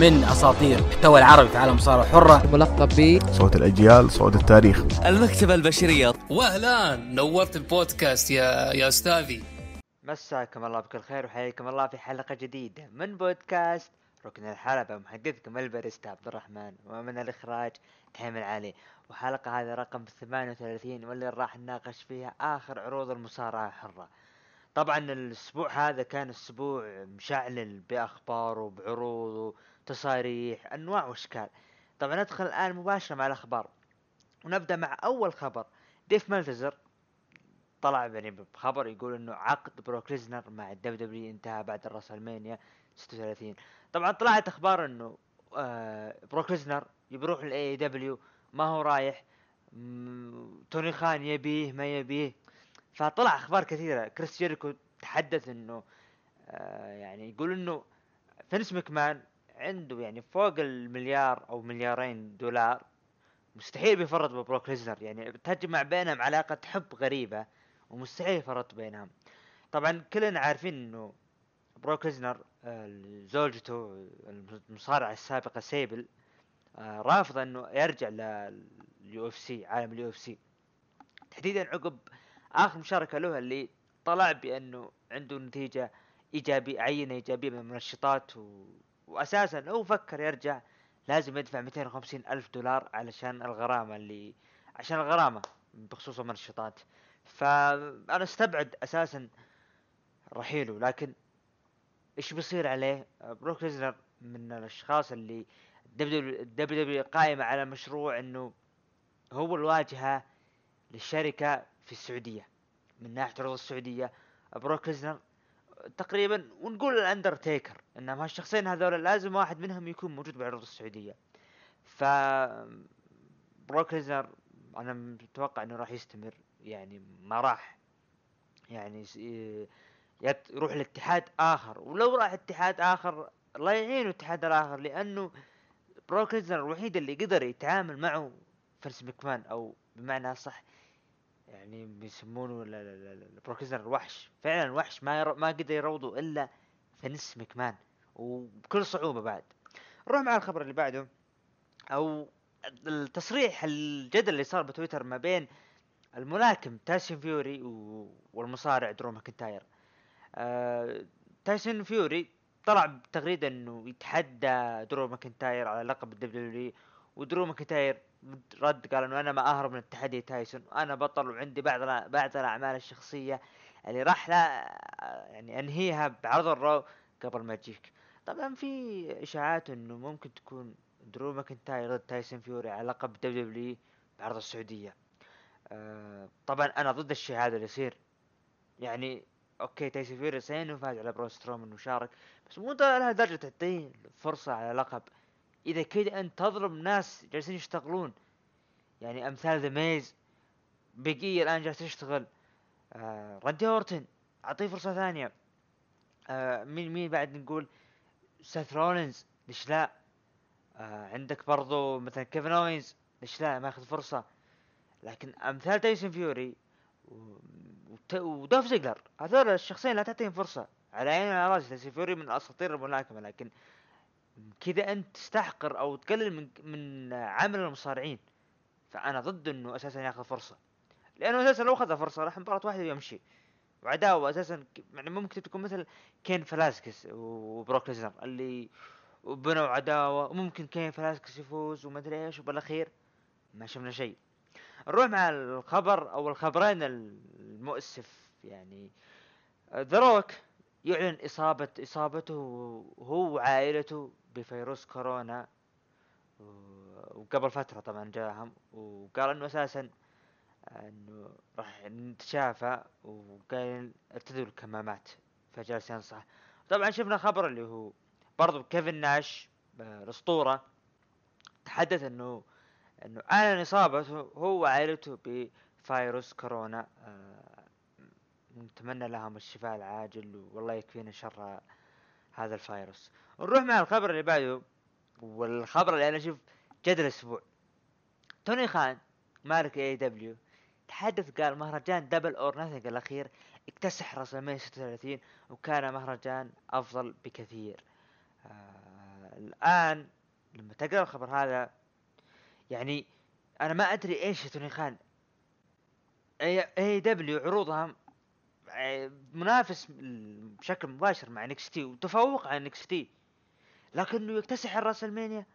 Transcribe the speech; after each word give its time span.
من 0.00 0.24
أساطير 0.24 0.78
المحتوى 0.78 1.18
العربي 1.18 1.48
في 1.48 1.58
عالم 1.58 1.70
المصارعه 1.70 2.04
الحره 2.04 2.46
ملقب 2.52 2.88
ب 2.88 3.18
صوت 3.32 3.56
الأجيال 3.56 4.10
صوت 4.10 4.34
التاريخ. 4.34 4.84
المكتبة 5.06 5.54
البشرية. 5.54 6.12
واهلا 6.30 6.96
نورت 6.96 7.56
البودكاست 7.56 8.30
يا 8.30 8.72
يا 8.72 8.88
أستاذي. 8.88 9.44
مساكم 10.02 10.64
الله 10.64 10.80
بكل 10.80 11.00
خير 11.00 11.26
وحياكم 11.26 11.68
الله 11.68 11.86
في 11.86 11.98
حلقة 11.98 12.34
جديدة 12.34 12.88
من 12.92 13.16
بودكاست 13.16 13.90
ركن 14.26 14.46
الحلبة. 14.50 14.98
محدثكم 14.98 15.58
الباريستا 15.58 16.08
عبد 16.08 16.26
الرحمن 16.28 16.72
ومن 16.86 17.18
الإخراج 17.18 17.72
تحيم 18.14 18.36
العلي 18.36 18.74
وحلقة 19.10 19.60
هذه 19.60 19.74
رقم 19.74 20.04
38 20.20 21.04
واللي 21.04 21.28
راح 21.28 21.58
نناقش 21.58 22.02
فيها 22.02 22.34
آخر 22.40 22.78
عروض 22.80 23.10
المصارعة 23.10 23.66
الحرة 23.66 24.08
طبعا 24.74 24.98
الأسبوع 24.98 25.88
هذا 25.88 26.02
كان 26.02 26.30
أسبوع 26.30 26.84
مشعلل 27.16 27.80
بأخبار 27.90 28.58
وبعروض 28.58 29.54
وتصاريح 29.84 30.72
أنواع 30.72 31.06
وأشكال. 31.06 31.48
طبعا 31.98 32.16
ندخل 32.22 32.46
الآن 32.46 32.76
مباشرة 32.76 33.16
مع 33.16 33.26
الأخبار. 33.26 33.70
ونبدأ 34.44 34.76
مع 34.76 34.96
أول 35.04 35.32
خبر. 35.32 35.66
ديف 36.08 36.30
مالتزر 36.30 36.74
طلع 37.82 38.06
يعني 38.06 38.30
بخبر 38.30 38.86
يقول 38.86 39.14
إنه 39.14 39.32
عقد 39.32 39.80
بروك 39.80 40.10
ليزنر 40.10 40.50
مع 40.50 40.72
ال 40.72 40.96
WWE 41.06 41.30
انتهى 41.30 41.62
بعد 41.62 41.86
ال 41.86 41.91
WrestleMania 41.91 42.58
36 42.96 43.54
طبعا 43.92 44.12
طلعت 44.12 44.48
أخبار 44.48 44.84
إنه 44.84 45.18
آه 45.56 46.16
بروك 46.32 46.50
ليزنر 46.50 46.84
يروح 47.10 47.44
لل 47.44 47.76
AEW 47.76 48.18
ما 48.52 48.64
هو 48.64 48.82
رايح. 48.82 49.24
توني 50.70 50.92
خان 50.92 51.22
يبيه 51.24 51.72
ما 51.72 51.98
يبيه. 51.98 52.32
فطلع 52.94 53.36
أخبار 53.36 53.64
كثيرة. 53.64 54.08
كريس 54.08 54.38
جيريكو 54.38 54.72
تحدث 55.00 55.48
إنه 55.48 55.82
آه 56.48 56.92
يعني 56.92 57.30
يقول 57.30 57.52
إنه 57.52 57.84
فينس 58.50 58.72
مكمان 58.72 59.22
عنده 59.56 60.00
يعني 60.00 60.22
فوق 60.22 60.54
المليار 60.58 61.46
أو 61.48 61.62
مليارين 61.62 62.36
دولار 62.36 62.82
مستحيل 63.56 63.96
بيفرط 63.96 64.30
ببروك 64.30 64.68
ليزنر. 64.68 65.02
يعني 65.02 65.30
بتجمع 65.30 65.82
بينهم 65.82 66.22
علاقة 66.22 66.58
حب 66.64 66.94
غريبة 66.94 67.46
ومستحيل 67.90 68.38
يفرط 68.38 68.74
بينهم. 68.74 69.10
طبعا 69.72 70.04
كلنا 70.12 70.40
عارفين 70.40 70.74
إنه 70.74 71.12
بروك 71.76 72.04
ليزنر 72.04 72.44
آه، 72.64 73.00
زوجته 73.26 74.08
المصارعة 74.70 75.12
السابقة 75.12 75.60
سيبل 75.60 76.06
آه، 76.78 77.00
رافضة 77.00 77.42
إنه 77.42 77.68
يرجع 77.72 78.08
لل 78.08 79.28
UFC 79.28 79.66
عالم 79.66 79.92
ال 79.92 80.08
UFC. 80.08 80.38
تحديدا 81.30 81.68
عقب 81.68 81.98
آخر 82.52 82.78
مشاركة 82.78 83.18
له 83.18 83.38
اللي 83.38 83.68
طلع 84.04 84.32
بأنه 84.32 84.90
عنده 85.12 85.38
نتيجة 85.38 85.92
إيجابية 86.34 86.80
عينة 86.80 87.14
إيجابية 87.14 87.50
من 87.50 87.58
المنشطات 87.58 88.36
و... 88.36 88.64
واساسا 89.06 89.60
لو 89.60 89.84
فكر 89.84 90.20
يرجع 90.20 90.60
لازم 91.08 91.38
يدفع 91.38 91.60
250 91.60 92.22
ألف 92.30 92.50
دولار 92.54 92.88
علشان 92.94 93.42
الغرامة 93.42 93.96
اللي 93.96 94.34
عشان 94.76 95.00
الغرامة 95.00 95.42
بخصوص 95.74 96.20
المنشطات 96.20 96.80
فأنا 97.24 98.22
أستبعد 98.22 98.76
أساسا 98.82 99.28
رحيله 100.32 100.78
لكن 100.78 101.12
إيش 102.18 102.32
بيصير 102.32 102.66
عليه؟ 102.66 103.06
بروك 103.20 103.62
ليزنر 103.62 103.94
من 104.20 104.52
الأشخاص 104.52 105.12
اللي 105.12 105.46
WWE 105.86 107.02
قائمة 107.02 107.44
على 107.44 107.64
مشروع 107.64 108.18
إنه 108.18 108.52
هو 109.32 109.56
الواجهة 109.56 110.24
للشركة 110.90 111.66
في 111.84 111.92
السعودية 111.92 112.48
من 113.00 113.14
ناحية 113.14 113.34
عروض 113.38 113.52
السعودية. 113.52 114.12
بروك 114.56 114.88
ليزنر 114.88 115.18
تقريبا 115.96 116.48
ونقول 116.60 116.98
الأندرتيكر 116.98 117.80
انهم 117.98 118.20
هالشخصين 118.20 118.66
هذول 118.66 119.04
لازم 119.04 119.34
واحد 119.34 119.58
منهم 119.58 119.88
يكون 119.88 120.16
موجود 120.16 120.38
بعروض 120.38 120.62
السعودية. 120.62 121.16
ف 121.84 122.04
بروك 123.68 123.94
ليزنر 123.94 124.28
أنا 124.76 124.92
متوقع 124.92 125.62
إنه 125.62 125.76
راح 125.76 125.90
يستمر 125.90 126.34
يعني 126.60 127.02
ما 127.22 127.40
راح. 127.40 127.78
يعني 128.70 129.04
يروح 130.50 130.72
لاتحاد 130.72 131.24
آخر. 131.40 131.80
ولو 131.80 132.16
راح 132.16 132.32
اتحاد 132.32 132.80
آخر 132.80 133.30
الله 133.56 133.72
يعينه 133.72 134.00
الاتحاد 134.00 134.44
الآخر 134.44 134.80
لأنه 134.80 135.30
بروك 136.08 136.34
ليزنر 136.34 136.58
الوحيد 136.58 136.96
اللي 136.96 137.14
قدر 137.14 137.42
يتعامل 137.42 137.96
معه 137.96 138.32
فنس 138.80 139.02
مكمان 139.02 139.42
أو 139.50 139.74
بمعنى 139.96 140.34
صح 140.34 140.62
يعني 141.54 141.86
بيسمونه 141.86 142.64
ل- 142.64 142.70
ل- 142.70 143.20
ل- 143.20 143.40
بروك 143.44 143.62
ليزنر 143.62 143.80
الوحش 143.80 144.30
فعلا 144.42 144.72
وحش 144.72 145.04
ما 145.04 145.20
ير... 145.20 145.34
ما 145.34 145.48
قدر 145.48 145.70
يروضه 145.70 146.18
إلا 146.18 146.48
فنس 147.02 147.38
مكمان 147.38 147.74
وبكل 148.16 148.86
صعوبة 148.86 149.20
بعد 149.20 149.42
نروح 150.08 150.20
مع 150.22 150.36
الخبر 150.36 150.62
اللي 150.62 150.72
بعده 150.72 151.06
أو 151.90 152.28
التصريح 152.86 153.64
الجدل 153.64 154.28
اللي 154.32 154.44
صار 154.44 154.62
بتويتر 154.62 155.02
ما 155.02 155.16
بين 155.16 155.46
الملاكم 156.16 156.76
تايسون 156.86 157.18
فيوري. 157.20 157.62
والمصارع 158.32 158.90
درو 158.90 159.10
ماكنتاير 159.12 159.62
آه... 160.34 161.04
تايسون 161.44 161.82
فيوري 161.82 162.30
طلع 162.66 162.86
بتغريدة 162.86 163.48
إنه 163.48 163.88
يتحدى 163.88 164.84
درو 164.90 165.08
ماكنتاير 165.08 165.68
على 165.68 165.88
لقب 165.88 166.12
ال 166.12 166.27
WWE 166.27 166.72
ودرو 167.16 167.46
ماكنتاير 167.46 167.98
رد 168.60 168.94
قال 168.94 169.04
إنه 169.04 169.20
أنا 169.20 169.32
ما 169.32 169.50
أهرب 169.50 169.72
من 169.72 169.78
التحدي 169.78 170.20
تايسون 170.20 170.62
أنا 170.74 170.94
بطل 170.94 171.30
وعندي 171.30 171.60
بعض 171.60 171.80
بعض 172.10 172.36
الأعمال 172.36 172.76
الشخصية 172.76 173.40
اللي 173.88 174.02
راح 174.02 174.28
لا 174.28 174.36
يعني 175.32 175.58
أنهيها 175.58 176.08
بعرض 176.22 176.46
ال 176.46 176.55
Raw 176.55 176.84
قبل 177.22 177.40
ما 177.40 177.54
تجيك. 177.54 177.92
طبعا 178.26 178.54
في 178.54 179.22
إشاعات 179.22 179.70
إنه 179.70 179.96
ممكن 179.96 180.34
تكون 180.34 180.74
درو 181.00 181.32
ماكنتاير 181.32 181.96
ضد 181.96 181.98
تايسون 181.98 182.40
فيوري 182.40 182.70
على 182.70 182.88
لقب 182.88 183.12
WWE 183.12 183.76
بعرض 184.18 184.36
السعودية. 184.36 184.94
آه 185.72 186.28
طبعا 186.46 186.66
أنا 186.66 186.92
ضد 186.92 187.10
الشيء 187.10 187.36
هذا 187.36 187.54
اللي 187.54 187.64
يصير. 187.64 187.96
يعني 188.78 189.24
okay 189.60 189.90
تايسون 189.90 190.18
فيوري 190.18 190.40
زين 190.40 190.78
فاز 190.78 190.98
على 190.98 191.12
برون 191.12 191.72
وشارك 191.72 192.10
بس 192.50 192.58
مو 192.58 192.72
ده 192.72 192.98
لها 192.98 193.12
درجة 193.12 193.36
تعطيه 193.36 193.92
فرصة 194.18 194.52
على 194.52 194.72
لقب 194.72 195.02
إذا 195.66 195.82
كذا 195.82 196.20
انت 196.20 196.38
تظلم 196.38 196.78
ناس 196.78 197.24
جالسين 197.32 197.54
يشتغلون 197.54 198.12
يعني 199.00 199.28
أمثال 199.28 199.60
The 199.60 199.68
Miz 199.68 200.14
بيجي 200.94 201.42
الآن 201.42 201.62
جالس 201.62 201.80
يشتغل 201.80 202.26
آه 202.92 203.40
راندي 203.44 203.68
أورتن 203.68 204.04
أعطيه 204.44 204.66
فرصة 204.66 204.94
ثانية 204.94 205.32
آه 206.28 206.64
مين 206.64 206.92
مين 206.92 207.10
بعد 207.10 207.34
نقول؟ 207.36 207.66
سيث 208.42 208.72
رولينز 208.72 209.26
ليش 209.48 209.68
لا؟ 209.68 209.90
آه 210.76 211.08
عندك 211.08 211.46
برضو 211.46 211.98
مثلا 211.98 212.24
كيفن 212.24 212.52
أوينز 212.52 212.96
ليش 213.22 213.40
لا؟ 213.40 213.58
ماخذ 213.58 213.84
فرصة. 213.84 214.24
لكن 215.02 215.34
أمثال 215.34 215.80
تايسون 215.80 216.10
فيوري 216.10 216.54
ودوف 218.12 218.66
زيجلر 218.66 219.00
هذول 219.20 219.48
الشخصين 219.48 219.96
لا 219.96 220.02
تعطيهم 220.02 220.30
فرصة. 220.30 220.66
على 220.92 221.10
عيني 221.10 221.30
وعلى 221.30 221.54
راسي 221.54 221.68
تايسون 221.68 221.92
فيوري 221.92 222.14
من 222.14 222.30
أساطير 222.30 222.74
الملاكمة 222.74 223.20
لكن 223.20 223.50
كذا 224.60 224.92
أنت 224.92 225.14
تستحقر 225.14 225.78
أو 225.78 225.96
تقلل 225.96 226.32
من 226.32 226.48
من 226.64 227.12
عمل 227.12 227.60
المصارعين. 227.60 228.18
فأنا 228.90 229.20
ضد 229.20 229.48
إنه 229.48 229.76
أساسا 229.76 230.00
ياخذ 230.00 230.24
فرصة. 230.24 230.56
لأنه 231.16 231.42
أساسا 231.42 231.62
لو 231.62 231.74
أخذ 231.74 231.96
فرصة 231.98 232.24
راح 232.24 232.38
مباراة 232.38 232.60
واحدة 232.64 232.82
ويمشي. 232.82 233.20
وعداوة 233.82 234.30
أساسا 234.30 234.64
يعني 234.94 235.10
ممكن 235.10 235.42
تكون 235.42 235.62
مثل 235.62 235.86
كين 236.24 236.44
فلاسكس 236.44 237.06
وبروك 237.10 237.88
ليزنر 237.88 238.12
اللي 238.22 238.70
بنوا 239.24 239.66
عداوه 239.66 240.30
وممكن 240.30 240.66
كين 240.66 240.90
فلاسكس 240.90 241.38
يفوز 241.38 241.86
ومدري 241.86 242.26
إيش 242.26 242.38
وبالأخير 242.38 242.88
ما 243.54 243.66
شفنا 243.66 243.90
شيء. 243.90 244.16
نروح 244.88 245.06
مع 245.06 245.28
الخبر 245.28 246.12
أو 246.12 246.28
الخبرين 246.28 246.82
المؤسف 246.82 248.30
يعني. 248.44 248.90
ذا 249.74 249.98
روك 249.98 250.32
يعلن 250.84 251.18
إصابة 251.24 251.68
إصابته 251.82 252.34
هو 252.98 253.34
وعائلته 253.34 254.12
بفيروس 254.34 254.84
كورونا 254.86 255.48
وقبل 257.14 257.50
فترة 257.50 257.80
طبعا 257.80 258.10
جاهم 258.10 258.52
وقال 258.72 259.30
إنه 259.30 259.46
أساسا 259.46 259.90
إنه 260.72 261.30
راح 261.58 261.84
نتشافى 261.84 262.82
وقال 263.04 263.92
ارتدوا 264.12 264.42
الكمامات 264.42 265.08
فجالس 265.52 265.90
ينصح. 265.90 266.26
طبعا 266.68 266.90
شفنا 266.90 267.16
خبر 267.16 267.46
اللي 267.46 267.62
هو 267.62 267.92
برضو 268.38 268.62
كيفن 268.62 268.94
ناش 268.94 269.48
الاسطوره 269.80 270.64
تحدث 271.64 272.02
إنه 272.02 272.42
إنه 273.04 273.22
أعلن 273.32 273.60
اصابته 273.60 274.20
هو 274.20 274.60
وعائلته 274.60 275.18
بفيروس 275.24 276.32
كورونا. 276.32 276.86
آه، 277.04 277.64
نتمنى 278.56 279.08
لهم 279.08 279.36
الشفاء 279.36 279.76
العاجل 279.76 280.48
والله 280.52 280.74
يكفينا 280.74 281.10
شر 281.10 281.60
هذا 282.34 282.54
الفيروس. 282.54 283.10
نروح 283.40 283.62
مع 283.62 283.80
الخبر 283.80 284.10
اللي 284.10 284.22
بعده 284.22 284.62
والخبر 285.22 285.94
اللي 285.94 286.08
أنا 286.08 286.16
أشوف 286.16 286.38
جدل 286.86 287.02
الأسبوع. 287.02 287.42
توني 288.44 288.68
خان 288.68 288.98
مالك 289.44 289.78
AEW 289.78 290.36
تحدث 290.88 291.40
قال 291.40 291.58
مهرجان 291.58 292.08
Double 292.08 292.36
or 292.36 292.62
Nothing 292.62 292.86
الأخير 292.86 293.28
اكتسح 293.68 294.18
WrestleMania 294.18 294.58
36 294.58 295.18
وكان 295.50 295.92
مهرجان 295.92 296.50
أفضل 296.70 297.14
بكثير. 297.24 297.84
آه 298.46 299.36
الآن 299.36 300.08
لما 300.54 300.74
تقرأ 300.74 301.02
الخبر 301.02 301.36
هذا 301.36 301.70
يعني 302.70 303.06
أنا 303.60 303.74
ما 303.74 303.84
أدري 303.84 304.22
إيش 304.22 304.42
توني 304.42 304.70
خان. 304.70 304.96
AEW 306.40 307.38
عروضها 307.38 307.94
منافس 309.34 309.86
بشكل 309.90 310.88
مباشر 310.88 311.30
مع 311.30 311.44
NXT 311.46 311.84
وتفوق 311.84 312.46
على 312.46 312.64
NXT 312.64 313.10
لكنه 313.94 314.32
يكتسح 314.32 314.76
ال 314.76 315.04
WrestleMania 315.04 315.46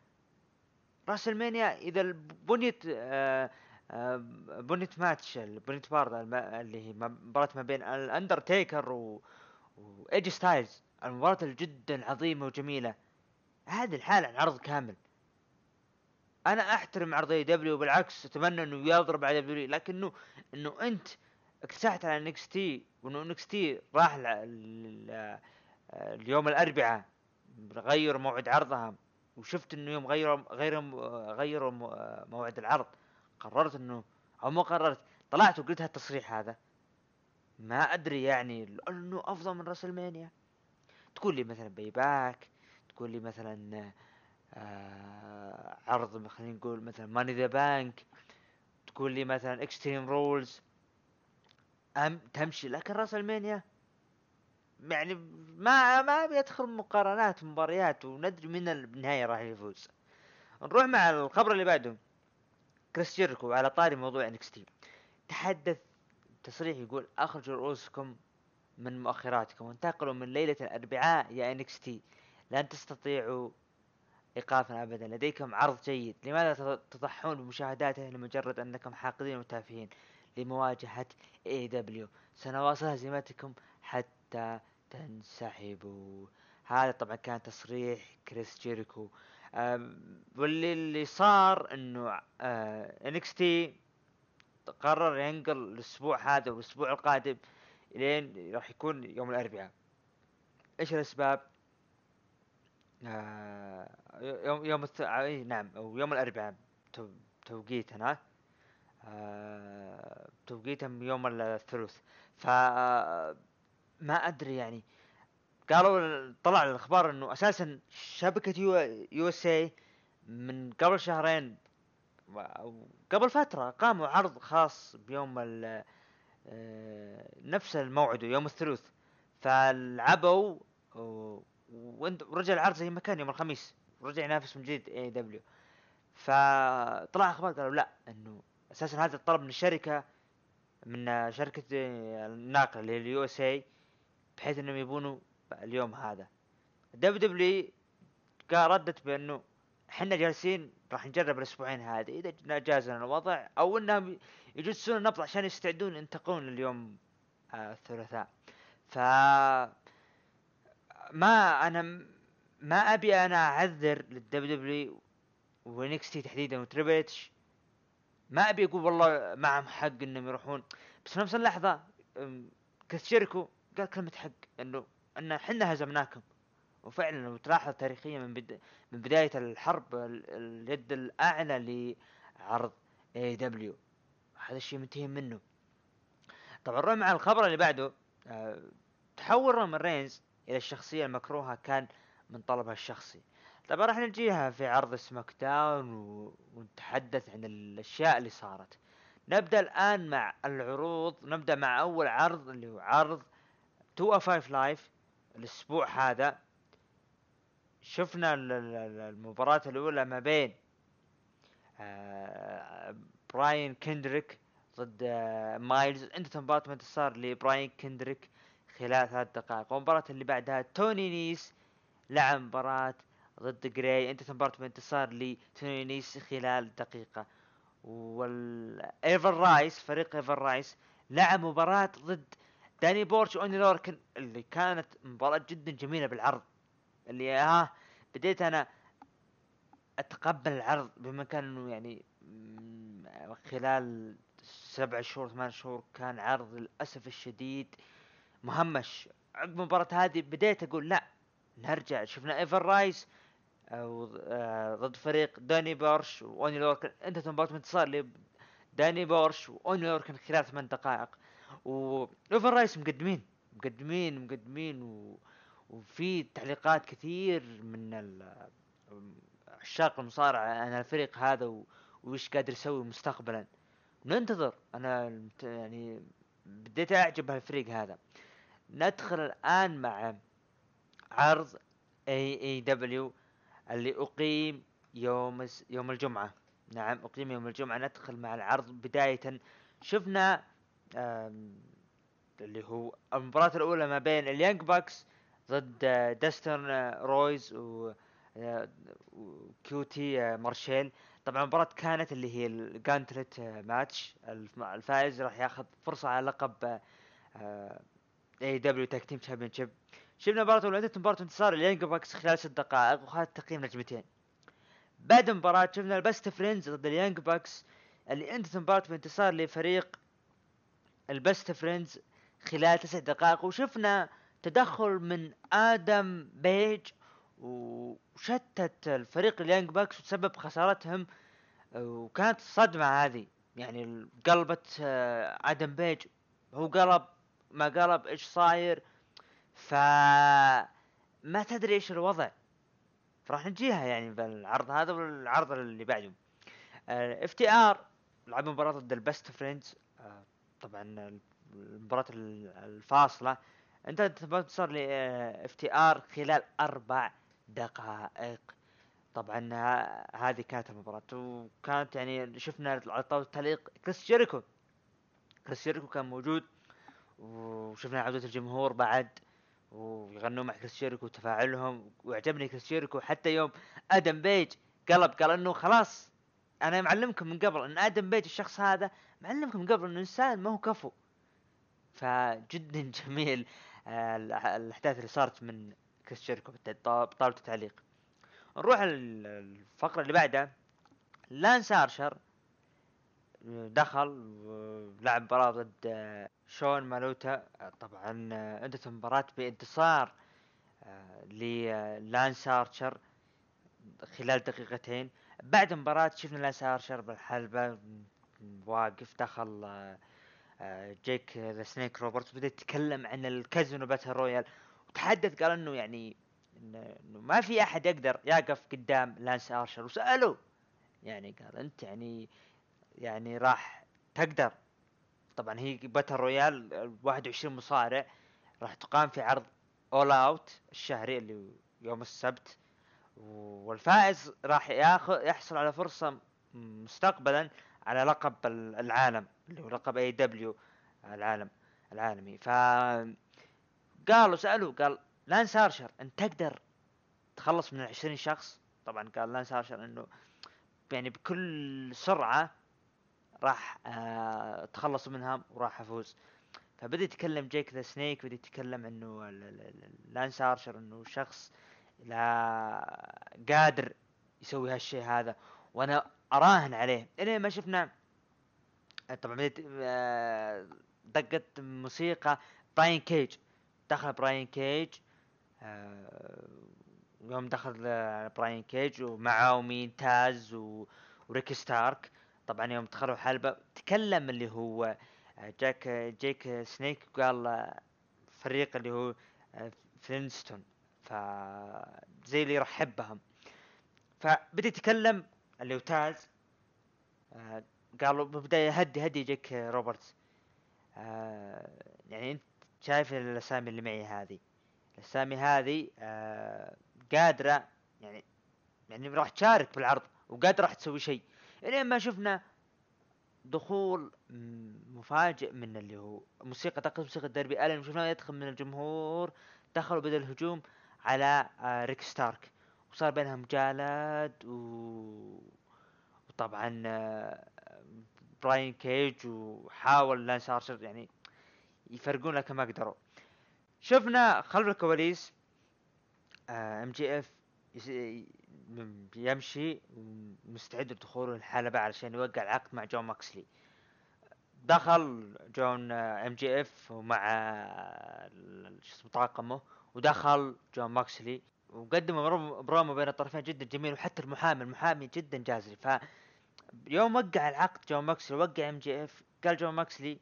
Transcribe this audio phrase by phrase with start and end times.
[1.10, 2.01] WrestleMania إذا
[2.48, 3.50] بنيت آه
[3.92, 4.18] آه
[4.60, 9.21] boneyard match boneyard اللي هي مباراة ما بين الأندرتيكر و
[9.77, 12.95] و AJ Styles المباراة الجدا عظيمة وجميلة.
[13.66, 14.95] هذه لحالها عن عرض كامل.
[16.48, 20.13] أنا أحترم عرض AEW بالعكس أتمنى إنه يضرب على WWE لكنه
[20.54, 21.07] إنه أنت
[21.63, 24.48] اكتسحت على NXT وانه NXT راح ل-
[25.07, 25.40] ل-
[25.94, 27.06] اليوم الأربعاء
[27.74, 28.96] غير موعد عرضها.
[29.38, 32.86] وشفت إنه يوم غيروا غيروا غيروا مو- موعد العرض.
[33.40, 34.04] قررت إنه
[34.44, 35.00] أو مو قررت
[35.31, 36.56] طلعت وقلت هالتصريح هذا.
[37.60, 40.30] ما أدري يعني انه أفضل من WrestleMania
[41.16, 42.48] تقول لي مثلا Payback
[42.90, 43.92] تقول لي مثلا
[44.54, 48.06] آه عرض خلينا نقول مثلا Money in the Bank
[48.88, 50.62] تقول لي مثلا Extreme Rules
[51.97, 53.63] أم تمشي لكن WrestleMania
[54.89, 55.13] يعني
[55.57, 59.88] ما ما بيدخل مقارنات مباريات وندري من ال- بالنهاية راح يفوز.
[60.62, 61.95] نروح مع الخبر اللي بعده.
[62.95, 64.51] كريس جيريكو على طاري موضوع NXT
[65.27, 65.77] تحدث
[66.44, 68.15] تصريح يقول اخرجوا رؤوسكم
[68.77, 69.65] من مؤخراتكم.
[69.65, 71.81] وانتقلوا من ليلة الأربعاء يا NXT
[72.51, 73.50] لن تستطيعوا
[74.38, 75.07] إيقافنا أبدا.
[75.07, 76.15] لديكم عرض جيد.
[76.24, 79.89] لماذا تض- تضحون بمشاهداته لمجرد أنكم حاقدين وتافهين؟
[80.39, 81.06] لمواجهة
[81.48, 84.59] AEW سنواصل هزيمتكم حتى
[84.89, 86.27] تنسحبوا.
[86.65, 89.09] هذا طبعا كان تصريح كريس جيريكو.
[90.36, 93.75] واللي اللي صار إنه NXT
[94.80, 97.38] قرر ينقل الأسبوع هذا والأسبوع القادم
[97.95, 99.71] لين راح يكون يوم الأربعاء.
[100.80, 101.42] إيش الأسباب؟
[103.06, 103.89] آه
[104.21, 105.01] يوم يوم الث...
[105.01, 106.56] اي نعم أو يوم الأربعاء
[106.94, 107.07] تو...
[107.45, 108.18] توقيتنا
[109.04, 112.01] آه توقيتهم يوم الثلاث
[112.38, 112.48] ف
[114.01, 114.84] ما أدري يعني.
[115.69, 118.75] قالوا طلع الأخبار إنه أساسا شبكة U,
[119.12, 119.74] USA
[120.28, 121.57] من قبل شهرين
[122.36, 125.84] أو قبل فترة قاموا عرض خاص بيوم ال
[126.48, 128.92] آه، نفس الموعد يوم الثلاث
[129.42, 130.60] فلعبوا
[131.69, 133.75] ورجع العرض زي ما كان يوم الخميس.
[134.02, 135.42] ورجع ينافس من جديد AEW
[136.13, 140.04] فطلع أخبار قالوا لا إنه أساسا هذا الطلب من الشركة
[140.86, 143.63] من شركة الناقله اللي هي ال USA
[144.38, 145.19] بحيث إنهم يبونوا
[145.63, 146.27] اليوم هذا.
[146.94, 147.68] WWE
[148.51, 149.44] قال ردت بأنه
[149.89, 154.19] إحنا جالسين راح نجرب الأسبوعين هذه إذا جاز لنا الوضع أو إنهم
[154.56, 156.98] يجلسون النبض عشان يستعدون ينتقلون اليوم
[157.54, 158.27] آه الثلاثاء.
[158.88, 158.98] ف
[161.12, 162.06] ما أنا
[162.62, 165.01] ما أبي أنا أعذر لل WWE
[165.66, 167.06] و NXT تحديدا وتريبل
[168.30, 170.64] ما أبي أقول والله معهم حق إنهم يروحون
[171.06, 171.81] بس في نفس اللحظة
[172.94, 173.48] جيريكو
[173.78, 174.30] قال كلمة حق
[174.60, 174.86] إنه
[175.18, 176.22] إن إحنا هزمناكم.
[176.84, 178.60] وفعلا لو تلاحظ تاريخيا من بد...
[178.92, 181.96] من بداية الحرب ال- اليد الأعلى
[182.40, 182.72] لعرض
[183.16, 183.75] AEW
[184.46, 185.40] هذا الشيء منتهي منه.
[186.66, 187.92] طبعا نروح مع الخبر اللي بعده
[188.28, 188.62] آه،
[189.18, 191.88] تحول رومان رينز إلى الشخصية المكروهة كان
[192.30, 193.21] من طلبها الشخصي.
[193.69, 196.33] طبعا راح نجيها في عرض SmackDown و...
[196.56, 198.78] ونتحدث عن الأشياء اللي صارت.
[199.28, 201.16] نبدأ الآن مع العروض.
[201.23, 203.21] نبدأ مع أول عرض اللي هو عرض
[203.99, 204.90] 205 Live
[205.35, 206.40] الأسبوع هذا.
[207.81, 210.56] شفنا ال- ال- ال- المباراة الأولى ما بين
[211.80, 212.95] آه،
[213.33, 214.40] براين كندريك
[214.78, 216.04] ضد آه، مايلز.
[216.04, 218.30] انتهت بانتصار لبراين كندريك
[218.78, 219.73] خلال ثلاث دقائق.
[219.73, 221.54] والمباراة اللي بعدها توني نيس
[222.09, 222.94] لعب مباراة
[223.42, 227.26] ضد جراي انتهت بانتصار لتوني نيس خلال دقيقة.
[227.83, 230.78] وال Ever-Rise فريق Ever-Rise
[231.10, 232.34] لعب مباراة ضد
[232.81, 236.42] داني بورش واوني لوركن اللي كانت مباراة جدا جميلة بالعرض.
[237.08, 237.74] اللي ها
[238.16, 238.68] بديت أنا
[240.00, 242.04] أتقبل العرض بما كان إنه يعني
[243.52, 247.76] خلال سبع شهور ثمان شهور كان عرض للأسف الشديد
[248.44, 249.10] مهمش.
[249.36, 251.04] عقب المباراة هذه بديت أقول لا
[251.58, 252.06] نرجع.
[252.06, 253.07] شفنا Ever-Rise
[254.76, 256.92] ضد فريق داني بورش وأوني لوركن.
[257.06, 258.06] انتهت مباراة بانتصار
[258.73, 261.09] لداني بورش وأوني لوركن خلال ثمان دقائق.
[261.66, 265.19] و Ever-Rise مقدمين مقدمين مقدمين و...
[265.69, 268.49] وفي تعليقات كثير من ال-
[269.47, 270.47] عشاق المصارعة.
[270.47, 271.66] عن الفريق هذا و...
[272.04, 273.45] وش قادر يسوي مستقبلا.
[274.06, 274.54] ننتظر.
[274.76, 276.02] أنا يعني
[276.45, 277.97] بديت أعجب بهالفريق هذا.
[278.69, 280.16] ندخل الآن مع
[281.11, 281.56] عرض
[282.07, 283.14] AEW
[283.71, 286.33] اللي أقيم يوم يوم الجمعة.
[286.73, 288.71] نعم أقيم يوم الجمعة ندخل مع العرض.
[288.71, 289.40] بداية
[289.81, 290.44] شفنا
[292.42, 295.06] اللي هو المباراة الأولى ما بين ال Young Bucks
[295.52, 297.94] ضد آه، داستن آه، رودز و
[298.38, 298.69] آه،
[299.14, 300.92] و QT آه، مارشيل.
[301.26, 304.16] طبعا المباراة كانت اللي هي ال gauntlet match.
[304.28, 306.80] الف- الفائز راح ياخذ فرصة على لقب
[308.42, 309.52] AEW tag team champion
[310.19, 314.04] شفنا مباراة انتهت مباراة انتصار ال Young Bucks خلال ست دقائق وخذت تقييم نجمتين
[314.99, 317.66] بعد المباراة شفنا ال Best Friends ضد ال Young Bucks
[318.09, 319.99] اللي انتهت المباراة بانتصار لفريق
[321.09, 321.99] ال Best Friends
[322.42, 323.45] خلال تسع دقائق.
[323.45, 324.09] وشفنا
[324.42, 326.88] تدخل من آدم بيج
[327.38, 331.07] وشتت الفريق ال Young Bucks وتسبب خسارتهم.
[331.76, 336.02] وكانت الصدمة هذه يعني قلبت آه، آدم بيج.
[336.54, 337.06] هو قلب
[337.52, 338.83] ما قلب إيش صاير؟
[339.59, 339.73] ف
[341.23, 342.30] ما تدري إيش الوضع.
[343.23, 346.11] فراح نجيها يعني بالعرض هذا والعرض اللي بعده.
[346.90, 347.85] FTR
[348.28, 349.76] لعبوا مباراة ضد ال Best Friends
[350.61, 350.81] طبعا
[351.54, 353.37] المباراة ال- الفاصلة.
[353.87, 354.85] انت صار لي
[355.45, 357.11] اف تي آر خلال أربع
[357.47, 358.39] دقائق.
[359.13, 359.39] طبعا
[360.16, 361.01] هذه كانت المباراة.
[361.13, 364.42] وكانت يعني شفنا على طاولة التعليق كريس جيريكو.
[365.47, 366.44] كريس جيريكو كان موجود.
[367.19, 369.09] وشفنا عودة الجمهور بعد
[369.71, 373.52] ويغنوا مع كريس جيريكو وتفاعلهم وعجبني كريس جيريكو حتى يوم
[373.92, 374.52] آدم بيج
[374.90, 376.11] قلب قال إنه خلاص
[376.64, 380.49] أنا معلمكم من قبل إن آدم بيج الشخص هذا معلمكم من قبل إنه إنسان ما
[380.49, 380.92] هو كفو.
[381.94, 383.45] فجدا جميل
[383.88, 384.16] آه،
[384.57, 385.73] الأحداث اللي صارت من
[386.07, 387.83] كريس جيريكو بطاولة التعليق.
[388.57, 390.52] نروح ال- الفقرة اللي بعدها.
[391.30, 392.18] لانس أرشر.
[393.46, 394.08] دخل
[394.44, 397.48] ولعب مباراة ضد آه، شون مالوتا.
[397.62, 400.12] آه، طبعا آه، انتهت المباراة بانتصار
[400.84, 402.98] آه، للانس آرشر
[404.18, 405.10] خلال دقيقتين.
[405.44, 407.78] بعد المباراة شفنا لانس آرشر بالحلبة.
[408.66, 409.98] واقف دخل آه،
[410.62, 412.31] آه، جيك ذا سنيك روبرتس.
[412.31, 414.45] بدأ يتكلم عن ال Casino Battle Royale.
[414.90, 416.18] وتحدث قال إنه يعني
[416.58, 419.86] إنه ما في أحد يقدر يقف قدام لانس آرشر.
[419.86, 420.38] وسألوه
[421.04, 422.30] يعني قال أنت يعني
[422.98, 424.52] يعني راح تقدر.
[425.38, 428.06] طبعا هي battle royale آه، 21 مصارع
[428.62, 429.46] راح تقام في عرض
[429.94, 432.58] All Out الشهري اللي يوم السبت.
[433.18, 436.19] والفائز راح ياخذ يحصل على فرصة
[436.54, 437.50] مستقبلا
[437.88, 440.56] على لقب ال- العالم اللي هو لقب AEW
[441.06, 441.50] العالم
[441.94, 442.38] العالمي.
[442.38, 442.50] ف
[444.10, 446.60] قالوا سألوا قال لانس ارشر أنت تقدر
[447.36, 450.08] تخلص من العشرين شخص؟ طبعا قال لانس ارشر إنه
[450.92, 452.52] يعني بكل سرعة
[453.44, 456.16] راح آه اتخلص منها وراح أفوز.
[456.78, 459.30] فبدا يتكلم جيك ذا سنيك بدا يتكلم إنه
[460.12, 461.52] لانس ارشر إنه شخص
[462.00, 463.16] لا
[463.50, 463.94] قادر
[464.42, 465.36] يسوي هالشيء هذا
[465.74, 467.08] وأنا أراهن عليه.
[467.19, 467.90] الين ما شفنا
[469.22, 470.68] طبعا بديت آه،
[471.06, 472.40] دقت موسيقى
[472.78, 473.36] براين كيج
[473.90, 474.90] دخل براين كيج
[475.62, 476.48] آه،
[477.22, 480.88] يوم دخل آه، براين كيج ومعه مين تاز و-
[481.30, 482.12] وريكي ستارك.
[482.49, 484.97] طبعا يوم دخلوا حلبة تكلم اللي هو
[485.39, 485.87] آه، جاك
[486.21, 487.79] جيك سنيك وقال آه،
[488.31, 489.15] فريق اللي هو
[489.56, 489.71] آه،
[490.02, 490.64] Flintstone.
[491.03, 491.13] ف
[492.25, 493.19] زي اللي يرحب بهم.
[494.19, 495.25] فبدأ يتكلم
[495.61, 496.29] اللي هو تاز
[498.01, 500.15] قالوا بالبداية هدي هدي جيك روبرتس.
[502.07, 502.41] يعني أنت
[502.81, 504.39] شايف الأسامي اللي معي هذه.
[504.97, 505.87] الأسامي هذه
[507.11, 507.68] قادرة
[508.01, 508.23] يعني
[508.89, 511.21] يعني راح تشارك بالعرض وقادرة راح تسوي شيء.
[511.63, 512.41] إلين ما شفنا
[513.45, 514.12] دخول
[514.93, 519.32] مفاجئ من اللي هو موسيقى طاقة موسيقى داربي الن وشفناه يدخل من الجمهور
[519.75, 520.62] دخل وبدا الهجوم
[521.06, 522.51] على آه، ريك ستارك.
[522.91, 525.41] وصار بينهم جلد و...
[526.30, 527.47] وطبعا آه،
[528.43, 531.10] براين كيج وحاول لانس ارشر يعني
[531.89, 532.93] يفرقون لكن ما قدروا.
[533.82, 535.34] شفنا خلف الكواليس
[536.49, 537.32] MJF
[539.15, 539.82] يمشي
[540.45, 543.45] مستعد لدخوله الحلبة علشان يوقع العقد مع جون موكسلي.
[544.63, 547.17] دخل جون MJF ومع
[548.82, 549.62] شو اسمه طاقمه
[549.95, 551.41] ودخل جون موكسلي
[551.73, 555.76] pro- promo بين الطرفين جدا جميل وحتى المحامي المحامي جدا جازري.
[555.76, 555.88] ف
[556.88, 560.19] يوم وقع العقد جون موكسلي وقع MJF قال جون موكسلي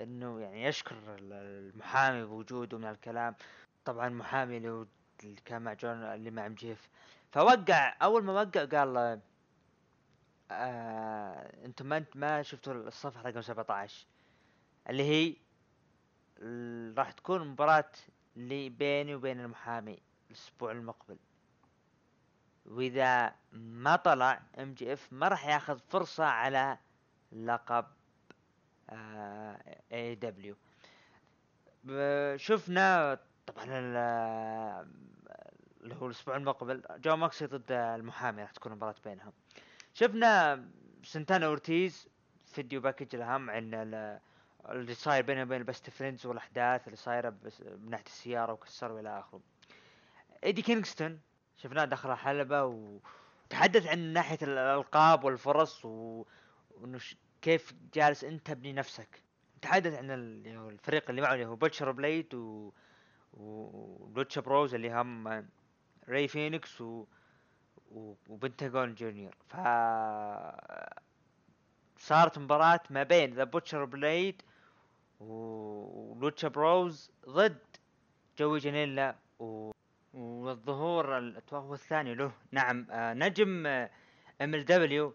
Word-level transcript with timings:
إنه 0.00 0.40
يعني 0.40 0.64
يشكر 0.64 0.96
ال- 0.96 1.32
المحامي 1.72 2.24
بوجوده 2.24 2.78
من 2.78 2.84
الكلام. 2.90 3.34
طبعا 3.84 4.06
المحامي 4.08 4.56
اللي 4.56 4.86
كان 5.44 5.62
مع 5.62 5.72
جون 5.72 5.92
اللي 6.02 6.30
مع 6.30 6.46
MJF 6.46 6.88
فوقع 7.30 7.96
أول 8.02 8.24
ما 8.24 8.32
وقع 8.32 8.64
قال 8.64 9.20
آه 10.50 11.64
أنتم 11.64 11.86
ما 11.86 11.96
انت 11.96 12.16
ما 12.16 12.42
شفتوا 12.42 12.72
الصفحة 12.74 13.22
رقم 13.22 13.40
17 13.42 14.06
اللي 14.90 15.02
هي 15.02 15.36
راح 16.96 17.10
تكون 17.10 17.48
مباراة 17.48 17.90
اللي 18.36 18.68
بيني 18.68 19.14
وبين 19.14 19.40
المحامي 19.40 19.98
الأسبوع 20.30 20.72
المقبل. 20.72 21.16
وإذا 22.66 23.34
ما 23.52 23.96
طلع 23.96 24.42
MJF 24.58 25.12
ما 25.12 25.28
راح 25.28 25.46
ياخذ 25.46 25.78
فرصة 25.88 26.24
على 26.24 26.78
لقب 27.32 27.86
AEW 29.92 30.56
شفنا 32.36 33.18
طبعا 33.46 33.66
اللي 35.82 35.94
هو 35.94 36.06
الأسبوع 36.06 36.36
المقبل 36.36 36.82
جون 36.98 37.16
موكسلي 37.16 37.46
ضد 37.46 37.72
المحامي 37.72 38.42
راح 38.42 38.50
تكون 38.50 38.72
مباراة 38.72 38.94
بينهم. 39.04 39.32
شفنا 39.94 40.64
سنتانا 41.04 41.46
أورتيز 41.46 42.08
video 42.46 42.80
package 42.80 43.14
الهم 43.14 43.50
عن 43.50 43.74
ال- 43.74 44.20
اللي 44.68 44.94
صاير 44.94 45.22
بينه 45.24 45.42
وبين 45.42 45.58
ال 45.58 45.64
Best 45.64 45.90
Friends 45.90 46.26
والأحداث 46.26 46.86
اللي 46.86 46.96
صايرة 46.96 47.30
من 47.62 47.90
ناحية 47.90 48.04
السيارة 48.06 48.52
وكسر 48.52 48.92
وإلى 48.92 49.18
آخره. 49.18 49.40
إيدي 50.44 50.62
كينغستون 50.62 51.20
شفناه 51.56 51.84
دخل 51.84 52.10
الحلبة 52.12 52.64
وتحدث 52.64 53.86
عن 53.86 53.98
ناحية 53.98 54.38
الألقاب 54.42 55.24
والفرص 55.24 55.84
و... 55.84 56.24
وإنه 56.70 57.00
كيف 57.42 57.72
جالس 57.94 58.24
أنت 58.24 58.46
تبني 58.46 58.72
نفسك. 58.72 59.22
تحدث 59.62 59.94
عن 59.94 60.10
الفريق 60.10 61.10
اللي 61.10 61.22
معه 61.22 61.34
اللي 61.34 61.46
هو 61.46 61.56
Butcher 61.56 61.90
Blade 61.92 62.34
و 62.34 62.72
و 63.32 63.50
Lucha 63.50 64.40
Bros 64.40 64.74
اللي 64.74 64.92
هم 64.92 65.48
راي 66.08 66.28
فينيكس 66.28 66.80
و... 66.80 67.04
وبنتاغون 68.28 68.94
جونيور. 68.94 69.34
ف 69.48 69.56
صارت 71.98 72.38
مباراة 72.38 72.80
ما 72.90 73.02
بين 73.02 73.34
The 73.34 73.44
Butcher 73.44 73.84
Blade 73.84 74.42
و 75.20 75.41
Lucha 75.41 76.48
Bros 76.48 77.10
ضد 77.28 77.58
جوي 78.38 78.58
جانيلا 78.58 79.14
و... 79.38 79.70
والظهور 80.14 81.18
ال- 81.18 81.36
أتوقع 81.36 81.64
هو 81.66 81.74
الثاني 81.74 82.14
له. 82.14 82.32
نعم 82.52 82.86
آه 82.90 83.14
نجم 83.14 83.66
MLW 83.66 85.14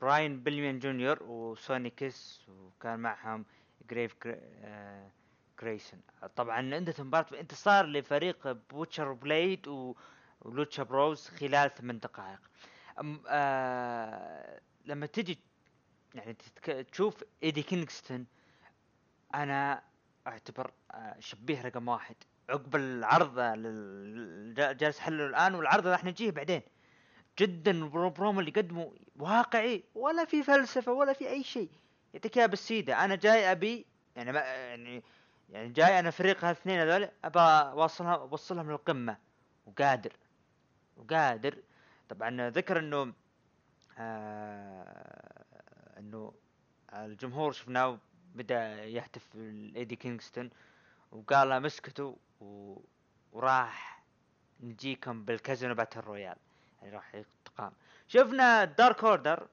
براين 0.00 0.42
بليون 0.42 0.78
جونيور 0.78 1.22
وسونيكس 1.22 2.48
وكان 2.48 2.98
معهم 2.98 3.44
جريف 3.90 4.16
جري- 4.24 4.40
آه، 4.64 5.10
جريسون 5.62 6.00
طبعا 6.36 6.60
انتهت 6.60 7.00
مباراة 7.00 7.26
بانتصار 7.30 7.86
لفريق 7.86 8.52
بوتشر 8.70 9.12
بليد. 9.12 9.68
ولوتشا 10.40 10.82
بروز 10.82 11.28
خلال 11.28 11.70
ثمان 11.74 11.98
دقائق. 11.98 12.40
أم 13.00 13.22
آه 13.28 14.60
لما 14.84 15.06
تجي 15.06 15.38
يعني 16.14 16.34
تتك... 16.34 16.86
تشوف 16.92 17.24
إيدي 17.42 17.62
كينغستون 17.62 18.26
أنا 19.34 19.82
أعتبر 20.26 20.70
آه 20.90 21.16
شبيه 21.20 21.62
رقم 21.62 21.88
واحد. 21.88 22.16
عقب 22.48 22.76
العرض 22.76 23.34
جالس 24.78 24.98
حله 24.98 25.26
الآن 25.26 25.54
والعرض 25.54 25.86
راح 25.86 26.04
نجيه 26.04 26.30
بعدين. 26.30 26.62
جدا 27.38 27.72
ال 27.72 27.80
pro- 27.80 28.12
promo 28.18 28.40
اللي 28.40 28.50
قدمه 28.50 28.92
واقعي 29.16 29.84
ولا 29.94 30.24
في 30.24 30.42
فلسفة 30.42 30.92
ولا 30.92 31.12
في 31.12 31.28
أي 31.28 31.42
شيء. 31.44 31.70
يعطيك 32.14 32.38
إياه 32.38 32.46
بالسيدة. 32.46 33.04
أنا 33.04 33.14
جاي 33.14 33.52
أبي 33.52 33.86
يعني 34.16 34.32
ما 34.32 34.40
يعني 34.40 35.02
يعني 35.50 35.68
جاي 35.68 35.98
أنا 35.98 36.10
فريق 36.10 36.44
هالاثنين 36.44 36.80
هذول 36.80 37.08
أبى 37.24 37.40
اوصلها 37.80 38.14
أوصلهم 38.14 38.70
للقمة. 38.70 39.16
وقادر. 39.66 40.12
وقادر. 40.96 41.58
طبعا 42.08 42.50
ذكر 42.50 42.78
إنه 42.78 43.12
آه 43.98 45.44
إنه 45.98 46.32
الجمهور 46.92 47.52
شفناه 47.52 47.98
بدأ 48.34 48.84
يهتف 48.84 49.34
لايدي 49.34 49.96
كينغستون 49.96 50.50
وقال 51.12 51.70
و... 52.40 52.76
وراح 53.32 54.02
نجيكم 54.60 55.24
بال 55.24 55.37
Casino 55.37 55.74
Battle 55.74 56.00
Royal. 56.00 56.36
يعني 56.82 56.94
راح 56.94 57.22
تقام 57.44 57.72
شفنا 58.08 58.64
Dark 58.64 59.04
Order 59.04 59.46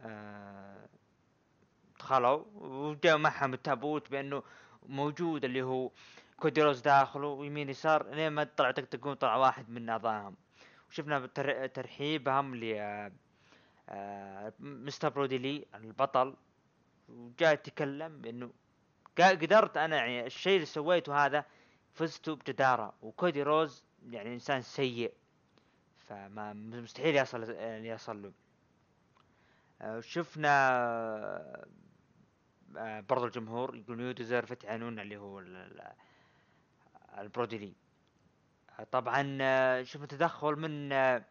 آه 0.00 0.86
دخلوا 1.98 2.44
وجاء 2.54 3.18
معهم 3.18 3.54
التابوت 3.54 4.10
بأنه 4.10 4.42
موجود 4.86 5.44
اللي 5.44 5.62
هو 5.62 5.90
كودي 6.36 6.62
روز 6.62 6.80
داخله 6.80 7.26
ويمين 7.28 7.68
يسار 7.68 8.14
لين 8.14 8.28
ما 8.32 8.44
طلع 8.44 8.70
تقون 8.70 9.14
طلع 9.14 9.36
واحد 9.36 9.70
من 9.70 9.88
اعضائهم 9.88 10.36
وشفنا 10.90 11.26
تر- 11.26 11.66
ترحيبهم 11.66 12.54
ل 12.54 12.74
آه، 12.78 13.12
آه، 13.88 14.52
مستر 14.60 15.08
برودي 15.08 15.38
لي 15.38 15.66
البطل 15.74 16.34
وجاء 17.08 17.52
يتكلم 17.54 18.20
بانه 18.20 18.50
قا- 19.20 19.22
قدرت 19.42 19.76
أنا 19.76 19.96
يعني 19.96 20.26
الشيء 20.26 20.54
اللي 20.54 20.66
سويته 20.66 21.26
هذا 21.26 21.44
فزتوا 21.94 22.34
بجدارة 22.34 22.92
وكودي 23.02 23.42
روز 23.42 23.84
يعني 24.10 24.34
إنسان 24.34 24.62
سيء 24.62 25.12
فما 25.96 26.52
مستحيل 26.52 27.16
يصل 27.16 27.50
يصل 27.60 28.22
له. 28.22 28.32
آه، 29.82 30.00
شفنا 30.00 31.66
برضو 33.08 33.24
الجمهور 33.26 33.76
يقول 33.76 34.00
you 34.00 34.12
deserve 34.12 34.64
يعنون 34.64 34.98
اللي 34.98 35.16
هو 35.16 35.38
ال- 35.38 35.56
ال- 35.56 35.92
البرودي 37.18 37.58
لي. 37.58 37.72
آه، 38.80 38.84
طبعا 38.84 39.38
آه، 39.40 39.82
شفنا 39.82 40.06
تدخل 40.06 40.56
من 40.56 40.92
آه، 40.92 41.24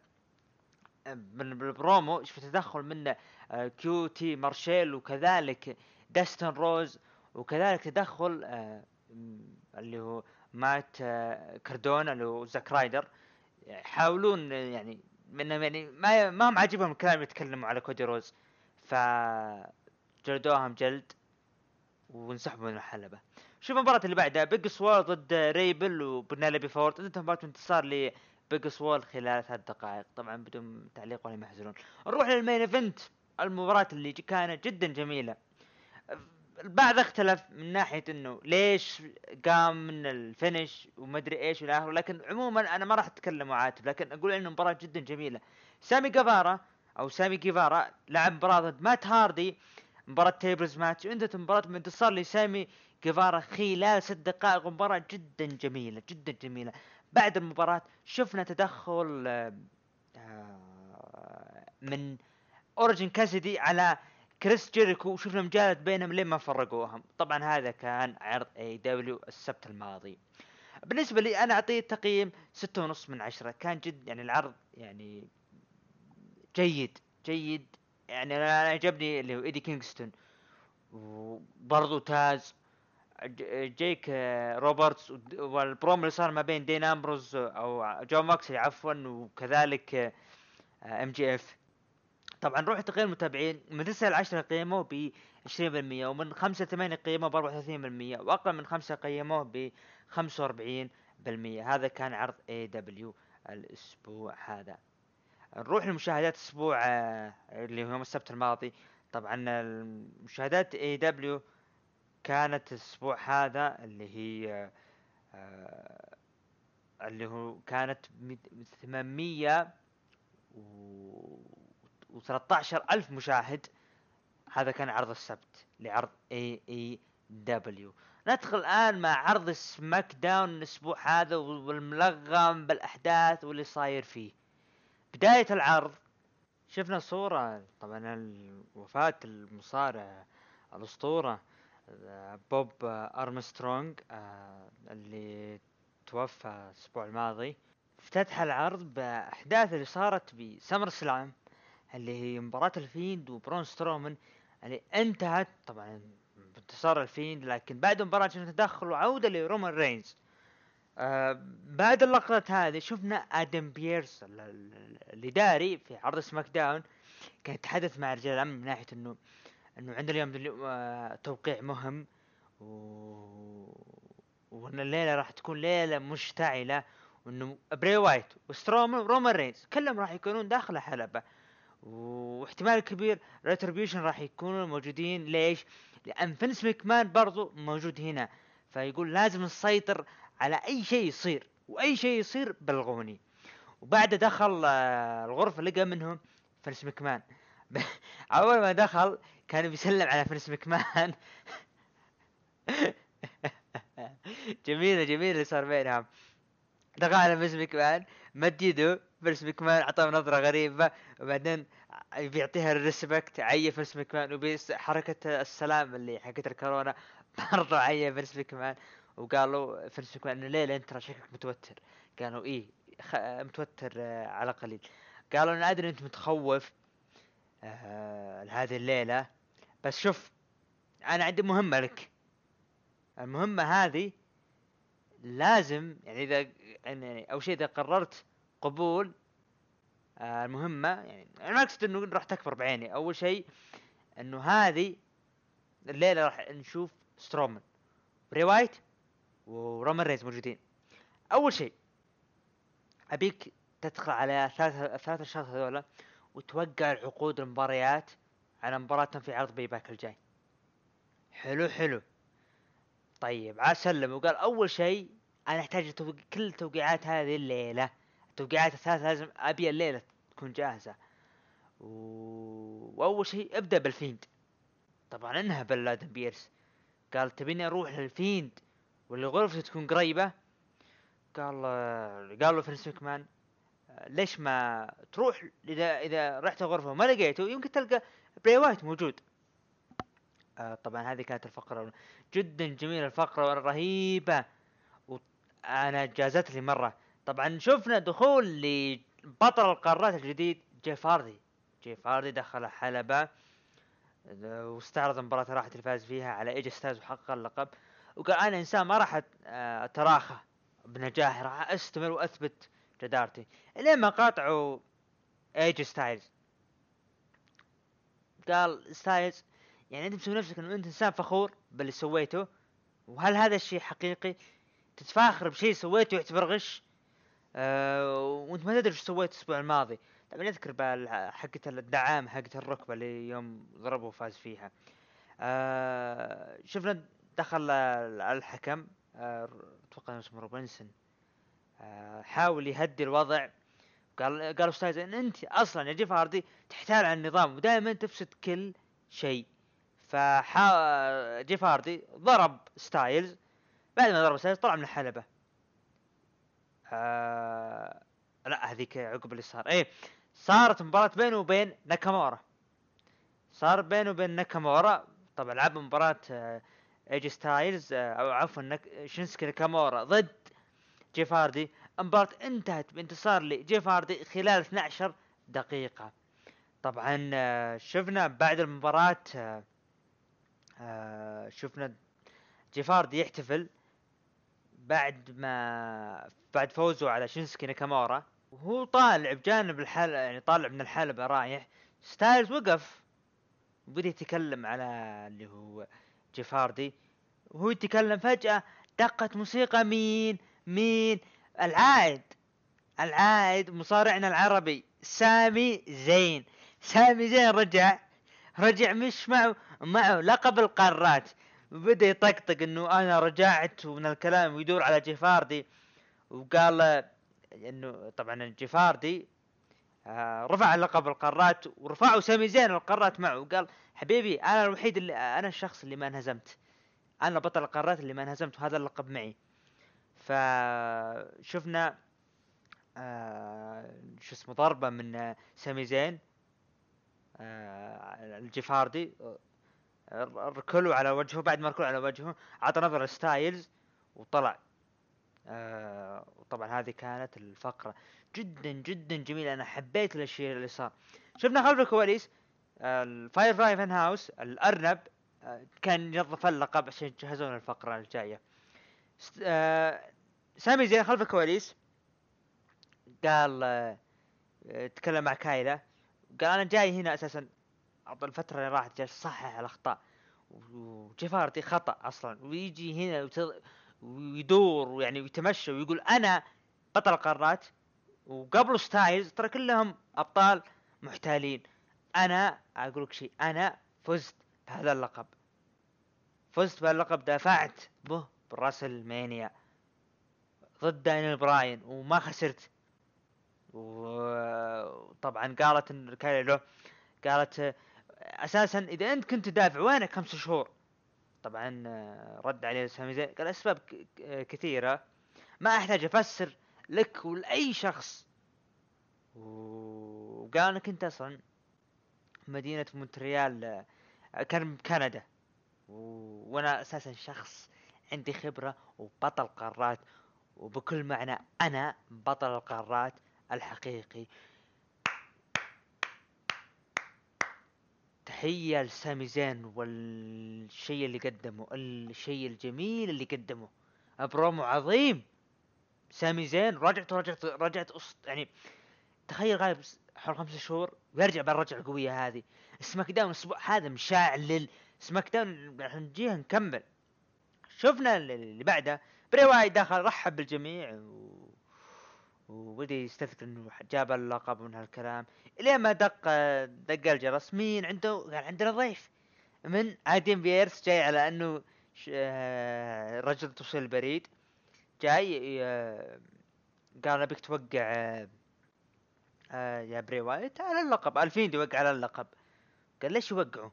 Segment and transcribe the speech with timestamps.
[1.07, 3.15] من البرومو شفت تدخل من
[3.51, 5.77] آه، كيو تي مارشيل وكذلك
[6.09, 6.99] داستن روز
[7.33, 8.83] وكذلك تدخل آه،
[9.77, 10.23] اللي هو
[10.53, 13.07] مات آه، كاردونا اللي هو زاك رايدر.
[13.67, 14.99] يحاولون آه، يعني
[15.31, 18.33] منهم يعني ما ما هم عاجبهم الكلام يتكلموا على كودي روز.
[18.83, 18.95] ف
[20.25, 21.11] جلدوهم جلد.
[22.13, 23.19] وانسحبوا من الحلبة
[23.61, 29.03] شوف المباراة اللي بعدها بيج سوال ضد ريبل وبينيلوبي فورد انتهت مباراة انتصار لبيج سوال
[29.03, 30.05] خلال ثلاث دقائق.
[30.15, 31.73] طبعا بدون تعليق ولا يحزنون
[32.07, 32.99] نروح لل main event
[33.39, 35.35] المباراة اللي كانت جدا جميلة.
[36.63, 39.01] البعض اختلف من ناحية إنه ليش
[39.45, 41.91] قام من ال finish ومدري إيش والى آخره.
[41.91, 45.39] لكن عموما أنا ما راح أتكلم وعاتب لكن أقول إنه مباراة جدا جميلة.
[45.81, 46.59] سامي جافارا
[46.99, 49.57] أو سامي جيفارا لعب مباراة ضد مات هاردي
[50.11, 52.67] مباراة tables match وانتهت المباراة بانتصار لسامي
[53.03, 54.67] جيفارا خلال ست دقائق.
[54.67, 56.71] مباراة جدا جميلة جدا جميلة.
[57.13, 59.23] بعد المباراة شفنا تدخل
[60.17, 62.17] آه، من
[62.77, 63.97] اورنج كاسيدي على
[64.43, 65.09] كريس جيريكو.
[65.09, 67.03] وشفنا مجالد بينهم لين ما فرقوهم.
[67.17, 70.17] طبعا هذا كان عرض AEW السبت الماضي.
[70.85, 73.51] بالنسبة لي أنا أعطيه تقييم ستة ونص من عشرة.
[73.59, 75.27] كان جد يعني العرض يعني
[76.55, 77.75] جيد جيد
[78.11, 80.11] يعني أنا عجبني اللي هو إيدي كينغستون.
[80.93, 82.55] وبرضو تاز.
[83.51, 90.13] جيك آه، روبرتس والبروم اللي صار ما بين دين أمبروز أو جون موكسلي عفوا وكذلك
[90.83, 91.57] MJF.
[92.41, 95.11] طبعا روح تقييم المتابعين من 9 ل 10 قيموه ب
[95.47, 99.71] 20% ومن 5 ل 8 قيموه ب 34% وأقل من 5 قيموه ب
[100.09, 101.27] 45%
[101.65, 103.15] هذا كان عرض AEW
[103.49, 104.77] الأسبوع هذا.
[105.57, 108.73] نروح لمشاهدات الأسبوع آه، اللي هو السبت الماضي.
[109.11, 111.41] طبعا المشاهدات AEW
[112.23, 114.69] كانت الأسبوع هذا اللي هي
[115.35, 116.15] آه،
[117.01, 118.49] اللي هو كانت ميت-
[118.81, 119.73] 800
[120.55, 123.65] و 13 ألف مشاهد.
[124.53, 127.93] هذا كان عرض السبت لعرض AEW
[128.27, 134.31] ندخل الآن مع عرض SmackDown الأسبوع هذا والملغم بالأحداث واللي صاير فيه.
[135.13, 135.91] بداية العرض
[136.69, 138.33] شفنا صورة طبعا
[138.75, 140.25] وفاة المصارع
[140.75, 141.41] الأسطورة
[142.51, 145.59] بوب أرمسترونغ آه، اللي
[146.07, 147.55] توفى الأسبوع الماضي.
[147.99, 151.31] افتتح العرض بأحداث اللي صارت ب SummerSlam
[151.93, 154.15] اللي هي مباراة الفيند وبرون سترومان
[154.63, 156.01] اللي انتهت طبعا
[156.55, 160.15] بانتصار الفيند لكن بعد المباراة شفنا تدخل وعودة لرومان رينز.
[160.97, 164.25] آه بعد اللقطات هذه شفنا آدم بيرس
[165.13, 166.83] الاداري في عرض SmackDown
[167.43, 169.15] كان يتحدث مع رجال الامن من ناحية انه
[169.79, 172.05] إنه عندنا اليوم آه توقيع مهم
[172.59, 172.65] و...
[174.51, 176.83] وان الليلة راح تكون ليلة مشتعلة
[177.25, 181.21] وإنه بري وايت وسترومان ورومان رينز كلهم راح يكونون داخل الحلبة
[181.83, 185.65] واحتمال كبير Retribution راح يكونوا موجودين ليش؟
[186.05, 188.29] لأن فينس ميكمان برضو موجود هنا
[188.73, 190.05] فيقول لازم نسيطر
[190.41, 193.19] على أي شيء يصير وأي شيء يصير بلغوني.
[193.81, 196.19] وبعد دخل آه، الغرفة لقى منهم
[196.63, 197.21] فينس مكمان.
[198.31, 201.13] أول ما دخل كان بيسلم على فينس مكمان.
[204.67, 206.05] جميلة جميلة اللي صار بينهم.
[206.97, 211.65] دخل على فينس مكمان مد يده فينس مكمان أعطاه نظرة غريبة وبعدين
[212.17, 216.95] بيعطيها ال respect عي فينس مكمان وبيسوي حركة السلام اللي حقت الكورونا.
[217.53, 218.75] برضو عي فينس مكمان.
[219.17, 221.79] وقالوا مكمان إنه ليله انت ترى شكلك متوتر.
[222.19, 222.65] قالوا إيه
[223.01, 223.15] خ...
[223.15, 224.79] متوتر آه، على قليل.
[225.33, 226.71] قالوا أنا أدري أنت متخوف
[227.63, 229.27] آه هذه الليلة
[229.83, 230.31] بس شوف
[231.07, 232.09] أنا عندي مهمة لك.
[233.19, 234.11] المهمة هذه
[235.23, 236.47] لازم يعني إذا
[236.85, 238.25] يعني أول شيء إذا قررت
[238.61, 239.11] قبول
[240.17, 242.93] آه المهمة يعني أنا ما أقصد إنه راح تكبر بعيني.
[242.93, 243.45] أول شيء
[244.19, 244.95] إنه هذه
[245.89, 247.61] الليلة راح نشوف سترومان
[248.31, 248.71] بري وايت
[249.47, 250.59] ورومان رينز موجودين.
[251.31, 251.73] أول شيء
[253.11, 255.83] أبيك تدخل على ثلاث الثلاث أشخاص هذولا
[256.33, 258.11] وتوقع العقود المباريات
[258.63, 260.17] على مباراتهم في عرض Payback الجاي.
[261.31, 262.01] حلو حلو.
[263.21, 265.09] طيب عاد سلم وقال أول شيء
[265.47, 265.91] أنا أحتاج.
[266.33, 267.89] كل التوقيعات هذه الليلة
[268.29, 270.01] التوقيعات الثلاث لازم أبي الليلة
[270.31, 270.95] تكون جاهزة.
[271.79, 271.87] و...
[272.95, 274.25] وأول شيء ابدأ بالفيند.
[275.09, 276.49] طبعا انهبل آدم بيرس.
[277.13, 278.59] قال تبيني أروح للفيند؟
[279.11, 280.31] واللي غرفته تكون قريبة
[281.35, 281.61] قال
[282.43, 283.25] قال له فينس ماكمان
[284.07, 288.01] ليش ما تروح إذا إذا رحت الغرفة وما لقيته يمكن تلقى
[288.45, 289.19] بري وايت موجود.
[290.57, 291.91] آه طبعا هذه كانت الفقرة
[292.33, 294.45] جدا جميلة الفقرة رهيبة.
[295.07, 296.93] وأنا جازت لي مرة.
[297.25, 301.39] طبعا شفنا دخول لبطل القارات الجديد جيف هاردي.
[301.83, 303.27] جيف هاردي دخل الحلبه
[304.43, 307.67] آه، واستعرض المباراة اللي راحت اللي فاز فيها على ايجي ستايلز وحقق اللقب.
[308.15, 310.35] وقال أنا إنسان ما راح آه، أتراخى
[310.85, 312.69] بنجاحي راح أستمر وأثبت
[313.03, 313.47] جدارتي.
[313.77, 314.79] إلين ما قاطعه
[315.55, 316.31] ايجي ستايلز
[318.47, 319.43] قال ستايلز
[319.91, 322.47] يعني أنت مسوي نفسك إنه أنت إنسان فخور باللي سويته؟
[323.07, 324.35] وهل هذا الشيء حقيقي؟
[324.97, 326.83] تتفاخر بشيء سويته يعتبر غش؟
[327.55, 329.99] آه وأنت ما تدري إيش سويت الأسبوع الماضي.
[330.31, 330.73] طبعا أذكر
[331.31, 334.71] حقة الدعامة حقة الركبة اللي يوم ضربه وفاز فيها.
[335.39, 337.03] آه شفنا
[337.37, 339.49] دخل ال- الحكم آه
[339.91, 340.91] أتوقع اسمه روبنسون.
[341.81, 343.49] آه حاول يهدي الوضع.
[344.19, 348.73] قال قاله ستايلز إن أنت أصلا يا جيف هاردي تحتال على النظام ودائما تفسد كل
[349.09, 349.45] شيء.
[350.07, 353.37] فجا جيف هاردي ضرب ستايلز.
[353.97, 355.23] بعد ما ضرب ستايلز طلع من الحلبة.
[356.93, 358.01] آه
[358.45, 359.67] لا هذيك عقب اللي صار.
[359.67, 359.87] إيه
[360.33, 362.39] صارت مباراة بينه وبين ناكامورا.
[363.51, 365.07] صار بينه وبين ناكامورا.
[365.35, 366.61] طبعا لعب مباراة آه،
[367.11, 368.77] ايجي ستايلز آه، أو عفوا.
[369.05, 370.31] شينسكي ناكامورا ضد
[371.15, 375.13] جيف هاردي المباراة انتهت بانتصار لجيف هاردي خلال 12
[375.47, 376.11] دقيقة.
[376.83, 379.17] طبعا آه، شفنا بعد المباراة
[380.81, 381.93] آه، شفنا
[382.73, 383.69] جيف هاردي يحتفل
[384.73, 388.23] بعد ما بعد فوزه على شينسكي ناكامورا.
[388.51, 391.67] وهو طالع بجانب الحلبة يعني طالع من الحلبة رايح.
[392.01, 393.01] ستايلز وقف
[393.87, 394.83] وبدأ يتكلم على
[395.27, 395.87] اللي هو
[396.35, 396.93] جيف هاردي
[397.51, 398.63] وهو يتكلم فجأة
[398.99, 401.19] دقت موسيقى مين؟ مين؟
[401.61, 402.21] العائد.
[402.99, 406.45] العائد مصارعنا العربي سامي زين.
[406.81, 407.99] سامي زين رجع
[408.59, 411.29] رجع مش معه معه لقب القارات
[411.71, 415.65] وبدأ يطقطق إنه أنا رجعت ومن الكلام ويدور على جيف هاردي.
[416.29, 417.03] وقال
[417.53, 419.27] إنه طبعا جيفاردي
[420.07, 423.39] آه رفع لقب القارات ورفعوا سامي زين القارات معه.
[423.39, 426.57] وقال حبيبي أنا الوحيد اللي أنا الشخص اللي ما انهزمت.
[427.21, 429.35] أنا بطل القارات اللي ما انهزمت وهذا اللقب معي.
[430.15, 431.97] فشفنا
[432.97, 436.19] آه شو اسمه ضربة من سامي زين
[437.39, 439.13] آه الجفاردي
[440.35, 443.69] ركله على وجهه بعد ما ركله على وجهه عطى نظرة ستايلز
[444.15, 444.59] وطلع
[445.47, 447.95] آه وطبعا هذه كانت الفقرة
[448.35, 449.53] جدا جدا جميلة.
[449.53, 450.91] أنا حبيت الأشياء اللي صار.
[451.37, 452.29] شفنا خلف الكواليس
[452.81, 454.99] ال Firefly Fun House الأرنب
[455.43, 458.41] آه كان ينظف اللقب عشان يجهزون الفقرة الجاية.
[459.43, 460.01] آه
[460.57, 461.75] سامي زين خلف الكواليس
[463.25, 463.97] قال آه
[464.87, 465.79] تكلم مع كايلا
[466.41, 467.17] قال أنا جاي هنا
[468.07, 470.01] أعطى الفترة اللي راحت جالس صحح الأخطاء.
[470.51, 472.45] وجيف هاردي خطأ أصلا.
[472.45, 473.61] ويجي هنا وت-
[474.01, 476.43] ويدور ويعني ويتمشى ويقول أنا
[476.95, 477.65] بطل القارات
[478.27, 480.63] وقبله ستايلز ترى كلهم أبطال
[481.01, 481.63] محتالين.
[482.15, 484.35] أنا أقول لك شيء أنا فزت
[484.67, 485.25] بهذا اللقب.
[486.51, 489.51] فزت بهاللقب دافعت به ب WrestleMania
[490.83, 492.69] ضد دانيال براين وما خسرت.
[493.73, 496.59] وطبعا قالت إن له
[497.27, 497.75] قالت
[498.21, 500.69] أساسا إذا أنت كنت تدافع وينك خمس شهور
[501.43, 504.07] طبعا آه، رد عليه سامي زين قال أسباب ك-
[504.47, 505.03] كثيرة.
[505.59, 506.57] ما أحتاج أفسر
[506.89, 508.25] لك ولأي شخص.
[509.35, 511.39] وقال انك أنت أصلا
[512.47, 513.63] مدينة مونتريال
[514.35, 515.23] آه، كان بكندا
[515.89, 517.69] وأنا أساسا شخص
[518.11, 519.99] عندي خبرة وبطل قارات
[520.57, 523.13] وبكل معنى أنا بطل القارات
[523.51, 524.25] الحقيقي.
[528.31, 533.69] تحية لسامي زين والشيء اللي قدمه الشيء الجميل اللي قدمه.
[534.19, 535.23] برومو عظيم.
[536.11, 538.47] سامي زين رجعت ورجعت رجعت أسط يعني
[539.27, 539.77] تخيل غايب
[540.15, 542.43] حول خمسة شهور ويرجع بالرجعة القوية هذه.
[542.79, 544.67] SmackDown الأسبوع هذا مشعل
[544.99, 546.83] SmackDown راح نجيها نكمل.
[547.77, 549.01] شفنا ال- اللي بعده.
[549.33, 551.49] بري وايت دخل رحب بالجميع و...
[552.51, 555.25] وبدا يستذكر إنه جاب اللقب من هالكلام.
[555.59, 556.25] الين ما دق
[556.65, 559.09] دق الجرس مين عنده؟ قال عندنا ضيف
[559.65, 561.61] من آدم بيرس جاي على إنه.
[562.09, 564.27] آه، رجل توصيل البريد
[565.01, 566.19] جاي آه،
[567.05, 568.27] قال ابيك توقع
[569.51, 571.17] آه، يا بري وايت على اللقب.
[571.17, 572.27] الفيند يوقع على اللقب.
[573.01, 573.69] قال ليش يوقع؟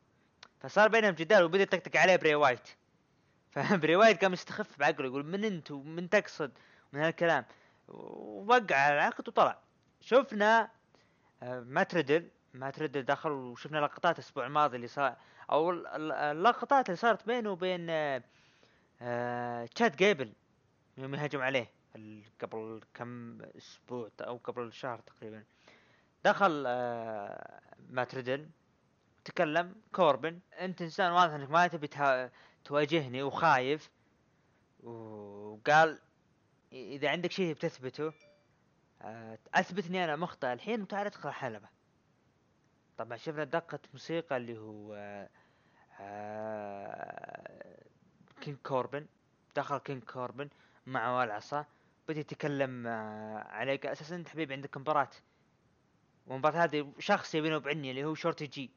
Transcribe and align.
فصار 0.60 0.88
بينهم 0.88 1.14
جدال 1.14 1.44
وبدأ 1.44 1.62
يطقطق 1.62 1.96
عليه 1.96 2.16
بري 2.16 2.34
وايت. 2.34 2.68
فبري 3.52 3.96
وايت 3.96 4.20
قام 4.20 4.32
يستخف 4.32 4.78
بعقله 4.78 5.06
يقول 5.06 5.26
من 5.26 5.44
انت 5.44 5.70
ومن 5.70 6.10
تقصد؟ 6.10 6.52
من 6.92 7.00
هالكلام. 7.00 7.44
ووقع 7.88 8.76
على 8.76 8.94
العقد 8.94 9.28
وطلع. 9.28 9.58
شفنا 10.00 10.70
آه، 11.42 11.60
مات 11.60 11.94
ريدل 11.94 12.28
مات 12.54 12.78
ريدل 12.78 13.02
دخل 13.02 13.30
وشفنا 13.30 13.78
لقطات 13.78 14.18
الأسبوع 14.18 14.46
الماضي 14.46 14.76
اللي 14.76 14.86
صار 14.88 15.16
أو 15.50 15.70
ال- 15.70 15.86
ال- 15.86 16.12
اللقطات 16.12 16.86
اللي 16.86 16.96
صارت 16.96 17.26
بينه 17.26 17.50
وبين 17.50 17.86
آه، 17.90 18.22
آه، 19.02 19.66
تشاد 19.66 19.96
جيبل 19.96 20.32
يوم 20.98 21.14
يهجم 21.14 21.40
عليه 21.40 21.70
قبل 22.42 22.80
كم 22.94 23.42
أسبوع 23.42 24.10
أو 24.20 24.36
قبل 24.44 24.72
شهر 24.72 24.98
تقريبا. 25.00 25.44
دخل 26.24 26.64
آه، 26.66 27.60
مات 27.90 28.14
ريدل 28.14 28.48
تكلم 29.24 29.74
كوربن 29.92 30.40
أنت 30.60 30.82
إنسان 30.82 31.12
واضح 31.12 31.32
إنك 31.32 31.50
ما 31.50 31.66
تبي 31.66 31.88
تواجهني 32.64 33.22
وخايف. 33.22 33.90
وقال 34.82 35.98
إذا 36.72 37.10
عندك 37.10 37.32
شيء 37.32 37.54
بتثبته 37.54 38.12
آه، 39.02 39.38
اثبت 39.54 39.86
اني 39.86 40.04
أنا 40.04 40.16
مخطئ 40.16 40.52
الحين 40.52 40.82
وتعال 40.82 41.06
ادخل 41.06 41.28
الحلبة. 41.28 41.68
طبعا 42.98 43.16
شفنا 43.16 43.44
دقة 43.44 43.78
موسيقى 43.92 44.36
اللي 44.36 44.58
هو 44.58 44.94
آه، 46.00 47.84
كينج 48.40 48.56
كوربن. 48.58 49.06
دخل 49.56 49.78
كينج 49.78 50.04
كوربن 50.04 50.48
معه 50.86 51.24
العصا 51.24 51.66
بدأ 52.08 52.20
يتكلم 52.20 52.86
آه، 52.86 53.38
عليك 53.38 53.86
أساسا 53.86 54.16
أنت 54.16 54.28
حبيبي 54.28 54.54
عندك 54.54 54.76
مباراة. 54.76 55.10
والمباراة 56.26 56.64
هذه 56.64 56.92
شخص 56.98 57.34
يبينه 57.34 57.58
يعني 57.58 57.90
اللي 57.90 58.04
هو 58.04 58.14
شورتي 58.14 58.46
جي. 58.46 58.70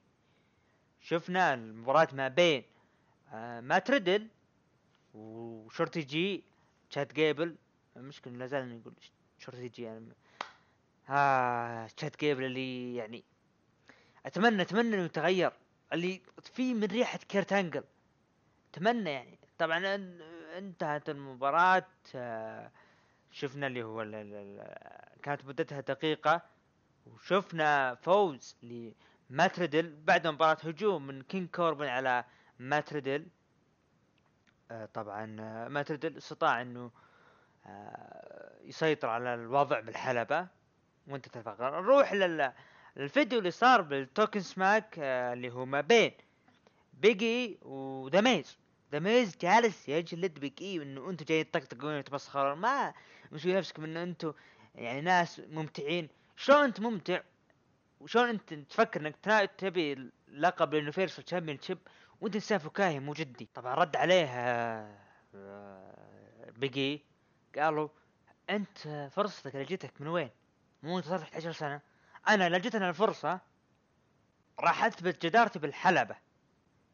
شفنا 1.02 1.54
المباراة 1.54 2.08
ما 2.14 2.28
بين 2.28 2.64
مات 3.62 3.92
ريدل 3.92 4.28
وشورتي 5.14 6.02
جي 6.02 6.44
تشاد 6.90 7.14
جيبل 7.14 7.56
المشكلة 7.98 8.34
لا 8.34 8.48
زال 8.48 8.82
شورتي 9.38 9.68
جي 9.68 9.84
يعني 9.84 10.14
ها 11.08 11.88
تشاد 11.88 12.20
جيبل 12.20 12.44
اللي 12.44 12.96
يعني 12.96 13.24
أتمنى 14.26 14.62
أتمنى 14.62 14.96
إنه 14.96 15.04
يتغير. 15.06 15.52
اللي 15.94 16.22
في 16.54 16.74
من 16.74 16.84
ريحة 16.84 17.18
كيرت 17.18 17.54
أنجل. 17.54 17.84
أتمنى 18.74 19.10
يعني. 19.10 19.40
طبعا 19.58 19.96
ان- 19.96 20.22
انتهت 20.58 21.10
المباراة 21.10 21.88
آه، 22.16 22.72
شفنا 23.32 23.68
اللي 23.68 23.84
هو 23.84 24.02
كانت 25.24 25.46
مدتها 25.46 25.80
دقيقة. 25.82 26.42
وشفنا 27.08 27.96
فوز 27.96 28.56
لمات 28.64 29.20
ريدل 29.20 29.96
بعد 30.04 30.28
مباراة 30.28 30.58
هجوم 30.64 31.08
من 31.08 31.22
كينج 31.22 31.50
كوربن 31.50 31.88
على 31.88 32.26
مات 32.60 32.83
ريدل 32.83 33.28
آه، 34.72 34.86
طبعا 34.86 35.36
آه، 35.40 35.68
مات 35.68 35.85
ريدل 35.85 36.18
استطاع 36.18 36.62
إنه 36.62 36.92
يسيطر 38.64 39.10
على 39.10 39.34
الوضع 39.34 39.80
بالحلبة 39.80 40.48
وانتهت 41.08 41.38
الفقرة 41.38 41.82
نروح 41.82 42.14
لل 42.14 42.54
الفيديو 42.98 43.40
اللي 43.40 43.52
صار 43.52 43.82
بال 43.82 43.95
Talking 43.95 44.40
Smack 44.40 44.96
آه، 45.00 45.34
اللي 45.34 45.52
هو 45.52 45.66
ما 45.66 45.82
بين 45.82 46.12
بيج 46.94 47.43
اي 47.43 47.60
وذا 47.62 48.22
ميز 48.22 48.58
ذا 48.92 49.00
ميز 49.00 49.38
جالس 49.38 49.90
يجلد 49.90 50.40
بيج 50.40 50.71
اي 50.71 50.82
انه 50.82 51.10
أنتم 51.10 51.26
جايين 51.26 51.52
تطقطقون 51.52 51.98
وتمسخرون. 51.98 52.58
ما 52.58 52.94
مسوي 53.32 53.54
نفسكم 53.54 53.84
ان 53.84 53.98
أنتم 53.98 54.34
يعني 54.76 55.02
ناس 55.02 55.42
ممتعين. 55.50 56.10
شلون 56.36 56.64
انت 56.64 56.80
ممتع؟ 56.80 57.22
وشلون 58.00 58.30
انت 58.30 58.54
تفكر 58.54 59.02
انك 59.02 59.16
تبي 59.58 60.12
لقب 60.28 60.74
ال 60.74 61.24
Universal 61.24 61.60
Championship 61.62 61.78
وانت 62.22 62.36
انسان 62.36 62.58
فكاهي 62.58 63.00
مو 63.00 63.14
جدي؟ 63.14 63.50
طبعا 63.54 63.76
رد 63.76 63.96
عليه 63.96 64.26
آه، 64.26 64.98
آه، 65.36 66.52
بيج 66.58 66.94
اي 66.94 67.06
قالوا 67.58 67.90
أنت 68.50 69.10
فرصتك 69.12 69.56
اللي 69.56 69.66
جتك 69.66 70.02
من 70.02 70.08
وين؟ 70.08 70.30
مو 70.84 70.98
أنت 70.98 71.06
صارت 71.08 71.22
11 71.22 71.52
سنة؟ 71.52 71.82
أنا 72.30 72.50
لو 72.50 72.58
جتنا 72.58 72.90
الفرصة 72.90 73.40
راح 74.60 74.84
اثبت 74.84 75.26
جدارتي 75.26 75.60
بالحلبة. 75.60 76.16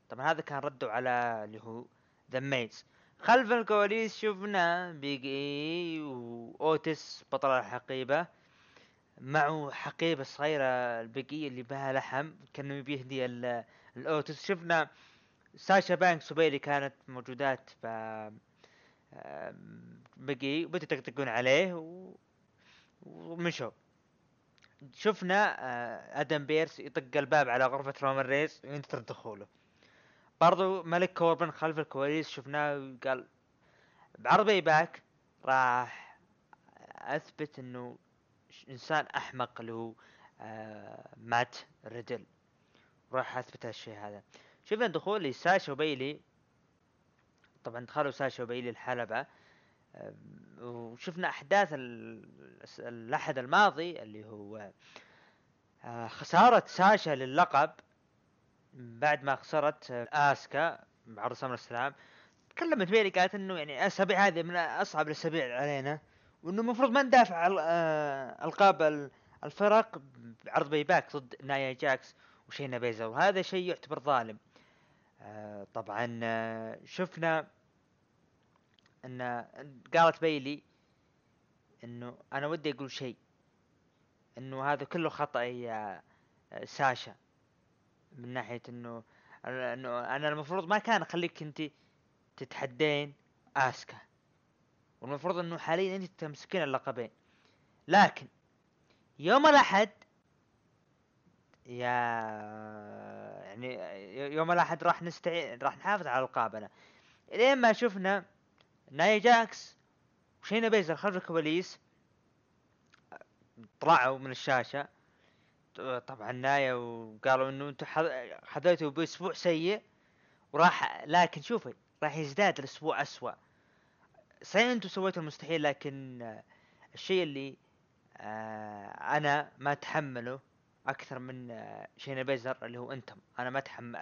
طبعا 0.10 0.32
هذا 0.32 0.42
كان 0.42 0.58
رده 0.60 0.92
على 0.92 1.42
اللي 1.44 1.60
هو 1.64 1.86
ذا 2.32 2.40
ميز 2.40 2.86
خلف 3.20 3.52
الكواليس 3.52 4.18
شفنا 4.18 4.92
بيج 4.92 5.26
اي 5.26 6.02
واوتيس 6.02 7.26
بطل 7.32 7.50
الحقيبة 7.50 8.28
معه 9.22 9.72
حقيبة 9.72 10.24
صغيرة 10.24 10.64
البيج 11.02 11.34
اي 11.34 11.48
اللي 11.48 11.64
بها 11.64 11.94
لحم 11.94 12.32
كانه 12.54 12.74
يبي 12.74 12.94
يهدي 12.94 13.26
ال- 13.26 13.64
الاوتيس 13.98 14.46
شفنا 14.46 14.90
ساشا 15.56 15.96
بانكس 15.96 16.32
وبيلي 16.32 16.60
كانت 16.60 16.94
موجودات 17.08 17.70
ف 17.82 17.86
بقي 20.18 20.66
وبدأوا 20.66 20.84
يطقطقون 20.84 21.28
عليه 21.28 21.74
و... 21.74 22.16
ومشوا 23.02 23.72
شفنا 24.94 25.56
آه، 25.60 26.22
آدم 26.22 26.46
بيرس 26.46 26.80
يطق 26.80 27.18
الباب 27.18 27.50
على 27.50 27.66
غرفة 27.66 27.94
رومان 28.04 28.26
رينز 28.26 28.62
وينتظر 28.64 29.00
دخوله. 29.00 29.48
برضو 30.42 30.84
ملك 30.84 31.14
كوربن 31.14 31.52
خلف 31.52 31.80
الكواليس 31.80 32.30
شفناه 32.30 32.96
قال 33.04 33.28
بعرض 34.20 34.52
Payback 34.52 35.02
راح 35.46 36.18
أثبت 36.96 37.60
إنه 37.60 37.98
إنسان 38.70 39.06
أحمق 39.06 39.60
اللي 39.62 39.72
هو 39.72 39.94
آه 40.42 41.10
مات 41.18 41.58
ريدل 41.86 42.26
راح 43.12 43.38
أثبت 43.38 43.66
هالشيء 43.66 43.98
هذا. 43.98 44.24
شفنا 44.66 44.88
دخول 44.88 45.24
لساشا 45.24 45.72
وبيلي. 45.72 46.20
طبعا 47.68 47.86
دخلوا 47.86 48.12
ساشا 48.12 48.44
وبيلي 48.44 48.70
الحلبة 48.70 49.26
وشفنا 50.62 51.30
أحداث 51.30 51.70
ال- 51.74 52.30
الس- 52.64 52.80
الأحد 52.80 53.38
الماضي 53.38 54.02
اللي 54.02 54.26
هو 54.26 54.70
آه، 55.84 56.08
خسارة 56.08 56.64
ساشا 56.68 57.10
للقب 57.16 57.72
بعد 58.74 59.24
ما 59.24 59.36
خسرت 59.36 59.92
آه، 59.92 60.08
آسكا 60.14 60.80
بعرض 61.08 61.36
سمر 61.36 61.54
السلام. 61.54 61.94
تكلمت 62.50 62.88
بيلي 62.88 63.10
قالت 63.10 63.36
إنه 63.36 63.58
يعني 63.58 63.78
الاسابيع 63.78 64.28
هذه 64.28 64.44
من 64.44 64.56
أصعب 64.56 65.08
الأسابيع 65.08 65.60
علينا 65.62 66.00
وإنه 66.44 66.62
المفروض 66.62 66.92
ما 66.92 67.04
ندافع 67.04 67.48
آه، 67.60 68.46
ألقاب 68.46 68.82
ال- 68.82 69.12
الفرق 69.44 70.02
بعرض 70.46 70.70
Payback 70.76 71.16
ضد 71.16 71.36
نايا 71.44 71.74
جاكس 71.74 72.16
وشينا 72.50 72.78
بيزلر. 72.78 73.06
وهذا 73.06 73.42
شيء 73.42 73.70
يعتبر 73.70 74.00
ظالم. 74.00 74.38
طبعا 75.74 76.08
شفنا 76.86 77.48
إن 79.08 79.46
قالت 79.94 80.22
بيلي 80.22 80.64
إنه 81.84 82.18
أنا 82.34 82.48
ودي 82.48 82.72
أقول 82.72 82.92
شيء 82.92 83.16
إنه 84.38 84.72
هذا 84.74 84.86
كله 84.86 85.10
خطأ 85.10 85.44
يا 85.44 86.02
ساشا 86.64 87.16
من 88.12 88.34
ناحية 88.34 88.62
إنه 88.70 89.04
إنه 89.46 90.16
أنا 90.16 90.30
المفروض 90.30 90.68
ما 90.68 90.78
كان 90.78 91.02
أخليك 91.02 91.44
أنت 91.44 91.62
تتحدين 92.38 93.14
آسكا 93.58 93.98
والمفروض 95.02 95.38
إنه 95.38 95.58
حاليا 95.58 95.96
أنت 95.96 96.12
تمسكين 96.18 96.64
اللقبين. 96.64 97.10
لكن 97.88 98.28
يوم 99.20 99.48
الأحد 99.48 99.90
يا 101.66 101.88
يعني 103.44 103.76
يوم 104.36 104.52
الأحد 104.52 104.84
راح 104.84 105.02
نستعين 105.04 105.60
راح 105.62 105.78
نحافظ 105.78 106.08
على 106.08 106.26
القابنا 106.26 106.70
لين 107.34 107.58
ما 107.58 107.74
شفنا 107.74 108.26
نايا 108.92 109.18
جاكس. 109.18 109.78
وشينا 110.44 110.68
بيزر؟ 110.70 110.96
خلف 110.96 111.16
الكواليس 111.16 111.80
طلعوا 113.80 114.18
من 114.20 114.32
الشاشة. 114.32 114.88
طبعا 116.08 116.32
نايا 116.32 116.74
وقالوا 116.74 117.50
إنه 117.50 117.70
أنتم 117.70 117.86
حظ- 117.86 118.44
حظيتوا 118.44 118.90
بأسبوع 118.90 119.34
سيء. 119.34 119.82
وراح 120.54 121.04
لكن 121.06 121.42
شوفي 121.42 121.74
راح 122.04 122.18
يزداد 122.18 122.58
الأسبوع 122.60 123.02
أسوأ. 123.02 123.32
صحيح 124.44 124.68
أنتم 124.68 124.90
سويتوا 124.90 125.22
المستحيل 125.22 125.64
لكن 125.64 126.22
الشيء 126.94 127.24
اللي 127.24 127.58
آه، 128.18 128.88
أنا 129.18 129.52
ما 129.58 129.72
أتحمله 129.72 130.40
أكثر 130.88 131.20
من 131.20 131.52
آه، 131.52 131.88
شينا 131.98 132.24
بيزلر 132.24 132.58
اللي 132.64 132.78
هو 132.78 132.92
أنتم. 132.92 133.16
أنا 133.40 133.50
ما 133.50 133.60
اتحمل 133.60 133.96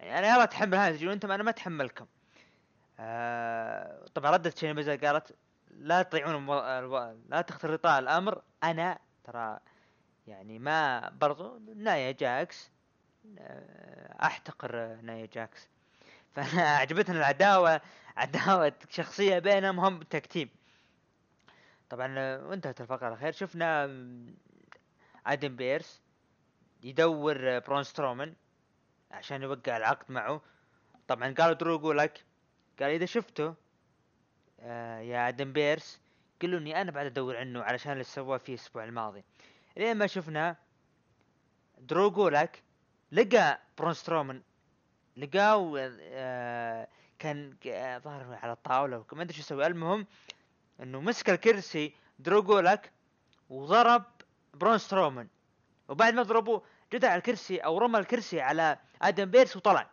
يعني 0.00 0.18
أنا 0.18 0.28
يلا 0.34 0.44
أتحمل 0.44 0.74
هذا 0.74 1.12
أنتم 1.12 1.32
أنا 1.32 1.42
ما 1.42 1.50
أتحملكم. 1.50 2.06
آه، 3.00 4.06
طبعا 4.14 4.30
ردت 4.30 4.58
شينا 4.58 4.72
بيزر 4.72 4.96
قالت 4.96 5.36
لا. 5.70 6.08
ألو... 6.78 7.16
لا 7.28 7.40
تختلطا 7.40 7.98
الأمر. 7.98 8.42
أنا 8.64 8.98
ترى 9.24 9.58
يعني 10.26 10.58
ما 10.58 11.08
برضو 11.08 11.58
نايا 11.76 12.12
جاكس 12.12 12.70
آه، 13.38 14.26
أحتقر 14.26 14.96
نايا 15.02 15.26
جاكس. 15.26 15.68
فأنا 16.34 16.62
عجبتني 16.62 17.16
العداوة 17.18 17.80
عداوة 18.16 18.72
شخصية 18.90 19.38
بينهم 19.38 19.80
هم 19.80 20.02
tag 20.02 20.22
team 20.22 20.48
طبعا 21.90 22.36
وانتهت 22.36 22.80
الفقرة 22.80 23.06
على 23.06 23.16
خير 23.16 23.32
شفنا 23.32 23.84
آدم 25.26 25.56
بيرس 25.56 26.02
يدور 26.82 27.58
برون 27.58 27.82
سترومان 27.82 28.34
عشان 29.10 29.42
يوقع 29.42 29.76
العقد 29.76 30.12
معه. 30.12 30.40
طبعا 31.08 31.34
قالوا 31.38 31.54
درو 31.54 31.74
جولاك. 31.74 32.24
قال 32.80 32.90
إذا 32.90 33.06
شفته 33.06 33.54
آه 34.60 34.98
يا 35.00 35.28
آدم 35.28 35.52
بيرس 35.52 36.00
قل 36.42 36.50
له 36.50 36.58
اني 36.58 36.80
أنا 36.80 36.90
بعد 36.90 37.06
أدور 37.06 37.36
عنه 37.36 37.62
علشان 37.62 37.92
اللي 37.92 38.04
سواه 38.04 38.36
فيه 38.36 38.54
الأسبوع 38.54 38.84
الماضي. 38.84 39.24
لين 39.76 39.96
ما 39.96 40.06
شفنا 40.06 40.56
درو 41.78 42.06
جولاك 42.06 42.62
لقى 43.12 43.58
برون 43.78 43.94
سترومان 43.94 44.42
لقاه 45.16 45.90
آه 46.00 46.88
كان 47.18 47.56
آه، 47.66 47.98
ظهر 47.98 48.38
على 48.42 48.52
الطاولة 48.52 49.04
وما 49.12 49.22
أدري 49.22 49.34
شو 49.34 49.40
يسوي 49.40 49.66
المهم 49.66 50.06
إنه 50.80 51.00
مسك 51.00 51.30
الكرسي 51.30 51.92
درو 52.18 52.38
جولاك 52.38 52.92
وضرب 53.50 54.04
برون 54.54 54.78
سترومان. 54.78 55.28
وبعد 55.88 56.14
ما 56.14 56.22
ضربوه 56.22 56.62
جدع 56.92 57.14
الكرسي 57.16 57.58
أو 57.58 57.78
رمى 57.78 57.98
الكرسي 57.98 58.40
على 58.40 58.78
آدم 59.02 59.24
بيرس 59.24 59.56
وطلع. 59.56 59.90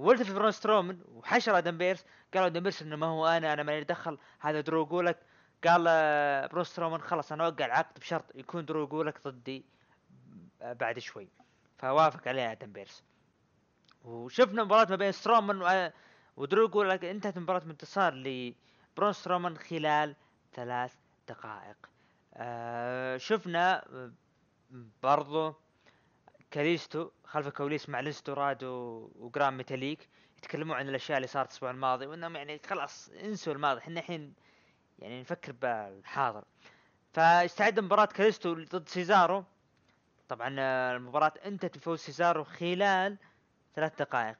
والتف 0.00 0.32
برون 0.32 0.50
سترومان 0.50 1.00
وحشر 1.14 1.58
آدم 1.58 1.78
بيرس 1.78 2.04
قالوا 2.34 2.46
آدم 2.46 2.60
بيرس 2.60 2.82
إنه 2.82 2.96
ما 2.96 3.06
هو 3.06 3.26
أنا 3.26 3.52
أنا 3.52 3.62
ماني 3.62 3.84
دخل 3.84 4.18
هذا 4.40 4.60
درو 4.60 4.82
جولاك 4.82 5.18
قال 5.66 5.84
آه، 5.88 6.46
برون 6.46 6.64
سترومان 6.64 7.00
خلاص 7.00 7.32
أنا 7.32 7.46
أوقع 7.46 7.66
العقد 7.66 7.98
بشرط 8.00 8.24
يكون 8.34 8.64
درو 8.64 8.84
جولاك 8.84 9.28
ضدي 9.28 9.64
آه، 10.62 10.72
بعد 10.72 10.98
شوي. 10.98 11.28
فوافق 11.78 12.28
عليه 12.28 12.52
آدم 12.52 12.72
بيرس 12.72 13.02
وشفنا 14.04 14.64
مباراة 14.64 14.86
ما 14.90 14.96
بين 14.96 15.12
سترومان 15.12 15.62
و... 15.62 15.92
ودرو 16.36 16.64
جولاك 16.64 17.04
انتهت 17.04 17.38
مباراة 17.38 17.58
بانتصار 17.58 18.14
لبرون 18.14 19.12
سترومان 19.12 19.56
خلال 19.58 20.16
ثلاث 20.54 20.94
دقائق. 21.28 21.76
آه 22.34 23.16
شفنا 23.16 23.84
آه، 23.94 24.10
برضو 25.02 25.54
كاليستو 26.50 27.10
خلف 27.24 27.46
الكواليس 27.46 27.88
مع 27.88 28.00
لينس 28.00 28.32
دورادو 28.32 28.64
و- 28.64 29.10
وجران 29.16 29.56
ميتاليك 29.56 30.08
يتكلمون 30.38 30.76
عن 30.76 30.88
الأشياء 30.88 31.16
اللي 31.16 31.26
صارت 31.28 31.48
الأسبوع 31.48 31.70
الماضي 31.70 32.06
وإنهم 32.06 32.36
يعني 32.36 32.60
خلاص 32.66 33.08
انسوا 33.08 33.52
الماضي 33.52 33.80
إحنا 33.80 34.00
الحين 34.00 34.34
يعني 34.98 35.20
نفكر 35.20 35.52
بالحاضر. 35.52 36.44
فاستعد 37.12 37.80
مباراة 37.80 38.04
كاليستو 38.04 38.54
ضد 38.54 38.88
سيزارو. 38.88 39.44
طبعا 40.28 40.48
المباراة 40.96 41.32
أنتهت 41.46 41.78
بفوز 41.78 41.98
سيزارو 41.98 42.44
خلال 42.44 43.18
ثلاث 43.74 43.98
دقائق. 43.98 44.36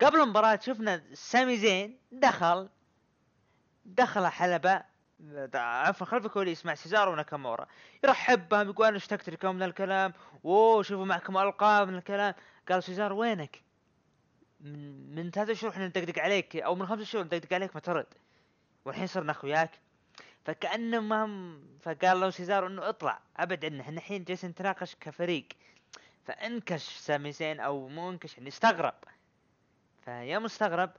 قبل 0.00 0.20
المباراة 0.20 0.58
شفنا 0.62 1.02
سامي 1.14 1.56
زين 1.56 1.98
دخل 2.12 2.68
دخل 3.84 4.26
حلبة 4.26 4.82
عفوا 5.54 6.06
خلف 6.06 6.26
الكواليس 6.26 6.66
مع 6.66 6.74
سيزارو 6.74 7.12
وناكامورا. 7.12 7.66
يرحب 8.04 8.48
بهم 8.48 8.68
يقول 8.68 8.86
أنا 8.86 8.96
اشتقت 8.96 9.30
لكم 9.30 9.54
من 9.54 9.62
الكلام. 9.62 10.12
أوه 10.44 10.82
شوفوا 10.82 11.04
معكم 11.04 11.38
ألقاب 11.38 11.88
من 11.88 11.94
الكلام. 11.94 12.34
قال 12.68 12.82
سيزارو 12.82 13.20
وينك؟ 13.20 13.62
من 14.60 15.14
من 15.14 15.30
ثلاثة 15.30 15.54
شهور 15.54 15.72
إحنا 15.72 15.86
ندقدق 15.86 16.22
عليك 16.22 16.56
أو 16.56 16.74
من 16.74 16.86
خمسة 16.86 17.04
شهور 17.04 17.24
ندقدق 17.24 17.52
عليك 17.52 17.74
ما 17.74 17.80
ترد. 17.80 18.06
والحين 18.84 19.06
صرنا 19.06 19.32
أخوياك. 19.32 19.70
فكأنه 20.44 21.00
ما 21.00 21.24
هم 21.24 21.62
فقال 21.82 22.20
له 22.20 22.30
سيزارو 22.30 22.66
إنه 22.66 22.88
اطلع. 22.88 23.20
ابعد 23.36 23.64
عنا 23.64 23.80
إحنا 23.80 23.96
الحين 23.96 24.24
جالسين 24.24 24.50
نتناقش 24.50 24.96
كفريق. 25.00 25.48
فانكش 26.24 26.82
سامي 26.82 27.32
زين 27.32 27.60
أو 27.60 27.88
مو 27.88 28.10
انكش 28.10 28.36
يعني 28.36 28.48
استغرب. 28.48 28.94
فيا 30.04 30.38
مستغرب 30.38 30.90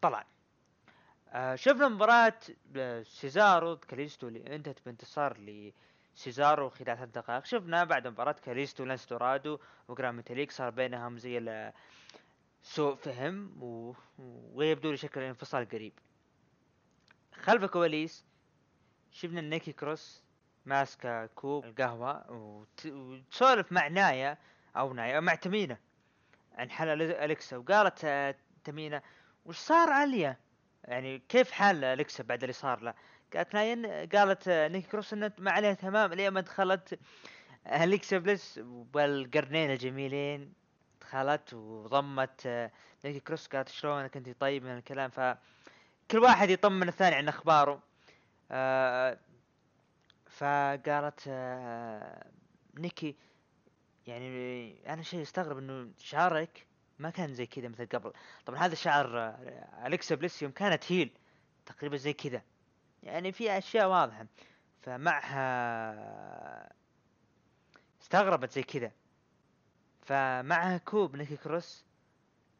طلع. 0.00 0.24
آه 1.32 1.54
شفنا 1.54 1.88
مباراة 1.88 2.32
آه، 2.76 3.02
سيزارو 3.02 3.76
كاليستو 3.76 4.28
اللي 4.28 4.56
انتهت 4.56 4.78
بانتصار 4.86 5.38
لسيزارو 6.16 6.68
خلال 6.70 6.96
ثلاث 6.96 7.08
دقائق. 7.08 7.44
شفنا 7.44 7.84
بعد 7.84 8.06
مباراة 8.06 8.32
كاليستو 8.32 8.84
لانس 8.84 9.06
دورادو 9.06 9.58
وجران 9.88 10.16
ميتاليك 10.16 10.50
صار 10.52 10.70
بينهم 10.70 11.18
زي 11.18 11.72
سوء 12.62 12.94
فهم 12.94 13.62
و... 13.62 13.94
ويبدو 14.54 14.94
شكل 14.94 15.20
انفصال 15.20 15.68
قريب. 15.68 15.92
خلف 17.34 17.64
الكواليس 17.64 18.24
شفنا 19.10 19.40
نيكي 19.40 19.72
كروس 19.72 20.22
ماسكة 20.66 21.26
كوب 21.26 21.64
القهوة 21.64 22.30
وت... 22.32 22.86
وتسولف 22.86 23.72
مع 23.72 23.88
نايا 23.88 24.38
أو 24.76 24.92
نايا 24.92 25.20
مع 25.20 25.34
تمينة. 25.34 25.78
عن 26.54 26.70
حال 26.70 26.88
ألي- 26.88 27.22
أليكسا 27.22 27.56
وقالت 27.56 28.04
آه، 28.04 28.34
تمينة 28.64 29.02
وش 29.44 29.56
صار 29.56 29.90
عليا؟ 29.90 30.36
يعني 30.88 31.22
كيف 31.28 31.50
حال 31.50 31.84
أليكسا 31.84 32.22
بعد 32.22 32.42
اللي 32.42 32.52
صار 32.52 32.80
له؟ 32.80 32.94
قالت 33.34 33.54
نايا 33.54 34.08
قالت 34.12 34.48
نيكي 34.48 34.88
كروس 34.88 35.12
انه 35.12 35.32
ما 35.38 35.50
عليها 35.50 35.74
تمام 35.74 36.12
لين 36.12 36.28
ما 36.28 36.40
دخلت 36.40 36.98
أليكسا 37.66 38.18
بليس 38.18 38.60
والقرنين 38.94 39.70
الجميلين 39.70 40.52
دخلت 41.00 41.54
وضمت 41.54 42.70
نيكي 43.04 43.20
كروس 43.20 43.46
قالت 43.48 43.68
شلونك 43.68 44.16
أنت 44.16 44.40
طيب 44.40 44.64
من 44.64 44.76
الكلام؟ 44.78 45.10
ف 45.10 45.20
كل 46.10 46.18
واحد 46.18 46.50
يطمن 46.50 46.88
الثاني 46.88 47.14
عن 47.16 47.28
أخباره. 47.28 47.82
آه 48.50 49.18
فقالت 50.26 51.20
آه 51.28 52.26
نيكي 52.78 53.16
يعني 54.06 54.92
أنا 54.92 55.02
شيء 55.02 55.22
أستغرب 55.22 55.58
إنه 55.58 55.90
شعرك 55.98 56.66
ما 56.98 57.10
كان 57.10 57.34
زي 57.34 57.46
كذا 57.46 57.68
مثل 57.68 57.86
قبل. 57.86 58.12
طبعا 58.46 58.58
هذا 58.58 58.74
شعر 58.74 59.18
آه، 59.18 59.86
أليكسا 59.86 60.14
بليس 60.14 60.36
يوم 60.36 60.52
كانت 60.52 60.92
heel 60.92 61.10
تقريبا 61.66 61.96
زي 61.96 62.12
كذا. 62.12 62.42
يعني 63.02 63.32
في 63.32 63.58
أشياء 63.58 63.88
واضحة. 63.88 64.26
فمعها 64.82 66.72
استغربت 68.02 68.52
زي 68.52 68.62
كذا. 68.62 68.92
فمعها 70.02 70.78
كوب 70.78 71.16
نيكي 71.16 71.36
كروس 71.36 71.84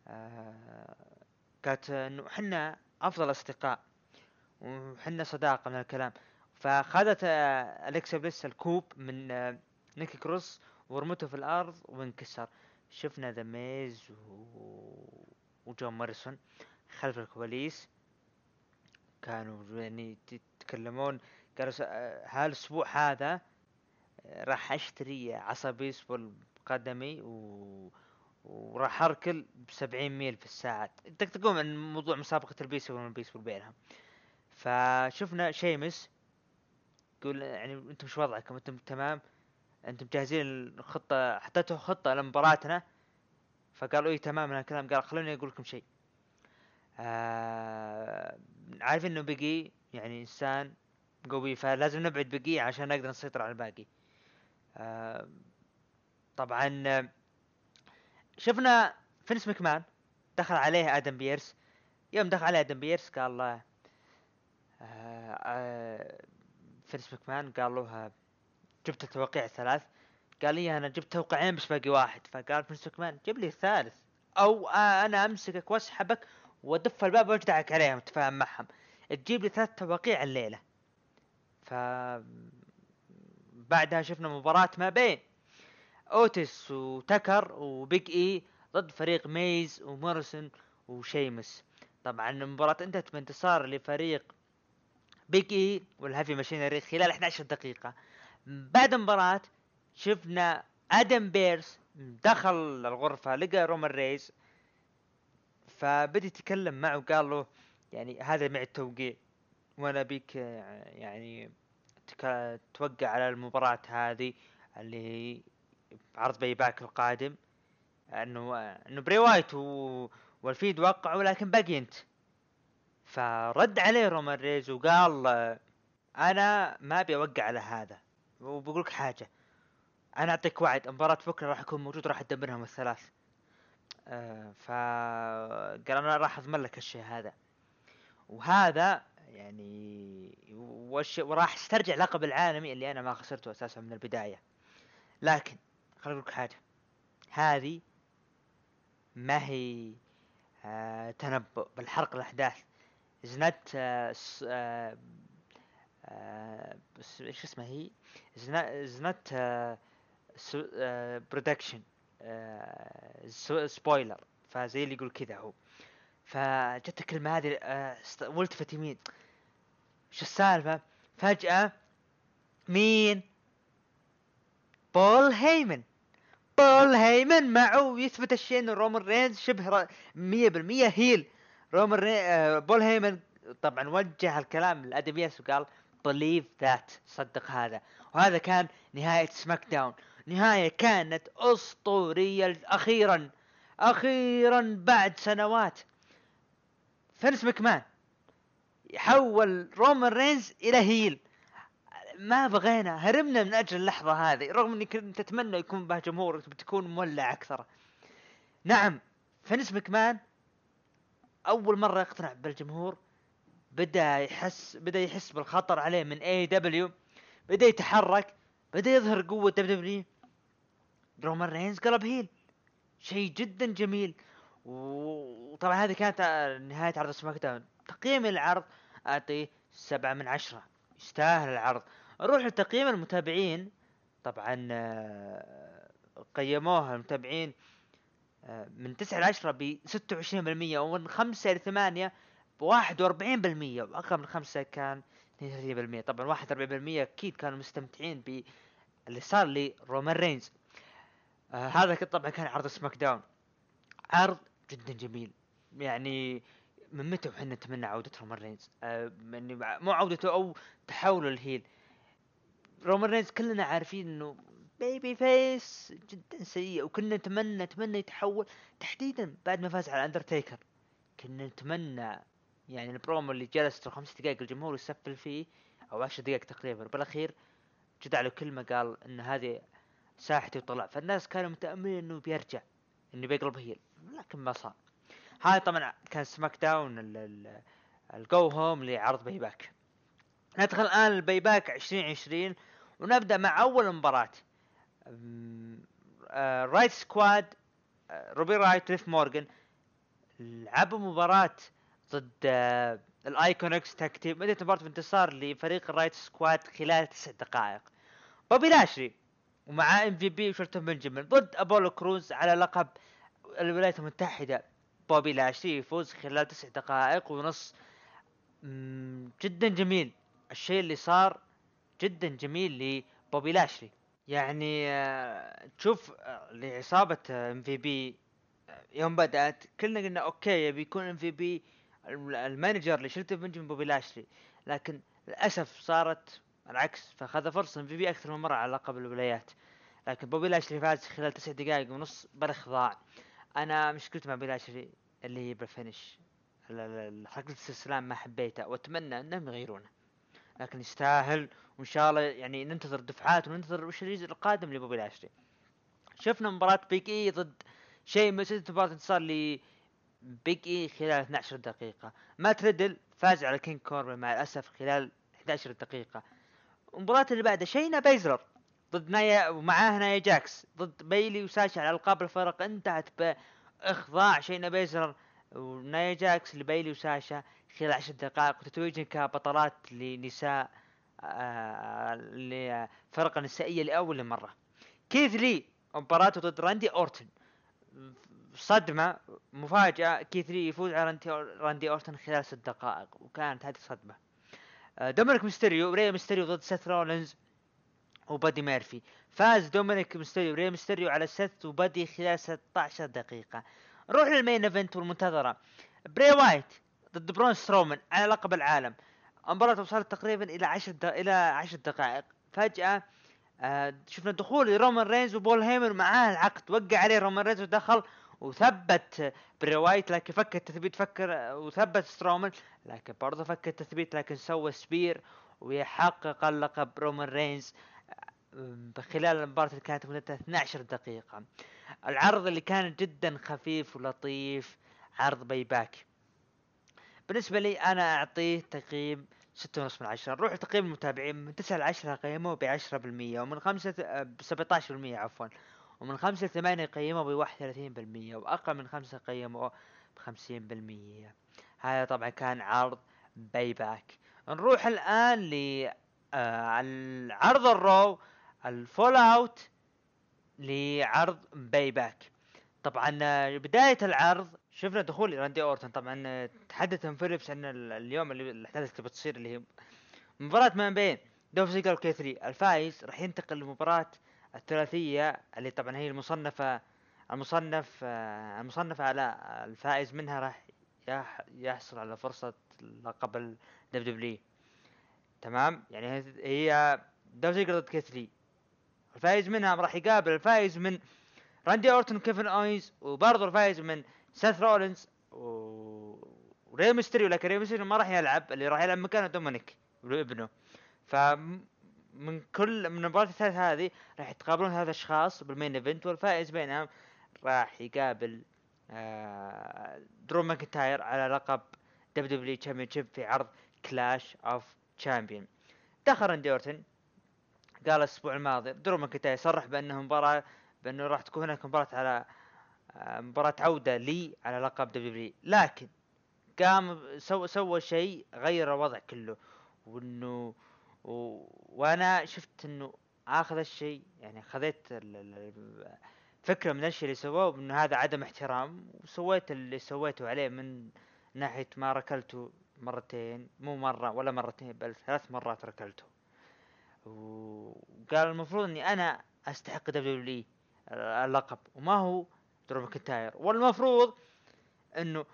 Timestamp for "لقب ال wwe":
483.04-484.38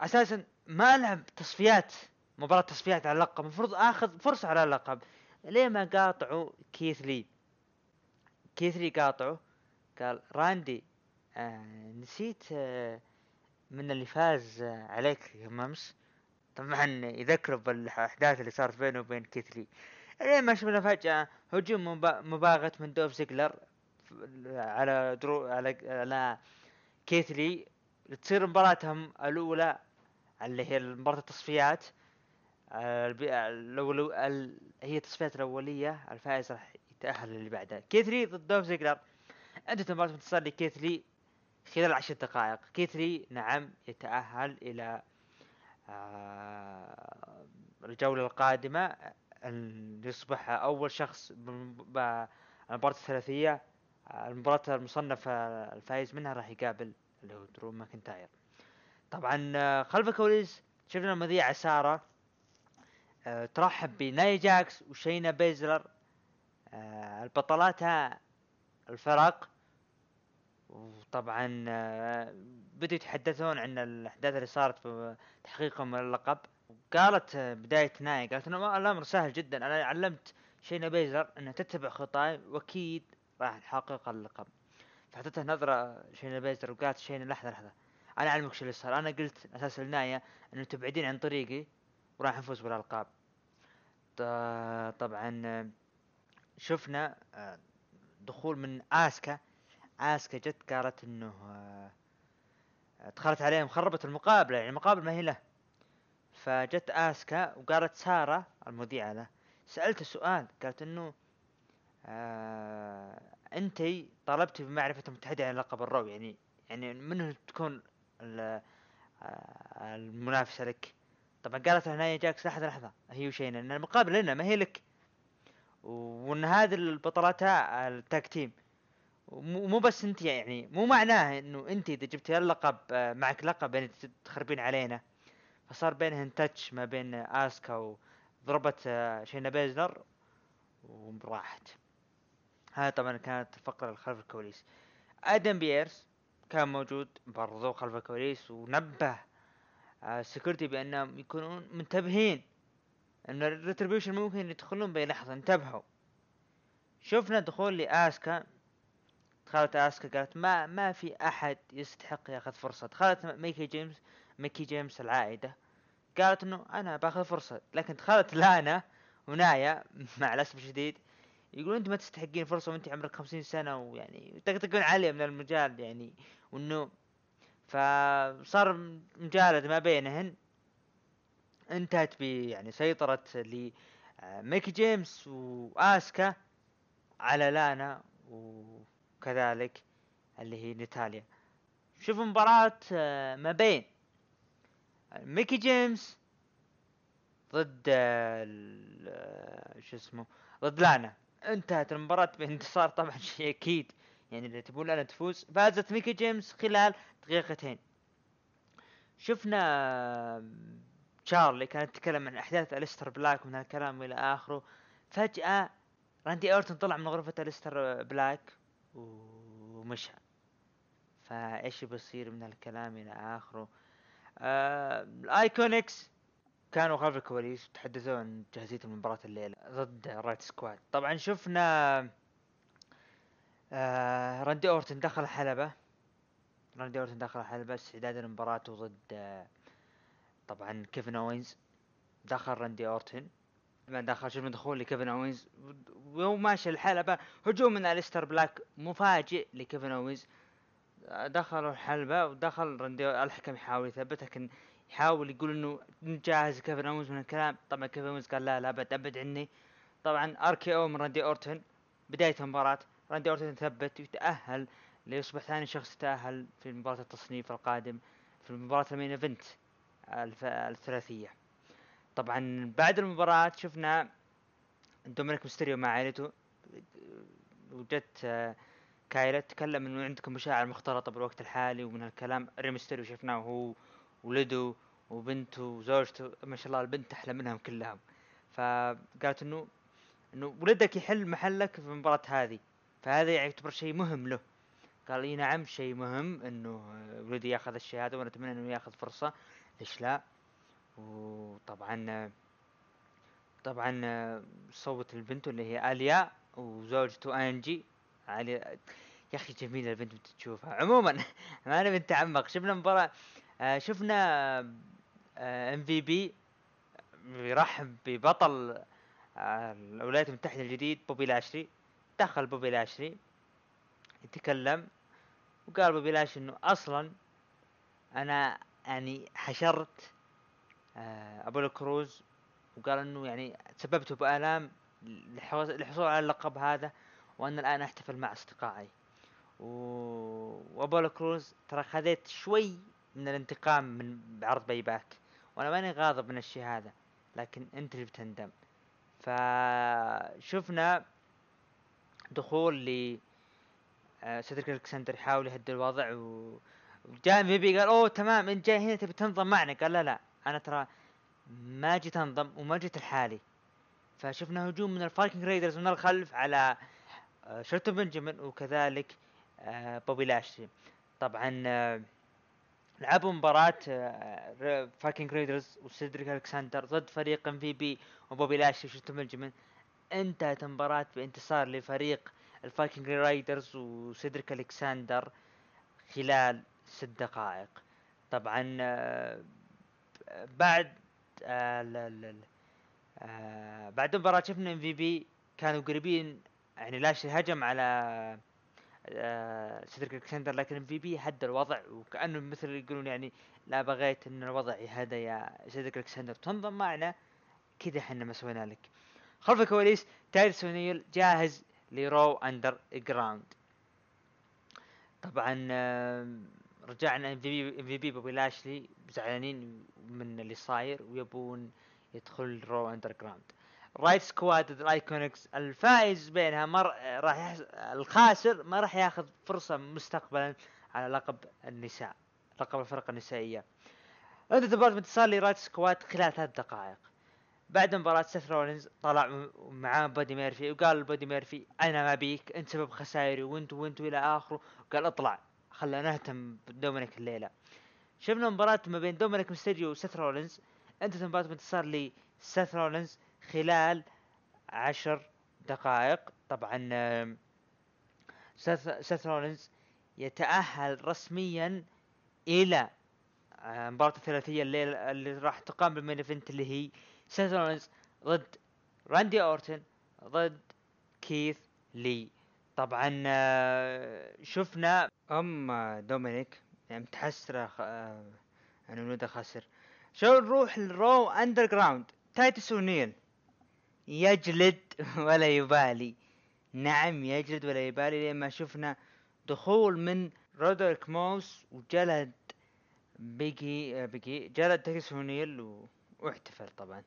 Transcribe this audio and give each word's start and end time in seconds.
أساسا 0.00 0.44
ما 0.66 0.94
العب 0.94 1.26
تصفيات 1.36 1.94
مباراة 2.38 2.60
تصفيات 2.60 3.06
على 3.06 3.16
اللقب 3.16 3.44
المفروض 3.44 3.74
آخذ 3.74 4.18
فرصة 4.18 4.48
على 4.48 4.64
اللقب 4.64 5.02
ليه 5.44 5.68
ما 5.68 5.84
قاطعوا 5.84 6.50
كيث 6.72 7.00
لي؟ 7.02 7.26
كيث 8.56 8.76
لي 8.76 8.88
قاطعه. 8.88 9.40
قال 10.00 10.22
راندي 10.32 10.84
آه 11.36 11.92
نسيت 12.00 12.44
آه 12.52 13.00
من 13.70 13.90
اللي 13.90 14.06
فاز 14.06 14.62
آه 14.62 14.86
عليك 14.86 15.36
امس 15.46 15.96
طبعا 16.56 16.84
يذكروا 17.04 17.58
بالأحداث 17.58 18.40
اللي 18.40 18.50
صارت 18.50 18.76
بينه 18.78 19.00
وبين 19.00 19.24
كيث 19.24 19.52
لي 19.52 19.66
لين 20.20 20.44
ما 20.44 20.54
شفنا 20.54 20.80
فجأة 20.80 21.28
هجوم 21.52 21.84
مبا- 22.00 22.20
مباغت 22.20 22.80
من 22.80 22.92
دوف 22.92 23.12
زيجلر 23.12 23.52
على 24.46 25.16
درو 25.22 25.46
على 25.46 25.76
على 25.84 26.38
كيثلي 27.06 27.66
تصير 28.22 28.46
مباراتهم 28.46 29.12
الأولى 29.24 29.78
اللي 30.42 30.70
هي 30.70 30.78
مباراة 30.78 31.18
التصفيات. 31.18 31.84
الأول 32.74 34.12
ال... 34.12 34.58
هي 34.82 34.96
التصفيات 34.96 35.36
الأولية 35.36 36.04
الفائز 36.10 36.52
راح 36.52 36.72
يتأهل 36.90 37.28
اللي 37.28 37.50
بعدها 37.50 37.80
كيثلي 37.80 38.24
ضد 38.26 38.46
دوف 38.46 38.64
زيجلر. 38.64 38.98
انتهت 39.68 39.92
مباراة 39.92 40.10
انتصار 40.10 40.42
لكيثلي 40.42 41.02
خلال 41.74 41.92
عشر 41.92 42.14
دقائق. 42.14 42.58
كيثلي 42.74 43.26
نعم 43.30 43.70
يتأهل 43.88 44.58
إلى 44.62 45.02
آه، 45.88 47.46
الجولة 47.84 48.22
القادمة. 48.26 48.96
أن 49.44 50.00
يصبح 50.04 50.50
أول 50.50 50.90
شخص 50.90 51.32
بم- 51.32 51.74
ب- 51.74 52.26
المباراة 52.70 52.94
الثلاثية. 52.94 53.62
المباراة 54.14 54.62
المصنف 54.76 55.28
آه، 55.28 55.74
الفايز 55.74 56.14
منها 56.14 56.32
راح 56.32 56.48
يقابل 56.50 56.92
اللي 57.22 57.34
هو 57.34 57.44
درو 57.44 57.70
ماكنتاير. 57.72 58.28
طبعا 59.10 59.52
آه، 59.56 59.82
خلف 59.82 60.08
الكواليس 60.08 60.62
شفنا 60.88 61.12
المذيعة 61.12 61.52
سارة 61.52 62.02
آه، 63.26 63.46
ترحب 63.46 63.98
بناي 63.98 64.38
جاكس 64.38 64.82
وشينا 64.82 65.30
بيزلر. 65.30 65.86
آه، 66.74 67.22
البطلات 67.22 67.82
الفرق. 68.90 69.48
وطبعا 70.68 71.64
آه، 71.68 72.32
بدوا 72.74 72.96
يتحدثون 72.96 73.58
عن 73.58 73.78
الأحداث 73.78 74.34
اللي 74.34 74.46
صارت 74.46 74.86
بتحقيقهم 75.42 75.94
اللقب. 75.94 76.38
قالت 76.92 77.36
بداية 77.36 77.92
ناي 78.00 78.26
قالت 78.26 78.48
إنه 78.48 78.76
الأمر 78.76 79.02
سهل 79.02 79.32
جدا. 79.32 79.56
أنا 79.56 79.84
علمت 79.84 80.34
شينا 80.62 80.88
بيزر 80.88 81.28
انها 81.38 81.52
تتبع 81.52 81.88
خطاي 81.88 82.40
وأكيد 82.48 83.02
راح 83.40 83.56
نحقق 83.56 84.08
اللقب. 84.08 84.46
فاعطتها 85.12 85.44
نظرة 85.44 86.04
شينا 86.12 86.38
بيزر 86.38 86.70
وقالت 86.70 86.98
شينا 86.98 87.24
لحظة 87.24 87.50
لحظة 87.50 87.72
أنا 88.18 88.30
أعلمك 88.30 88.54
شو 88.54 88.62
اللي 88.62 88.72
صار. 88.72 88.98
أنا 88.98 89.10
قلت 89.10 89.48
أساس 89.54 89.80
الناية 89.80 90.22
إنه 90.54 90.64
تبعدين 90.64 91.04
عن 91.04 91.18
طريقي. 91.18 91.66
وراح 92.22 92.38
نفوز 92.38 92.60
بالألقاب. 92.60 93.06
طبعا 94.98 95.72
شفنا 96.58 97.16
آه، 97.34 97.58
دخول 98.20 98.58
من 98.58 98.82
آسكا. 98.92 99.38
آسكا 100.00 100.38
جت 100.38 100.72
قالت 100.72 101.04
إنه 101.04 101.34
آه، 101.44 101.90
دخلت 103.16 103.42
عليهم 103.42 103.68
خربت 103.68 104.04
المقابلة 104.04 104.56
يعني 104.58 104.70
المقابلة 104.70 105.04
ما 105.04 105.12
هي 105.12 105.22
له. 105.22 105.36
فجت 106.32 106.90
آسكا 106.90 107.54
وقالت 107.54 107.94
سارة 107.96 108.46
المذيعة 108.66 109.12
له 109.12 109.26
سالته 109.66 110.04
سؤال 110.04 110.46
قالت 110.62 110.82
إنه 110.82 111.14
آه 112.06 113.20
أنتي 113.52 114.08
طلبتي 114.26 114.64
بمعرفة 114.64 115.02
المتحده 115.08 115.48
عن 115.48 115.54
لقب 115.56 115.82
الرو 115.82 116.06
يعني 116.06 116.36
يعني 116.70 116.94
منو 116.94 117.32
تكون 117.46 117.82
آه، 118.20 118.62
المنافسة 119.80 120.64
لك؟ 120.64 120.94
طبعا 121.42 121.58
قالت 121.58 121.88
هنا 121.88 122.16
جاكس 122.16 122.46
لحظة 122.46 122.66
لحظة. 122.66 122.92
هي 123.10 123.28
وشينا 123.28 123.60
ان 123.60 123.72
المقابله 123.72 124.20
لنا 124.20 124.34
ما 124.34 124.44
هي 124.44 124.56
لك. 124.56 124.82
وإن 125.82 126.44
هذه 126.44 126.74
البطلات 126.74 127.42
ال 127.42 127.63
tag 127.63 128.26
team 128.26 128.52
مو 129.32 129.78
بس 129.78 130.04
أنت 130.04 130.22
يعني 130.22 130.68
مو 130.72 130.86
معناه 130.86 131.38
إنه 131.38 131.68
أنت 131.68 131.90
إذا 131.90 132.06
جبتي 132.06 132.38
اللقب 132.38 132.76
آه، 132.90 133.12
معك 133.12 133.44
لقب 133.44 133.74
يعني 133.74 133.90
تخربين 134.24 134.60
علينا. 134.60 135.00
فصار 135.70 135.94
بينهن 135.94 136.34
touch 136.34 136.74
ما 136.74 136.84
بين 136.84 137.14
آسكا 137.14 137.96
وضربت 138.46 138.82
آه، 138.86 139.24
شينا 139.24 139.48
بيزلر 139.48 140.02
وراحت. 141.24 141.68
هذا 142.72 142.90
طبعا 142.90 143.16
كانت 143.16 143.56
الفقرة 143.56 143.94
خلف 143.94 144.20
الكواليس. 144.20 144.64
آدم 145.24 145.58
بيرس 145.58 146.06
كان 146.50 146.68
موجود 146.68 147.08
برضو 147.26 147.72
خلف 147.72 147.94
الكواليس 147.94 148.50
ونبه 148.50 149.16
ال 150.02 150.09
security 150.09 150.66
بأنهم 150.66 151.18
يكونون 151.18 151.68
منتبهين. 151.72 152.42
إن 153.28 153.42
الريتربيوشن 153.42 154.14
ممكن 154.14 154.50
يدخلون 154.50 154.92
بأي 154.92 155.06
لحظة 155.06 155.32
انتبهوا. 155.32 155.82
شفنا 157.00 157.40
دخول 157.40 157.78
لآسكا. 157.78 158.44
دخلت 159.46 159.76
آسكا 159.76 160.18
قالت 160.18 160.36
ما 160.36 160.66
ما 160.66 160.92
في 160.92 161.16
أحد 161.16 161.58
يستحق 161.72 162.30
يأخذ 162.30 162.52
فرصة. 162.52 162.86
دخلت 162.86 163.24
ميكي 163.24 163.66
جيمس 163.66 163.96
ميكي 164.38 164.64
جيمس 164.64 165.00
العائدة. 165.00 165.56
قالت 166.18 166.42
إنه 166.42 166.66
أنا 166.72 166.96
بأخذ 166.96 167.24
فرصة 167.24 167.60
لكن 167.74 167.94
دخلت 167.94 168.34
لانا 168.34 168.82
ونايا 169.26 169.84
مع 170.20 170.34
الأسف 170.34 170.54
الشديد. 170.54 170.98
يقولون 171.52 171.76
انت 171.76 171.88
ما 171.88 171.96
تستحقين 171.96 172.44
فرصة 172.44 172.72
وانت 172.72 172.88
عمرك 172.88 173.16
خمسين 173.16 173.42
سنة 173.42 173.76
ويعني 173.76 174.36
يطقطقون 174.36 174.82
عليه 174.82 175.12
من 175.12 175.22
المجال 175.22 175.80
يعني 175.80 176.12
وإنه 176.52 176.90
فصار 177.72 178.72
مجالد 179.16 179.66
ما 179.66 179.78
بينهن 179.78 180.34
انتهت 181.70 182.14
ب 182.20 182.22
يعني 182.22 182.72
سيطرة 182.72 183.24
لميكي 183.34 184.70
جيمس 184.70 185.26
وآسكا 185.26 186.34
على 187.20 187.50
لانا 187.50 188.02
وكذلك 188.30 189.82
اللي 190.38 190.64
هي 190.64 190.74
نيتاليا. 190.74 191.24
شوف 192.00 192.18
مباراة 192.18 192.78
آه، 192.92 193.36
ما 193.36 193.52
بين 193.52 193.84
ميكي 195.20 195.56
جيمس 195.56 196.18
ضد 197.52 197.82
آه، 197.88 198.46
آه، 199.08 199.80
شو 199.80 199.96
اسمه 199.96 200.26
ضد 200.64 200.80
لانا. 200.80 201.12
انتهت 201.44 201.92
المباراة 201.92 202.32
بانتصار 202.38 202.88
طبعا 202.88 203.18
شيء 203.36 203.48
أكيد. 203.50 203.92
يعني 204.32 204.62
تبون 204.62 204.86
لانا 204.86 205.02
تفوز 205.02 205.46
فازت 205.54 205.92
ميكي 205.92 206.12
جيمس 206.12 206.52
خلال 206.52 206.94
دقيقتين. 207.22 207.78
شفنا 209.18 210.50
تشارلي 211.24 211.66
كانت 211.66 211.90
تتكلم 211.90 212.28
عن 212.28 212.36
أحداث 212.36 212.72
اليستر 212.72 213.10
بلاك 213.10 213.44
ومن 213.44 213.54
هالكلام 213.54 214.02
إلى 214.02 214.14
آخره. 214.14 214.62
فجأة 215.10 215.70
راندي 216.26 216.54
أورتون 216.54 216.76
طلع 216.76 216.96
من 216.96 217.08
غرفة 217.08 217.34
اليستر 217.38 218.02
بلاك 218.02 218.52
ومشى. 218.94 220.12
فإيش 221.22 221.84
بيصير 221.84 222.30
من 222.30 222.42
هالكلام 222.42 222.96
إلى 222.96 223.12
آخره؟ 223.12 223.68
الايكونكس 224.40 226.10
كانوا 226.72 226.96
خلف 226.96 227.16
الكواليس 227.16 227.68
وتحدثوا 227.68 228.18
عن 228.18 228.44
جاهزية 228.54 228.80
المباراة 228.84 229.18
الليلة 229.24 229.56
ضد 229.70 230.08
رايوت 230.08 230.42
سكواد. 230.42 230.78
طبعا 230.92 231.16
شفنا 231.16 232.10
آه 233.74 234.42
راندي 234.42 234.68
اورتون 234.68 235.00
دخل 235.00 235.22
الحلبة 235.22 235.72
راندي 236.78 236.98
اورتون 236.98 237.18
دخل 237.18 237.40
الحلبة 237.40 237.74
استعدادا 237.74 238.20
لمباراته 238.20 238.74
ضد 238.74 239.12
آه 239.12 239.46
طبعا 240.48 240.86
كيفن 240.92 241.16
أوينز. 241.16 241.56
دخل 242.24 242.52
راندي 242.52 242.88
اورتون 242.88 243.28
ما 243.88 244.00
دخل 244.00 244.30
شفنا 244.30 244.50
دخول 244.50 244.80
لكيفن 244.80 245.08
أوينز. 245.08 245.48
وهو 246.06 246.36
ماشي 246.36 246.70
الحلبة 246.70 247.18
هجوم 247.46 247.72
من 247.72 247.86
أليستر 247.86 248.24
بلاك 248.24 248.60
مفاجئ 248.78 249.46
لكيفن 249.54 249.90
أوينز. 249.92 250.26
دخلوا 251.26 251.70
الحلبة 251.70 252.26
ودخل 252.26 252.76
راندي 252.80 253.22
الحكم 253.22 253.54
يحاول 253.54 253.88
يثبت 253.88 254.24
لكن 254.24 254.48
يحاول 254.90 255.30
يقول 255.30 255.50
إنه 255.50 255.80
جاهز 256.02 256.60
كيفن 256.60 256.86
أوينز 256.86 257.10
من 257.10 257.18
الكلام. 257.18 257.56
طبعا 257.70 257.86
كيفن 257.86 258.06
أوينز 258.06 258.26
قال 258.26 258.44
لا 258.44 258.60
لا 258.60 258.68
أبد 258.68 258.92
أبد 258.92 259.18
عني. 259.18 259.48
طبعا 260.04 260.36
RKO 260.48 260.88
من 260.88 260.96
راندي 260.96 261.24
اورتون 261.24 261.62
بداية 262.10 262.36
المباراة. 262.40 262.78
راندي 263.12 263.30
اورتون 263.30 263.48
يثبت 263.48 264.00
ويتأهل 264.00 264.68
ليصبح 265.06 265.42
ثاني 265.42 265.66
شخص 265.66 265.94
يتأهل 265.94 266.46
في 266.62 266.72
مباراة 266.72 267.00
التصنيف 267.00 267.52
القادم 267.52 267.98
في 268.46 268.52
مباراة 268.52 268.86
ال 268.92 268.96
main 268.96 269.10
event 269.10 269.42
الثلاثية. 270.42 271.28
طبعا 272.16 272.72
بعد 272.78 272.98
المباراة 272.98 273.52
شفنا 273.56 274.08
دومينيك 275.06 275.44
ميستيريو 275.44 275.76
مع 275.76 275.88
عائلته. 275.88 276.32
وجت 277.72 278.20
آه، 278.24 278.56
كايلا 279.10 279.40
تكلم 279.40 279.86
إنه 279.86 280.04
عندكم 280.04 280.32
مشاعر 280.32 280.66
مختلطة 280.66 281.12
بالوقت 281.12 281.40
الحالي 281.40 281.84
ومن 281.84 282.02
هالكلام 282.02 282.48
ريمستيريو 282.58 283.04
شفناه 283.04 283.36
هو 283.36 283.74
ولده 284.24 284.74
وبنته 285.10 285.62
وزوجته 285.62 286.30
ما 286.44 286.56
شاء 286.56 286.66
الله 286.66 286.80
البنت 286.80 287.12
أحلى 287.12 287.32
منهم 287.32 287.58
كلهم. 287.58 287.98
فقالت 288.52 289.42
إنه 289.42 289.66
إنه 290.34 290.56
ولدك 290.60 290.96
يحل 290.96 291.26
محلك 291.28 291.72
في 291.74 291.78
المباراة 291.78 292.22
هذه. 292.26 292.58
فهذا 293.02 293.34
يعتبر 293.34 293.70
شيء 293.70 293.92
مهم 293.92 294.28
له. 294.28 294.40
قال 295.08 295.22
اي 295.22 295.36
نعم 295.36 295.64
شيء 295.64 295.94
مهم 295.94 296.42
إنه 296.42 296.68
آه، 296.70 297.20
ولدي 297.22 297.48
يأخذ 297.48 297.78
هذا 297.94 298.16
وأنا 298.16 298.28
أتمنى 298.28 298.52
إنه 298.52 298.72
يأخذ 298.72 298.92
فرصة. 298.92 299.32
ليش 299.80 300.00
لا؟ 300.00 300.22
وطبعا 300.98 302.06
آه، 302.10 302.30
طبعا 303.64 304.00
آه، 304.04 304.42
صوت 304.72 305.14
البنت 305.14 305.48
اللي 305.48 305.64
هي 305.64 305.92
آليا 305.92 306.30
وزوجته 306.56 307.48
آنجي. 307.48 307.84
علي 308.28 308.52
يا 308.52 308.78
أخي 309.34 309.52
جميلة 309.52 309.90
البنت 309.90 310.12
انت 310.12 310.26
تشوفها. 310.26 310.74
عموما 310.74 311.24
ما 311.66 311.82
نبي 311.82 311.98
نتعمق. 311.98 312.48
شفنا 312.48 312.74
مباراة 312.74 313.10
آه، 313.60 313.78
شفنا 313.78 314.60
ام 315.38 315.84
في 315.84 316.00
بي 316.00 316.34
يرحب 317.26 317.96
ببطل 318.06 318.82
آه، 319.36 319.72
الولايات 319.72 320.28
المتحدة 320.28 320.62
الجديد 320.62 320.98
بوبي 321.08 321.26
لاشلي. 321.26 321.68
دخل 322.20 322.46
بوبي 322.46 322.70
لاشلي 322.70 323.16
يتكلم 324.24 324.88
وقال 325.68 325.92
بوبي 325.92 326.10
لاشلي 326.10 326.42
إنه 326.44 326.56
أصلا 326.64 327.12
أنا 328.16 328.58
يعني 328.86 329.28
حشرت 329.34 330.12
آه، 330.96 331.48
أبولو 331.48 331.68
كروز 331.68 332.22
وقال 332.76 332.98
إنه 332.98 333.26
يعني 333.26 333.56
تسببت 333.78 334.12
لحوز- 335.02 335.70
للحصول 335.70 336.04
على 336.04 336.18
اللقب 336.18 336.58
هذا 336.58 336.92
وأنا 337.38 337.60
الآن 337.60 337.82
أحتفل 337.82 338.16
مع 338.16 338.32
أصدقائي. 338.32 338.88
و... 339.60 339.66
وأبولو 340.74 341.10
كروز 341.10 341.54
ترى 341.68 341.82
خذيت 341.82 342.26
شوي 342.26 342.78
من 343.16 343.28
الانتقام 343.28 343.84
من 343.84 344.20
بعرض 344.40 344.66
Payback 344.66 345.04
وأنا 345.56 345.70
ماني 345.70 345.90
غاضب 345.90 346.28
من 346.28 346.38
الشيء 346.38 346.64
هذا 346.64 346.92
لكن 347.36 347.66
أنت 347.74 347.94
اللي 347.94 348.06
بتندم 348.06 348.50
فشفنا 349.20 351.04
دخول 352.32 352.86
ل 352.86 353.18
سيدريك 354.40 354.70
الكسندر 354.70 355.14
يحاول 355.14 355.46
يهدي 355.46 355.72
الوضع. 355.72 356.10
وجاء 357.04 357.29
ام 357.29 357.42
في 357.42 357.58
بي 357.58 357.78
قال 357.78 357.88
أوه 357.88 358.08
تمام 358.08 358.48
انت 358.48 358.66
جاي 358.66 358.78
هنا 358.78 358.94
تبي 358.94 359.12
تنضم 359.12 359.46
معنا؟ 359.46 359.72
قال 359.72 359.92
لا 359.92 360.02
لا 360.02 360.18
أنا 360.46 360.58
ترى 360.58 360.86
ما 361.66 361.98
جيت 361.98 362.16
أنضم 362.16 362.50
وما 362.56 362.76
جيت 362.76 362.98
لحالي. 362.98 363.38
فشفنا 364.18 364.68
هجوم 364.68 364.90
من 364.90 365.02
الفايكنج 365.02 365.44
ريدرز 365.44 365.78
من 365.78 365.86
الخلف 365.86 366.34
على 366.34 366.76
آه، 367.46 367.62
شيلتون 367.62 367.92
بنجامين 367.92 368.40
وكذلك 368.40 369.16
آه، 369.60 370.02
بوبي 370.08 370.24
لاشلي. 370.24 370.68
طبعا 371.20 371.62
آه، 371.66 372.00
لعبوا 373.00 373.32
مباراة 373.32 373.78
فايكنج 375.00 375.32
ريدرز 375.32 375.78
وسيدريك 375.82 376.28
الكسندر 376.28 376.84
ضد 376.84 377.10
فريق 377.10 377.48
ام 377.48 377.58
في 377.58 377.72
بي 377.72 377.98
وبوبي 378.30 378.56
لاشلي 378.56 378.90
وشيلتون 378.90 379.14
بنجامين. 379.14 379.52
انتهت 380.12 380.62
المباراة 380.62 381.06
بانتصار 381.16 381.68
لفريق 381.68 382.32
الفايكنج 382.64 383.08
رايدرز 383.10 383.76
وسيدريك 383.76 384.52
الكسندر 384.52 385.28
خلال 386.14 386.62
ست 386.86 387.04
دقائق. 387.04 387.68
طبعا 388.30 388.76
آه، 388.80 389.44
بعد 390.58 390.92
آه، 391.44 392.34
آه، 393.18 393.90
بعد 393.90 394.14
المباراة 394.14 394.42
شفنا 394.46 394.72
إم 394.72 394.78
في 394.80 394.92
بي 394.92 395.26
كانوا 395.58 395.80
قريبين 395.80 396.40
يعني 396.76 396.98
لاشلي 396.98 397.28
هجم 397.30 397.64
على 397.64 398.38
سيدريك 399.86 400.14
الكسندر 400.14 400.54
لكن 400.54 400.76
إم 400.76 400.86
في 400.86 400.98
بي 400.98 401.18
هدى 401.18 401.46
الوضع 401.46 401.80
وكانه 401.90 402.40
مثل 402.40 402.70
يقولون 402.70 403.06
يعني 403.06 403.32
لا 403.66 403.82
بغيت 403.82 404.26
إن 404.26 404.42
الوضع 404.42 404.76
يهدى 404.76 405.16
يا 405.16 405.50
سيدريك 405.68 405.98
الكسندر 405.98 406.34
تنضم 406.34 406.72
معنا 406.72 407.14
كذا 407.78 407.98
إحنا 407.98 408.24
ما 408.24 408.32
سوينا 408.32 408.66
لك. 408.66 408.78
خلف 409.42 409.60
الكواليس 409.60 410.06
تايتس 410.32 410.64
أونيل 410.64 411.04
جاهز 411.14 411.64
ل 411.92 412.32
Raw 412.32 412.78
Underground. 412.92 413.54
طبعا 415.22 415.54
رجعنا 416.88 417.32
إم 417.32 417.40
في 417.40 417.98
بي 417.98 418.10
بوبي 418.10 418.32
لاشلي 418.32 418.88
زعلانين 419.10 419.86
من 420.08 420.40
اللي 420.40 420.54
صاير 420.54 421.02
ويبون 421.02 421.72
يدخل 422.14 422.60
Raw 422.68 422.90
Underground. 422.90 423.42
رايوت 423.96 424.22
سكواد 424.22 424.70
الايكونكس 424.70 425.48
الفائز 425.54 426.28
بينها 426.28 426.66
مر... 426.66 426.86
راح 427.20 427.36
يحس... 427.36 427.60
الخاسر 427.70 428.62
ما 428.62 428.80
راح 428.80 428.96
ياخذ 428.96 429.26
فرصة 429.46 429.76
مستقبلا 429.76 430.54
على 430.94 431.12
لقب 431.12 431.36
النساء 431.64 432.16
لقب 432.60 432.80
الفرق 432.80 433.10
النسائية. 433.10 433.64
انتهت 434.52 434.74
مباراة 434.74 434.92
انتصار 434.98 435.28
لرايوت 435.28 435.56
سكواد 435.56 436.02
خلال 436.02 436.32
ثلاث 436.32 436.50
دقائق. 436.50 437.11
بعد 437.72 437.94
مباراة 437.94 438.22
سيث 438.22 438.50
رولينز 438.50 438.88
طلع 439.02 439.48
معاه 439.70 440.06
بادي 440.06 440.34
ميرفي 440.34 440.70
وقال 440.70 441.04
بادي 441.04 441.26
ميرفي 441.26 441.66
أنا 441.82 442.04
ما 442.04 442.14
بيك 442.14 442.52
أنت 442.56 442.68
سبب 442.68 442.90
خسائري 442.90 443.42
وأنت 443.42 443.72
وأنت 443.72 444.00
إلى 444.00 444.18
آخره. 444.18 444.60
قال 444.92 445.06
اطلع 445.06 445.38
خلنا 445.70 446.02
نهتم 446.02 446.56
بدومينيك 446.68 447.18
الليلة. 447.18 447.50
شفنا 448.20 448.50
مباراة 448.50 448.80
ما 448.86 448.98
بين 448.98 449.16
دومينيك 449.16 449.50
ميستيريو 449.50 449.90
وسيث 449.90 450.16
رولينز. 450.16 450.60
انتهت 451.02 451.22
مباراة 451.22 451.46
بانتصار 451.46 451.86
لسيث 451.86 452.74
رولينز 452.74 453.18
خلال 453.50 454.04
عشر 454.68 455.26
دقائق. 455.68 456.20
طبعا 456.48 457.36
سيث 459.00 459.26
رولينز 459.26 459.70
يتأهل 460.18 461.08
رسميا 461.08 461.84
إلى 462.48 462.90
آه، 463.64 463.90
مباراة 463.90 464.14
الثلاثية 464.16 464.62
الليلة 464.62 465.10
اللي 465.10 465.38
راح 465.38 465.58
تقام 465.58 465.94
بال 465.94 466.03
main 466.03 466.20
اللي 466.50 466.66
هي 466.66 466.90
سيث 467.32 467.52
رولينز 467.52 467.88
ضد 468.24 468.46
راندي 469.10 469.42
أورتن 469.42 469.82
ضد 470.24 470.60
كيث 471.22 471.58
لي. 471.94 472.28
طبعا 472.76 473.22
آه، 473.26 474.36
شفنا 474.42 475.08
ام 475.30 475.72
دومينيك 476.00 476.60
يعني 476.90 477.02
متحسرة 477.02 477.66
خ- 477.66 477.80
آه، 477.80 478.24
ان 478.90 478.98
ولده 479.10 479.26
خسر 479.26 479.64
شو 480.12 480.26
نروح 480.40 480.78
للرو 480.78 481.30
اندر 481.30 481.66
جراوند 481.66 482.04
تايتس 482.34 482.72
ونيل. 482.72 483.12
يجلد 484.08 484.78
ولا 485.26 485.46
يبالي. 485.48 486.14
نعم 486.72 487.24
يجلد 487.24 487.64
ولا 487.64 487.86
يبالي 487.88 488.30
لما 488.30 488.48
شفنا 488.48 488.96
دخول 489.46 489.98
من 489.98 490.30
رودريك 490.58 491.08
موس 491.08 491.64
وجلد 491.72 492.32
بيجي 493.18 494.02
آه، 494.02 494.06
بيجي 494.06 494.48
جلد 494.48 494.78
تايتس 494.82 495.12
ونيل 495.12 495.60
و... 495.60 495.88
واحتفل 496.18 496.68
طبعا. 496.76 497.02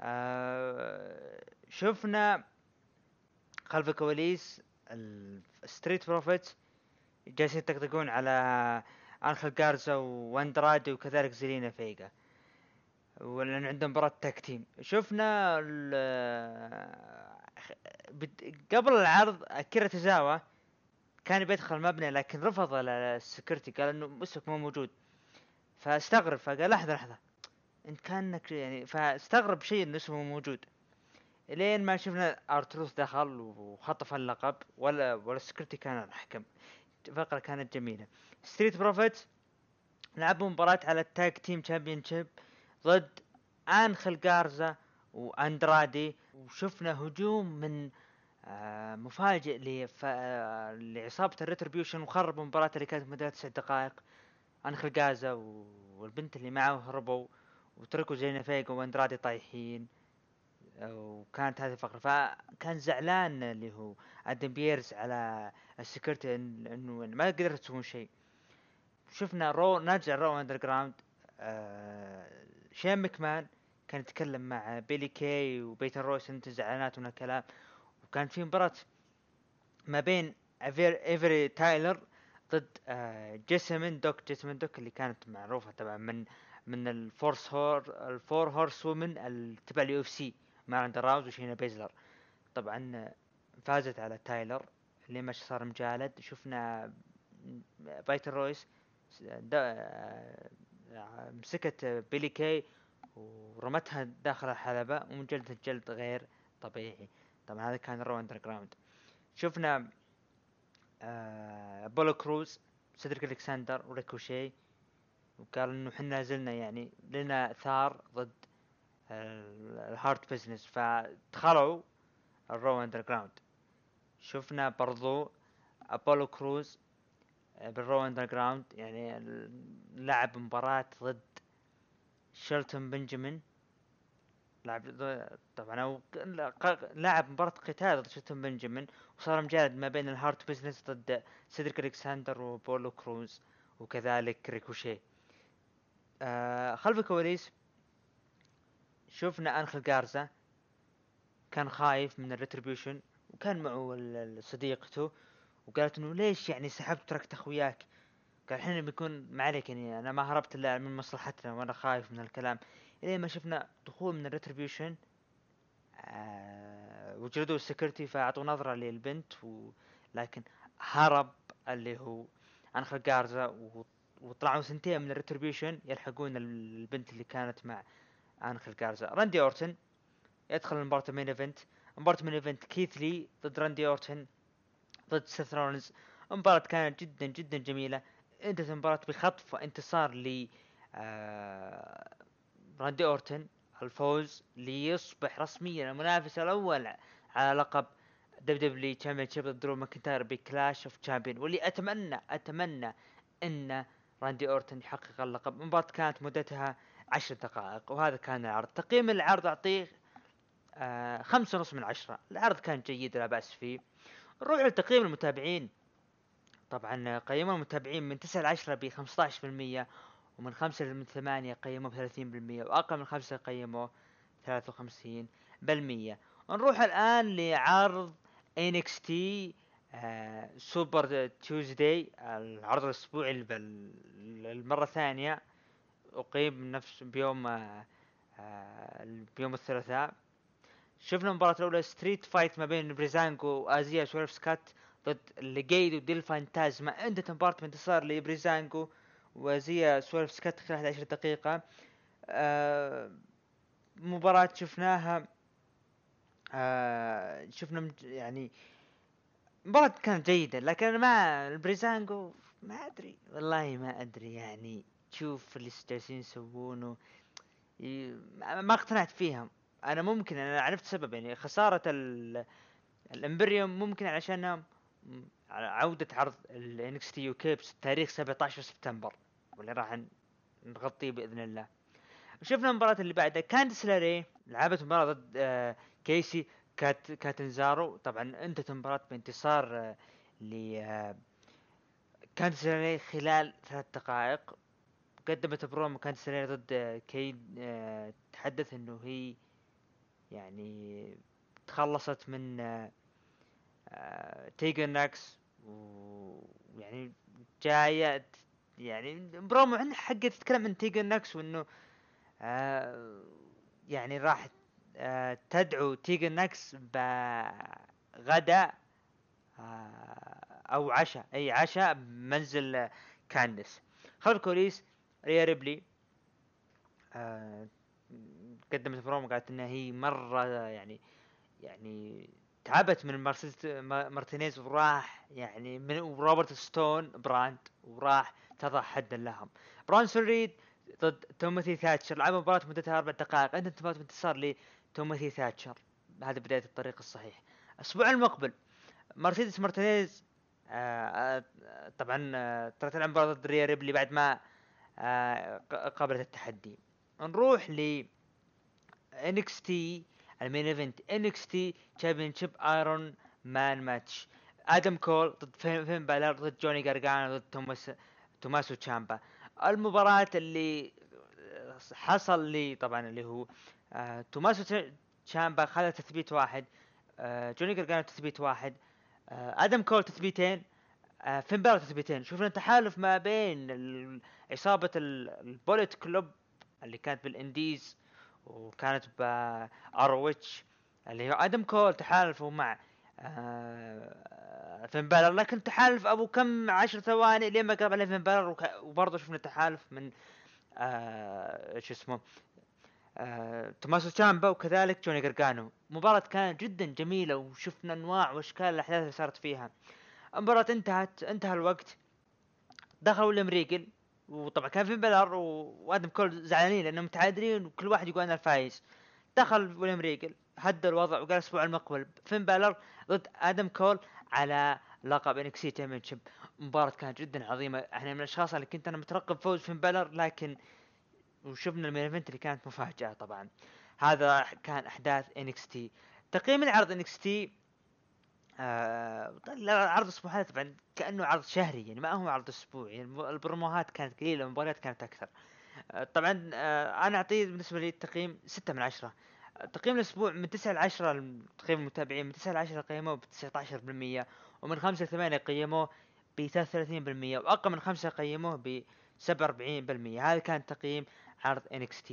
آه 0.00 1.40
شفنا 1.68 2.44
خلف 3.64 3.88
الكواليس 3.88 4.62
الستريت 5.64 6.10
بروفيت 6.10 6.48
جالسين 7.28 7.58
يطقطقون 7.58 8.08
على 8.08 8.82
انخل 9.24 9.54
جارزا 9.54 9.94
واندرادي 9.94 10.92
وكذلك 10.92 11.30
زيلينا 11.32 11.70
فيجا 11.70 12.10
ولأن 13.20 13.66
عندهم 13.66 13.90
مباراة 13.90 14.12
tag 14.20 14.40
team 14.40 14.64
شفنا 14.80 15.60
بد- 18.10 18.56
قبل 18.74 18.92
العرض 18.92 19.42
اكيرا 19.46 19.86
توزاوا 19.86 20.38
كان 21.24 21.44
بيدخل 21.44 21.80
مبنى 21.80 22.10
لكن 22.10 22.40
رفض 22.40 22.74
ال- 22.74 22.88
ال 22.88 22.97
security 22.97 23.70
قال 23.70 23.88
إنه 23.88 24.18
اسمك 24.22 24.48
مو 24.48 24.58
موجود. 24.58 24.90
فاستغرب 25.78 26.38
فقال 26.38 26.70
لحظة 26.70 26.94
لحظة. 26.94 27.16
انت 27.86 28.00
كانك 28.00 28.52
يعني 28.52 28.86
فاستغرب 28.86 29.62
شيء 29.62 29.82
إنه 29.82 29.96
اسمه 29.96 30.22
موجود. 30.22 30.64
لين 31.48 31.84
ما 31.84 31.96
شفنا 31.96 32.38
ارتروث 32.50 32.92
دخل 32.92 33.40
وخطف 33.40 34.14
اللقب 34.14 34.54
ولا 34.78 35.14
ولا 35.14 35.36
ال 35.36 35.40
security 35.40 35.76
كان 35.76 36.02
الحكم 36.02 36.42
فقرة 37.16 37.38
كانت 37.38 37.74
جميلة. 37.74 38.06
ستريت 38.42 38.76
بروفيت 38.76 39.24
لعبوا 40.16 40.48
مباراة 40.48 40.80
على 40.84 41.00
ال 41.00 41.08
tag 41.08 41.32
team 41.32 41.60
championship 41.60 42.26
ضد 42.86 43.20
انخل 43.68 44.20
جارزا 44.20 44.76
وأندرادي. 45.14 46.16
وشفنا 46.34 47.00
هجوم 47.00 47.46
من 47.46 47.90
آه، 48.44 48.96
مفاجئ 48.96 49.58
لعصابة 50.78 51.36
ال 51.40 51.45
Retribution 51.45 52.00
وخربوا 52.00 52.42
المباراة 52.42 52.70
اللي 52.74 52.86
كانت 52.86 53.08
مدتها 53.08 53.30
تسع 53.30 53.48
دقائق. 53.48 53.92
انخل 54.66 54.92
جارزا 54.92 55.32
والبنت 55.96 56.36
اللي 56.36 56.50
معه 56.50 56.76
هربوا. 56.76 57.26
وتركوا 57.76 58.16
زيلينا 58.16 58.42
فيجا 58.42 58.70
واندرادي 58.74 59.16
طايحين. 59.16 59.86
وكانت 60.82 61.60
هذه 61.60 61.72
الفقرة 61.72 61.98
فكان 61.98 62.78
زعلان 62.78 63.42
اللي 63.42 63.72
هو 63.72 63.94
أدم 64.26 64.52
بيرس 64.52 64.92
على 64.92 65.52
ال 65.80 65.85
security 65.85 66.28
إن- 66.36 66.70
إنه 66.72 66.92
ما 67.06 67.26
قدرت 67.26 67.60
تسوون 67.60 67.82
شيء. 67.82 68.08
شفنا 69.12 69.50
Raw 69.50 69.78
نرجع 69.78 70.14
Raw 70.14 70.40
Underground 70.40 70.92
آه 71.40 72.26
شين 72.72 72.98
مكمان 72.98 73.46
كان 73.88 74.00
يتكلم 74.00 74.40
مع 74.40 74.78
بيلي 74.78 75.08
كي 75.08 75.62
وبيتون 75.62 76.04
رويس 76.04 76.30
انت 76.30 76.48
زعلانات 76.48 76.98
من 76.98 77.06
الكلام. 77.06 77.42
وكان 78.04 78.26
في 78.26 78.44
مباراة 78.44 78.72
ما 79.86 80.00
بين 80.00 80.34
إيفري 80.62 81.48
تايلر 81.48 82.00
ضد 82.52 82.78
آه 82.88 83.36
جيسمين 83.48 84.00
دوك. 84.00 84.26
جيسمين 84.28 84.58
دوك 84.58 84.78
اللي 84.78 84.90
كانت 84.90 85.28
معروفة 85.28 85.70
طبعا 85.70 85.96
من 85.96 86.24
من 86.66 86.88
الفورس 86.88 87.54
هور 87.54 88.08
الفور 88.08 88.48
هورس 88.50 88.86
وومن 88.86 89.18
ال- 89.18 89.56
تبع 89.66 89.82
اليو 89.82 90.00
اف 90.00 90.08
سي 90.08 90.34
مع 90.68 90.82
راندا 90.82 91.00
راوز 91.00 91.26
وشينا 91.26 91.54
بيزلر. 91.54 91.92
طبعا 92.54 93.12
فازت 93.64 93.98
على 93.98 94.18
تايلر 94.18 94.66
اللي 95.08 95.22
مش 95.22 95.44
صار 95.44 95.64
مجالد. 95.64 96.20
شفنا 96.20 96.92
بايتر 98.06 98.34
رويس 98.34 98.66
مسكت 101.32 101.84
بيلي 101.84 102.28
كي 102.28 102.64
ورمتها 103.16 104.04
داخل 104.04 104.48
الحلبة 104.48 105.02
ومجلدة 105.10 105.56
جلد 105.64 105.90
غير 105.90 106.22
طبيعي. 106.60 107.08
طبعا 107.46 107.68
هذا 107.70 107.76
كان 107.76 108.02
Raw 108.02 108.20
Underground 108.20 108.74
شفنا 109.34 109.90
آه 111.02 111.86
بولو 111.86 112.14
كروز 112.14 112.60
سيدريك 112.96 113.24
ألكسندر 113.24 113.82
وريكوشي. 113.88 114.52
وقال 115.38 115.70
إنه 115.70 115.90
حنا 115.90 116.22
زلنا 116.22 116.52
يعني 116.52 116.90
لنا 117.10 117.52
ثار 117.52 118.02
ضد 118.14 118.32
ال 119.10 119.34
Hurt 119.34 120.32
Business 120.32 120.66
فدخلوا 120.66 121.82
ال 122.50 122.82
Raw 122.82 123.00
Underground 123.00 123.30
شفنا 124.20 124.68
برضو 124.68 125.30
ابولو 125.90 126.26
كروز 126.26 126.78
بال 127.64 128.06
Raw 128.06 128.24
Underground 128.24 128.64
يعني 128.74 129.20
لعب 129.94 130.38
مباراة 130.38 130.86
ضد 131.02 131.20
شيلتون 132.32 132.90
بنجامين. 132.90 133.40
لعب 134.64 134.82
طبعا 135.56 135.80
أو 135.80 136.00
لعب 136.94 137.30
مباراة 137.30 137.50
قتال 137.50 138.02
ضد 138.02 138.08
شيلتون 138.08 138.42
بنجامين. 138.42 138.86
وصار 139.18 139.42
مجالد 139.42 139.76
ما 139.76 139.88
بين 139.88 140.08
ال 140.08 140.16
Hurt 140.16 140.48
Business 140.48 140.84
ضد 140.90 141.22
سيدريك 141.48 141.80
الكساندر 141.80 142.42
وابولو 142.42 142.90
كروز. 142.90 143.40
وكذلك 143.80 144.50
ريكوشي 144.50 145.00
آه 146.22 146.74
خلف 146.74 146.98
الكواليس 146.98 147.52
شفنا 149.08 149.60
أنخل 149.60 149.82
جارزا 149.82 150.28
كان 151.50 151.68
خايف 151.68 152.18
من 152.18 152.32
ال 152.32 152.38
Retribution 152.38 153.00
وكان 153.30 153.62
معه 153.62 153.96
صديقته 154.40 155.10
وقالت 155.66 155.98
إنه 155.98 156.14
ليش 156.14 156.48
يعني 156.48 156.68
سحبت 156.68 157.08
تركت 157.08 157.32
أخوياك 157.32 157.86
قال 158.48 158.58
الحين 158.58 158.84
بيكون 158.84 159.26
ما 159.30 159.44
عليك 159.44 159.68
يعني 159.68 159.98
أنا 159.98 160.12
ما 160.12 160.32
هربت 160.32 160.54
إلا 160.54 160.78
من 160.78 160.96
مصلحتنا 160.96 161.52
وأنا 161.52 161.72
خايف 161.72 162.12
من 162.12 162.20
الكلام 162.20 162.58
إلين 163.04 163.20
ما 163.20 163.28
شفنا 163.28 163.68
دخول 163.86 164.14
من 164.14 164.26
ال 164.26 164.32
Retribution 164.32 164.96
آه 166.04 167.16
وجلدوا 167.18 167.56
ال 167.56 167.62
security 167.62 168.06
فأعطوا 168.06 168.44
نظرة 168.44 168.74
للبنت 168.74 169.44
و... 169.44 169.70
لكن 170.14 170.42
هرب 170.80 171.32
اللي 171.68 171.98
هو 172.00 172.24
أنخل 172.76 173.02
جارزا. 173.02 173.46
وطلعوا 174.20 174.62
اثنين 174.62 175.02
من 175.02 175.10
ال 175.10 175.16
Retribution 175.16 175.80
يلحقون 175.84 176.36
ال- 176.36 176.42
البنت 176.80 177.12
اللي 177.12 177.24
كانت 177.24 177.66
مع 177.66 177.82
انخل 178.44 178.74
جارزا 178.80 179.06
راندي 179.06 179.40
أورتن 179.40 179.74
يدخل 180.50 180.76
مباراة 180.84 181.04
ال 181.08 181.12
main 181.12 181.28
event 181.28 181.58
مباراة 181.98 182.18
ال 182.20 182.23
main 182.23 182.34
event 182.34 182.64
كيث 182.64 182.98
لي 182.98 183.28
ضد 183.42 183.58
راندي 183.60 183.86
أورتن 183.86 184.26
ضد 185.10 185.26
سيث 185.26 185.54
رولينز. 185.54 185.92
المباراة 186.32 186.58
كانت 186.58 187.00
جدا 187.00 187.26
جدا 187.26 187.58
جميلة. 187.58 188.02
انتهت 188.44 188.70
المباراة 188.70 189.00
بخطف 189.08 189.54
انتصار 189.54 190.14
ل 190.14 190.48
آه، 190.94 192.10
راندي 192.80 193.04
أورتن. 193.04 193.46
الفوز 193.82 194.42
ليصبح 194.56 195.40
رسميا 195.40 195.90
المنافس 195.90 196.38
الأول 196.38 196.88
على 197.34 197.58
لقب 197.58 197.86
WWE 198.40 198.58
championship 198.58 199.44
ضد 199.44 199.60
درو 199.60 199.76
ماكنتاير 199.76 200.22
ب 200.22 200.33
Clash 200.33 200.86
of 200.86 200.96
Champion 200.96 201.38
واللي 201.38 201.66
أتمنى 201.66 202.20
أتمنى 202.30 202.94
إن 203.42 203.84
راندي 204.22 204.48
أورتن 204.48 204.78
يحقق 204.78 205.20
اللقب. 205.20 205.60
المباراة 205.60 205.86
كانت 205.86 206.22
مدتها 206.22 206.76
عشر 207.12 207.34
دقائق 207.34 207.92
وهذا 207.92 208.16
كان 208.16 208.44
العرض. 208.44 208.68
تقييم 208.68 209.10
العرض 209.10 209.46
أعطيه 209.46 209.88
آه 210.74 211.22
خمسة 211.22 211.58
ونص 211.58 211.74
من 211.74 211.84
عشرة. 211.84 212.18
العرض 212.30 212.60
كان 212.60 212.80
جيد 212.80 213.16
لا 213.16 213.26
بأس 213.26 213.52
فيه. 213.52 213.78
نروح 214.42 214.60
لتقييم 214.60 215.02
المتابعين. 215.06 215.68
طبعا 216.70 217.18
قيموا 217.18 217.54
المتابعين 217.54 218.02
من 218.02 218.18
تسعة 218.18 218.42
لعشرة 218.42 218.74
ب 218.74 218.88
15% 218.88 219.86
ومن 220.38 220.54
خمسة 220.54 220.84
من 220.84 221.04
ثمانية 221.04 221.54
قيموا 221.54 221.90
بثلاثين 221.90 222.30
بالمية 222.30 222.64
وأقل 222.64 222.96
من 222.98 223.04
خمسة 223.04 223.36
قيموا 223.36 223.88
ثلاثة 224.46 224.70
وخمسين 224.70 225.28
بالمية. 225.62 226.18
نروح 226.50 226.80
الآن 226.80 227.36
لعرض 227.36 228.14
NXT 228.58 229.12
آه 229.94 230.50
Super 230.58 231.26
Tuesday 231.26 232.10
العرض 232.20 232.84
بال- 233.44 233.90
المرة 234.46 234.84
الثانية. 234.84 235.42
أقيم 236.14 236.72
نفس 236.72 237.02
بيوم 237.02 237.46
آه 237.46 237.84
آه 238.38 239.06
بيوم 239.36 239.54
الثلاثاء. 239.54 240.14
شفنا 241.00 241.30
المباراة 241.30 241.56
الأولى 241.58 241.82
street 241.82 242.24
fight 242.24 242.58
ما 242.58 242.66
بين 242.66 242.94
بريزانجو 242.94 243.48
وازيا 243.48 244.04
سويرف 244.04 244.30
سكوت 244.30 244.60
ضد 245.06 245.18
ليجيدو 245.40 245.94
ديل 245.94 246.22
فانتازما. 246.22 247.06
انتهت 247.06 247.30
المباراة 247.30 247.56
بانتصار 247.60 248.04
لبريزانجو 248.04 248.88
وازيا 249.36 250.00
سويرف 250.00 250.30
سكوت 250.32 250.60
خلال 250.60 250.78
11 250.78 251.02
دقيقة. 251.02 251.60
آه 252.28 253.10
مباراة 253.96 254.48
شفناها 254.54 255.28
آه 256.54 257.46
شفنا 257.50 257.90
يعني 258.02 258.50
مباراة 259.66 259.94
كانت 260.02 260.26
جيدة 260.30 260.58
لكن 260.58 260.98
ما 260.98 261.48
البريزانجو 261.48 262.32
ما 262.62 262.74
أدري 262.74 263.16
والله 263.32 263.76
ما 263.76 264.00
أدري 264.00 264.34
يعني. 264.34 264.84
تشوف 265.10 265.56
اللي 265.56 265.70
جالسين 265.90 266.18
يسوونه 266.18 266.96
ما 268.40 268.74
اقتنعت 268.74 269.10
فيهم 269.10 269.50
أنا 269.84 270.02
ممكن 270.02 270.36
أنا 270.36 270.60
عرفت 270.60 270.84
سبب 270.84 271.14
يعني 271.14 271.34
خسارة 271.34 271.82
ال 271.86 272.44
ال 273.14 273.21
Imperium 273.21 273.78
ممكن 273.78 274.06
علشان 274.06 274.62
عودة 275.50 276.06
عرض 276.12 276.34
ال 276.50 276.65
NXT 276.65 277.12
UK 277.12 277.54
بتاريخ 277.54 278.10
17 278.10 278.62
سبتمبر 278.62 279.14
واللي 279.56 279.72
راح 279.72 280.00
نغطيه 280.66 281.10
بإذن 281.10 281.38
الله. 281.38 281.66
شفنا 282.42 282.70
المباراة 282.70 282.96
اللي 283.00 283.12
بعدها. 283.14 283.42
كاندس 283.42 283.86
لاري 283.86 284.24
لعبت 284.46 284.82
مباراة 284.82 285.12
ضد 285.12 285.32
آه، 285.36 285.76
كيسي 286.04 286.46
كات 286.76 287.12
كاتنزارو 287.12 287.96
طبعا 287.96 288.44
انتهت 288.44 288.70
المباراة 288.70 289.00
بانتصار 289.10 289.78
آه، 289.78 289.96
ل 290.40 290.76
آه، 290.76 291.16
كاندس 292.36 292.66
لاري 292.66 292.98
خلال 292.98 293.54
ثلاث 293.68 293.86
دقائق. 293.94 294.56
قدمت 295.28 295.64
برومو 295.64 295.98
كاندس 295.98 296.28
لاري 296.28 296.56
ضد 296.56 297.02
كيد 297.08 297.56
آه، 297.58 298.12
تحدث 298.32 298.74
إنه 298.74 299.00
هي 299.04 299.34
يعني 300.32 301.14
تخلصت 301.66 302.28
من 302.28 302.56
تيجن 304.58 304.86
ناكس 304.86 305.38
ويعني 305.66 307.12
جاية 307.62 308.26
يعني 308.78 309.30
برومو 309.40 309.74
عندها 309.76 309.96
حق 309.96 310.18
تتكلم 310.18 310.64
عن 310.64 310.76
تيجن 310.76 311.02
ناكس 311.02 311.36
وإنه 311.36 311.66
يعني 313.88 314.18
راح 314.18 314.48
تدعو 315.50 315.94
تيجن 315.94 316.28
ناكس 316.28 316.76
بغداء 318.14 318.74
آه، 319.58 320.62
أو 320.66 320.90
عشاء. 320.90 321.26
أي 321.34 321.50
عشاء 321.50 321.94
بمنزل 321.94 322.76
آه، 322.76 322.90
كاندس. 323.28 323.80
خلف 324.20 324.36
الكواليس 324.36 324.84
ريا 325.24 325.44
ريبلي 325.44 325.82
آه، 327.14 327.66
قدمت 328.72 329.04
برومو 329.04 329.28
قالت 329.28 329.50
إنها 329.50 329.66
هي 329.66 329.92
مرة 329.92 330.44
يعني 330.68 331.00
يعني 331.60 332.28
تعبت 332.64 333.06
من 333.06 333.16
مارتينيز 334.08 334.58
وراح 334.58 335.26
يعني 335.30 335.78
من 335.78 336.00
و 336.00 336.07
Robert 336.07 336.52
Stone 336.52 337.12
Brand 337.14 337.58
وراح 337.84 338.34
تضع 338.58 338.80
حدا 338.80 339.16
لهم. 339.16 339.48
برونسون 339.88 340.24
ريد 340.24 340.50
ضد 341.00 341.24
توماثي 341.38 341.76
ثاتشر 341.76 342.18
لعبوا 342.18 342.40
مباراة 342.40 342.66
مدتها 342.68 342.98
أربع 342.98 343.12
دقائق. 343.12 343.54
انتهت 343.54 343.80
مباراة 343.80 343.98
بانتصار 344.96 345.16
لتوماثي 345.16 345.30
ثاتشر. 345.30 345.74
هذا 346.22 346.38
بداية 346.38 346.64
الطريق 346.64 346.94
الصحيح. 346.98 347.42
الأسبوع 347.74 348.10
المقبل 348.10 348.52
مرسيدس 349.16 349.60
مارتينيز 349.60 350.24
آه 350.70 351.08
آه 351.08 351.92
طبعا 351.98 352.32
آه 352.34 352.72
ترى 352.80 352.90
تلعب 352.90 353.10
مباراة 353.10 353.32
ضد 353.32 353.46
ريا 353.46 353.66
ريبلي 353.66 353.92
بعد 353.92 354.12
ما 354.12 354.40
آه 354.98 355.58
قابلت 355.96 356.20
التحدي. 356.20 356.78
نروح 357.20 357.70
ل 357.70 358.06
NXT 359.12 359.62
ال 359.62 360.04
main 360.42 360.66
event. 360.66 361.00
NXT 361.10 361.74
championship 361.98 362.56
Iron 362.56 363.14
Man 363.44 363.82
match 363.82 364.28
آدم 364.68 364.96
كول 364.96 365.36
ضد 365.44 365.56
فين, 365.58 365.84
فين 365.84 366.06
بالر 366.06 366.32
ضد 366.32 366.58
جوني 366.58 366.82
جارجانو 366.82 367.36
ضد 367.36 367.44
توماس 367.52 367.90
توماسو 368.40 368.74
تشامبا. 368.74 369.20
المباراة 369.64 370.26
اللي 370.34 370.92
حصل 371.92 372.44
لي 372.44 372.74
طبعا 372.74 373.08
اللي 373.08 373.24
هو 373.24 373.46
آه 373.92 374.24
توماسو 374.32 374.62
تش- 374.62 374.92
تشامبا 375.26 375.64
خذ 375.66 375.90
تثبيت 375.90 376.32
واحد. 376.32 376.64
آه 377.18 377.52
جوني 377.52 377.74
جارجانو 377.74 378.02
تثبيت 378.02 378.40
واحد. 378.40 378.74
آه 379.28 379.64
آدم 379.64 379.82
كول 379.82 380.04
تثبيتين. 380.04 380.62
فين 381.42 381.62
بالر 381.62 381.78
تثبيتين. 381.78 382.24
شفنا 382.24 382.48
تحالف 382.48 382.98
ما 382.98 383.18
بين 383.18 383.70
ال- 383.70 384.20
ال 384.96 385.10
Bullet 385.10 385.94
Club 385.94 386.30
اللي 386.82 386.98
كانت 386.98 387.24
بال 387.24 387.42
Indies 387.42 387.96
وكانت 388.46 389.04
ب 389.18 389.54
ROH 389.54 390.64
اللي 391.08 391.30
هو 391.30 391.34
آدم 391.34 391.62
كول 391.62 391.94
تحالفوا 391.94 392.50
مع 392.50 392.78
فين 394.86 395.08
بالر 395.08 395.32
لكن 395.32 395.62
تحالف 395.62 396.06
أبو 396.06 396.26
كم 396.26 396.70
عشر 396.70 397.00
ثواني 397.00 397.50
لين 397.50 397.66
ما 397.66 397.74
قرب 397.74 397.92
عليه 397.92 398.04
فين 398.04 398.22
بالر 398.22 398.56
وبرضه 398.82 399.18
شفنا 399.18 399.36
تحالف 399.38 399.86
من 399.90 400.10
شو 401.80 401.94
اسمه 401.94 402.20
آه 403.18 403.74
توماسو 403.80 404.10
تشامبا 404.10 404.48
وكذلك 404.48 405.04
جوني 405.04 405.20
جرجانو. 405.20 405.72
مباراة 405.90 406.18
كانت 406.18 406.60
جدا 406.60 406.84
جميلة 406.84 407.36
وشفنا 407.36 407.92
أنواع 407.92 408.30
وأشكال 408.32 408.66
الأحداث 408.66 409.00
اللي 409.00 409.12
صارت 409.12 409.36
فيها. 409.36 409.70
المباراة 410.36 410.66
انتهت 410.70 411.22
انتهى 411.22 411.52
الوقت. 411.52 411.96
دخل 413.02 413.22
ويليام 413.22 413.48
ريجل 413.48 413.86
وطبعا 414.28 414.68
كان 414.68 414.86
فين 414.86 415.00
بلر 415.00 415.34
وآدم 415.34 416.08
كول 416.08 416.42
زعلانين 416.46 416.84
لأنهم 416.84 417.04
متعادلين 417.04 417.66
وكل 417.66 417.88
واحد 417.88 418.08
يقول 418.08 418.22
أنا 418.22 418.34
الفايز 418.34 418.82
دخل 419.36 419.76
ويليام 419.76 420.00
ريجل 420.00 420.34
هدى 420.58 420.88
الوضع 420.88 421.16
وقال 421.18 421.32
الأسبوع 421.32 421.64
المقبل. 421.64 422.06
فين 422.24 422.44
بالر 422.44 422.76
ضد 423.08 423.26
آدم 423.36 423.68
كول 423.68 423.98
على 424.32 424.78
لقب 425.04 425.38
NXT 425.38 425.70
championship 425.70 426.18
مباراة 426.58 426.90
كانت 426.90 427.18
جدا 427.18 427.52
عظيمة. 427.52 427.78
إحنا 427.78 428.14
من 428.14 428.18
الأشخاص 428.18 428.54
اللي 428.54 428.66
كنت 428.66 428.88
أنا 428.88 428.96
مترقب 428.96 429.36
فوز 429.40 429.60
فين 429.60 429.78
بالر 429.78 430.10
لكن 430.12 430.56
وشفنا 431.46 431.88
ال 431.88 431.91
main 431.91 432.02
event 432.02 432.28
اللي 432.28 432.38
كانت 432.38 432.66
مفاجأة 432.66 433.12
طبعا. 433.12 433.48
هذا 433.98 434.46
كان 434.62 434.86
أحداث 434.86 435.26
NXT. 435.38 435.90
تقييم 436.32 436.62
العرض 436.62 436.92
NXT 436.92 437.52
آه 438.60 439.34
العرض 439.48 440.02
الأسبوع 440.02 440.32
هذا 440.32 440.42
طبعا 440.42 440.74
كأنه 440.96 441.24
عرض 441.24 441.44
شهري 441.44 441.88
يعني 441.88 442.00
ما 442.00 442.12
هو 442.12 442.28
عرض 442.28 442.48
أسبوعي 442.48 442.96
يعني 442.96 443.30
البروموهات 443.30 443.90
كانت 443.90 444.20
قليلة 444.20 444.44
المباريات 444.44 444.78
كانت 444.78 445.02
أكثر. 445.02 445.28
آه 445.90 446.04
طبعا 446.04 446.50
آه 446.54 447.06
أنا 447.06 447.16
أعطيه 447.16 447.46
بالنسبة 447.46 447.80
لي 447.80 447.88
التقييم 447.88 448.38
ستة 448.46 448.72
من 448.72 448.82
عشرة. 448.82 449.12
تقييم 449.72 449.96
الأسبوع 449.96 450.32
من 450.32 450.50
9 450.50 450.72
ل 450.72 450.78
10 450.78 451.12
تقييم 451.58 451.80
المتابعين 451.80 452.26
من 452.26 452.32
9 452.32 452.52
ل 452.52 452.56
10 452.56 452.80
قيموه 452.80 453.14
ب 453.14 453.24
19% 453.24 454.26
ومن 454.62 454.78
5 454.78 455.04
ل 455.04 455.08
8 455.08 455.36
قيموه 455.36 455.88
ب 456.38 456.46
33% 456.46 457.44
وأقل 457.44 457.70
من 457.70 457.80
5 457.80 458.08
قيموه 458.08 458.56
ب 458.56 458.82
47% 459.26 459.30
هذا 460.20 460.38
كان 460.38 460.66
تقييم 460.66 461.04
عرض 461.44 461.62
NXT 461.74 462.12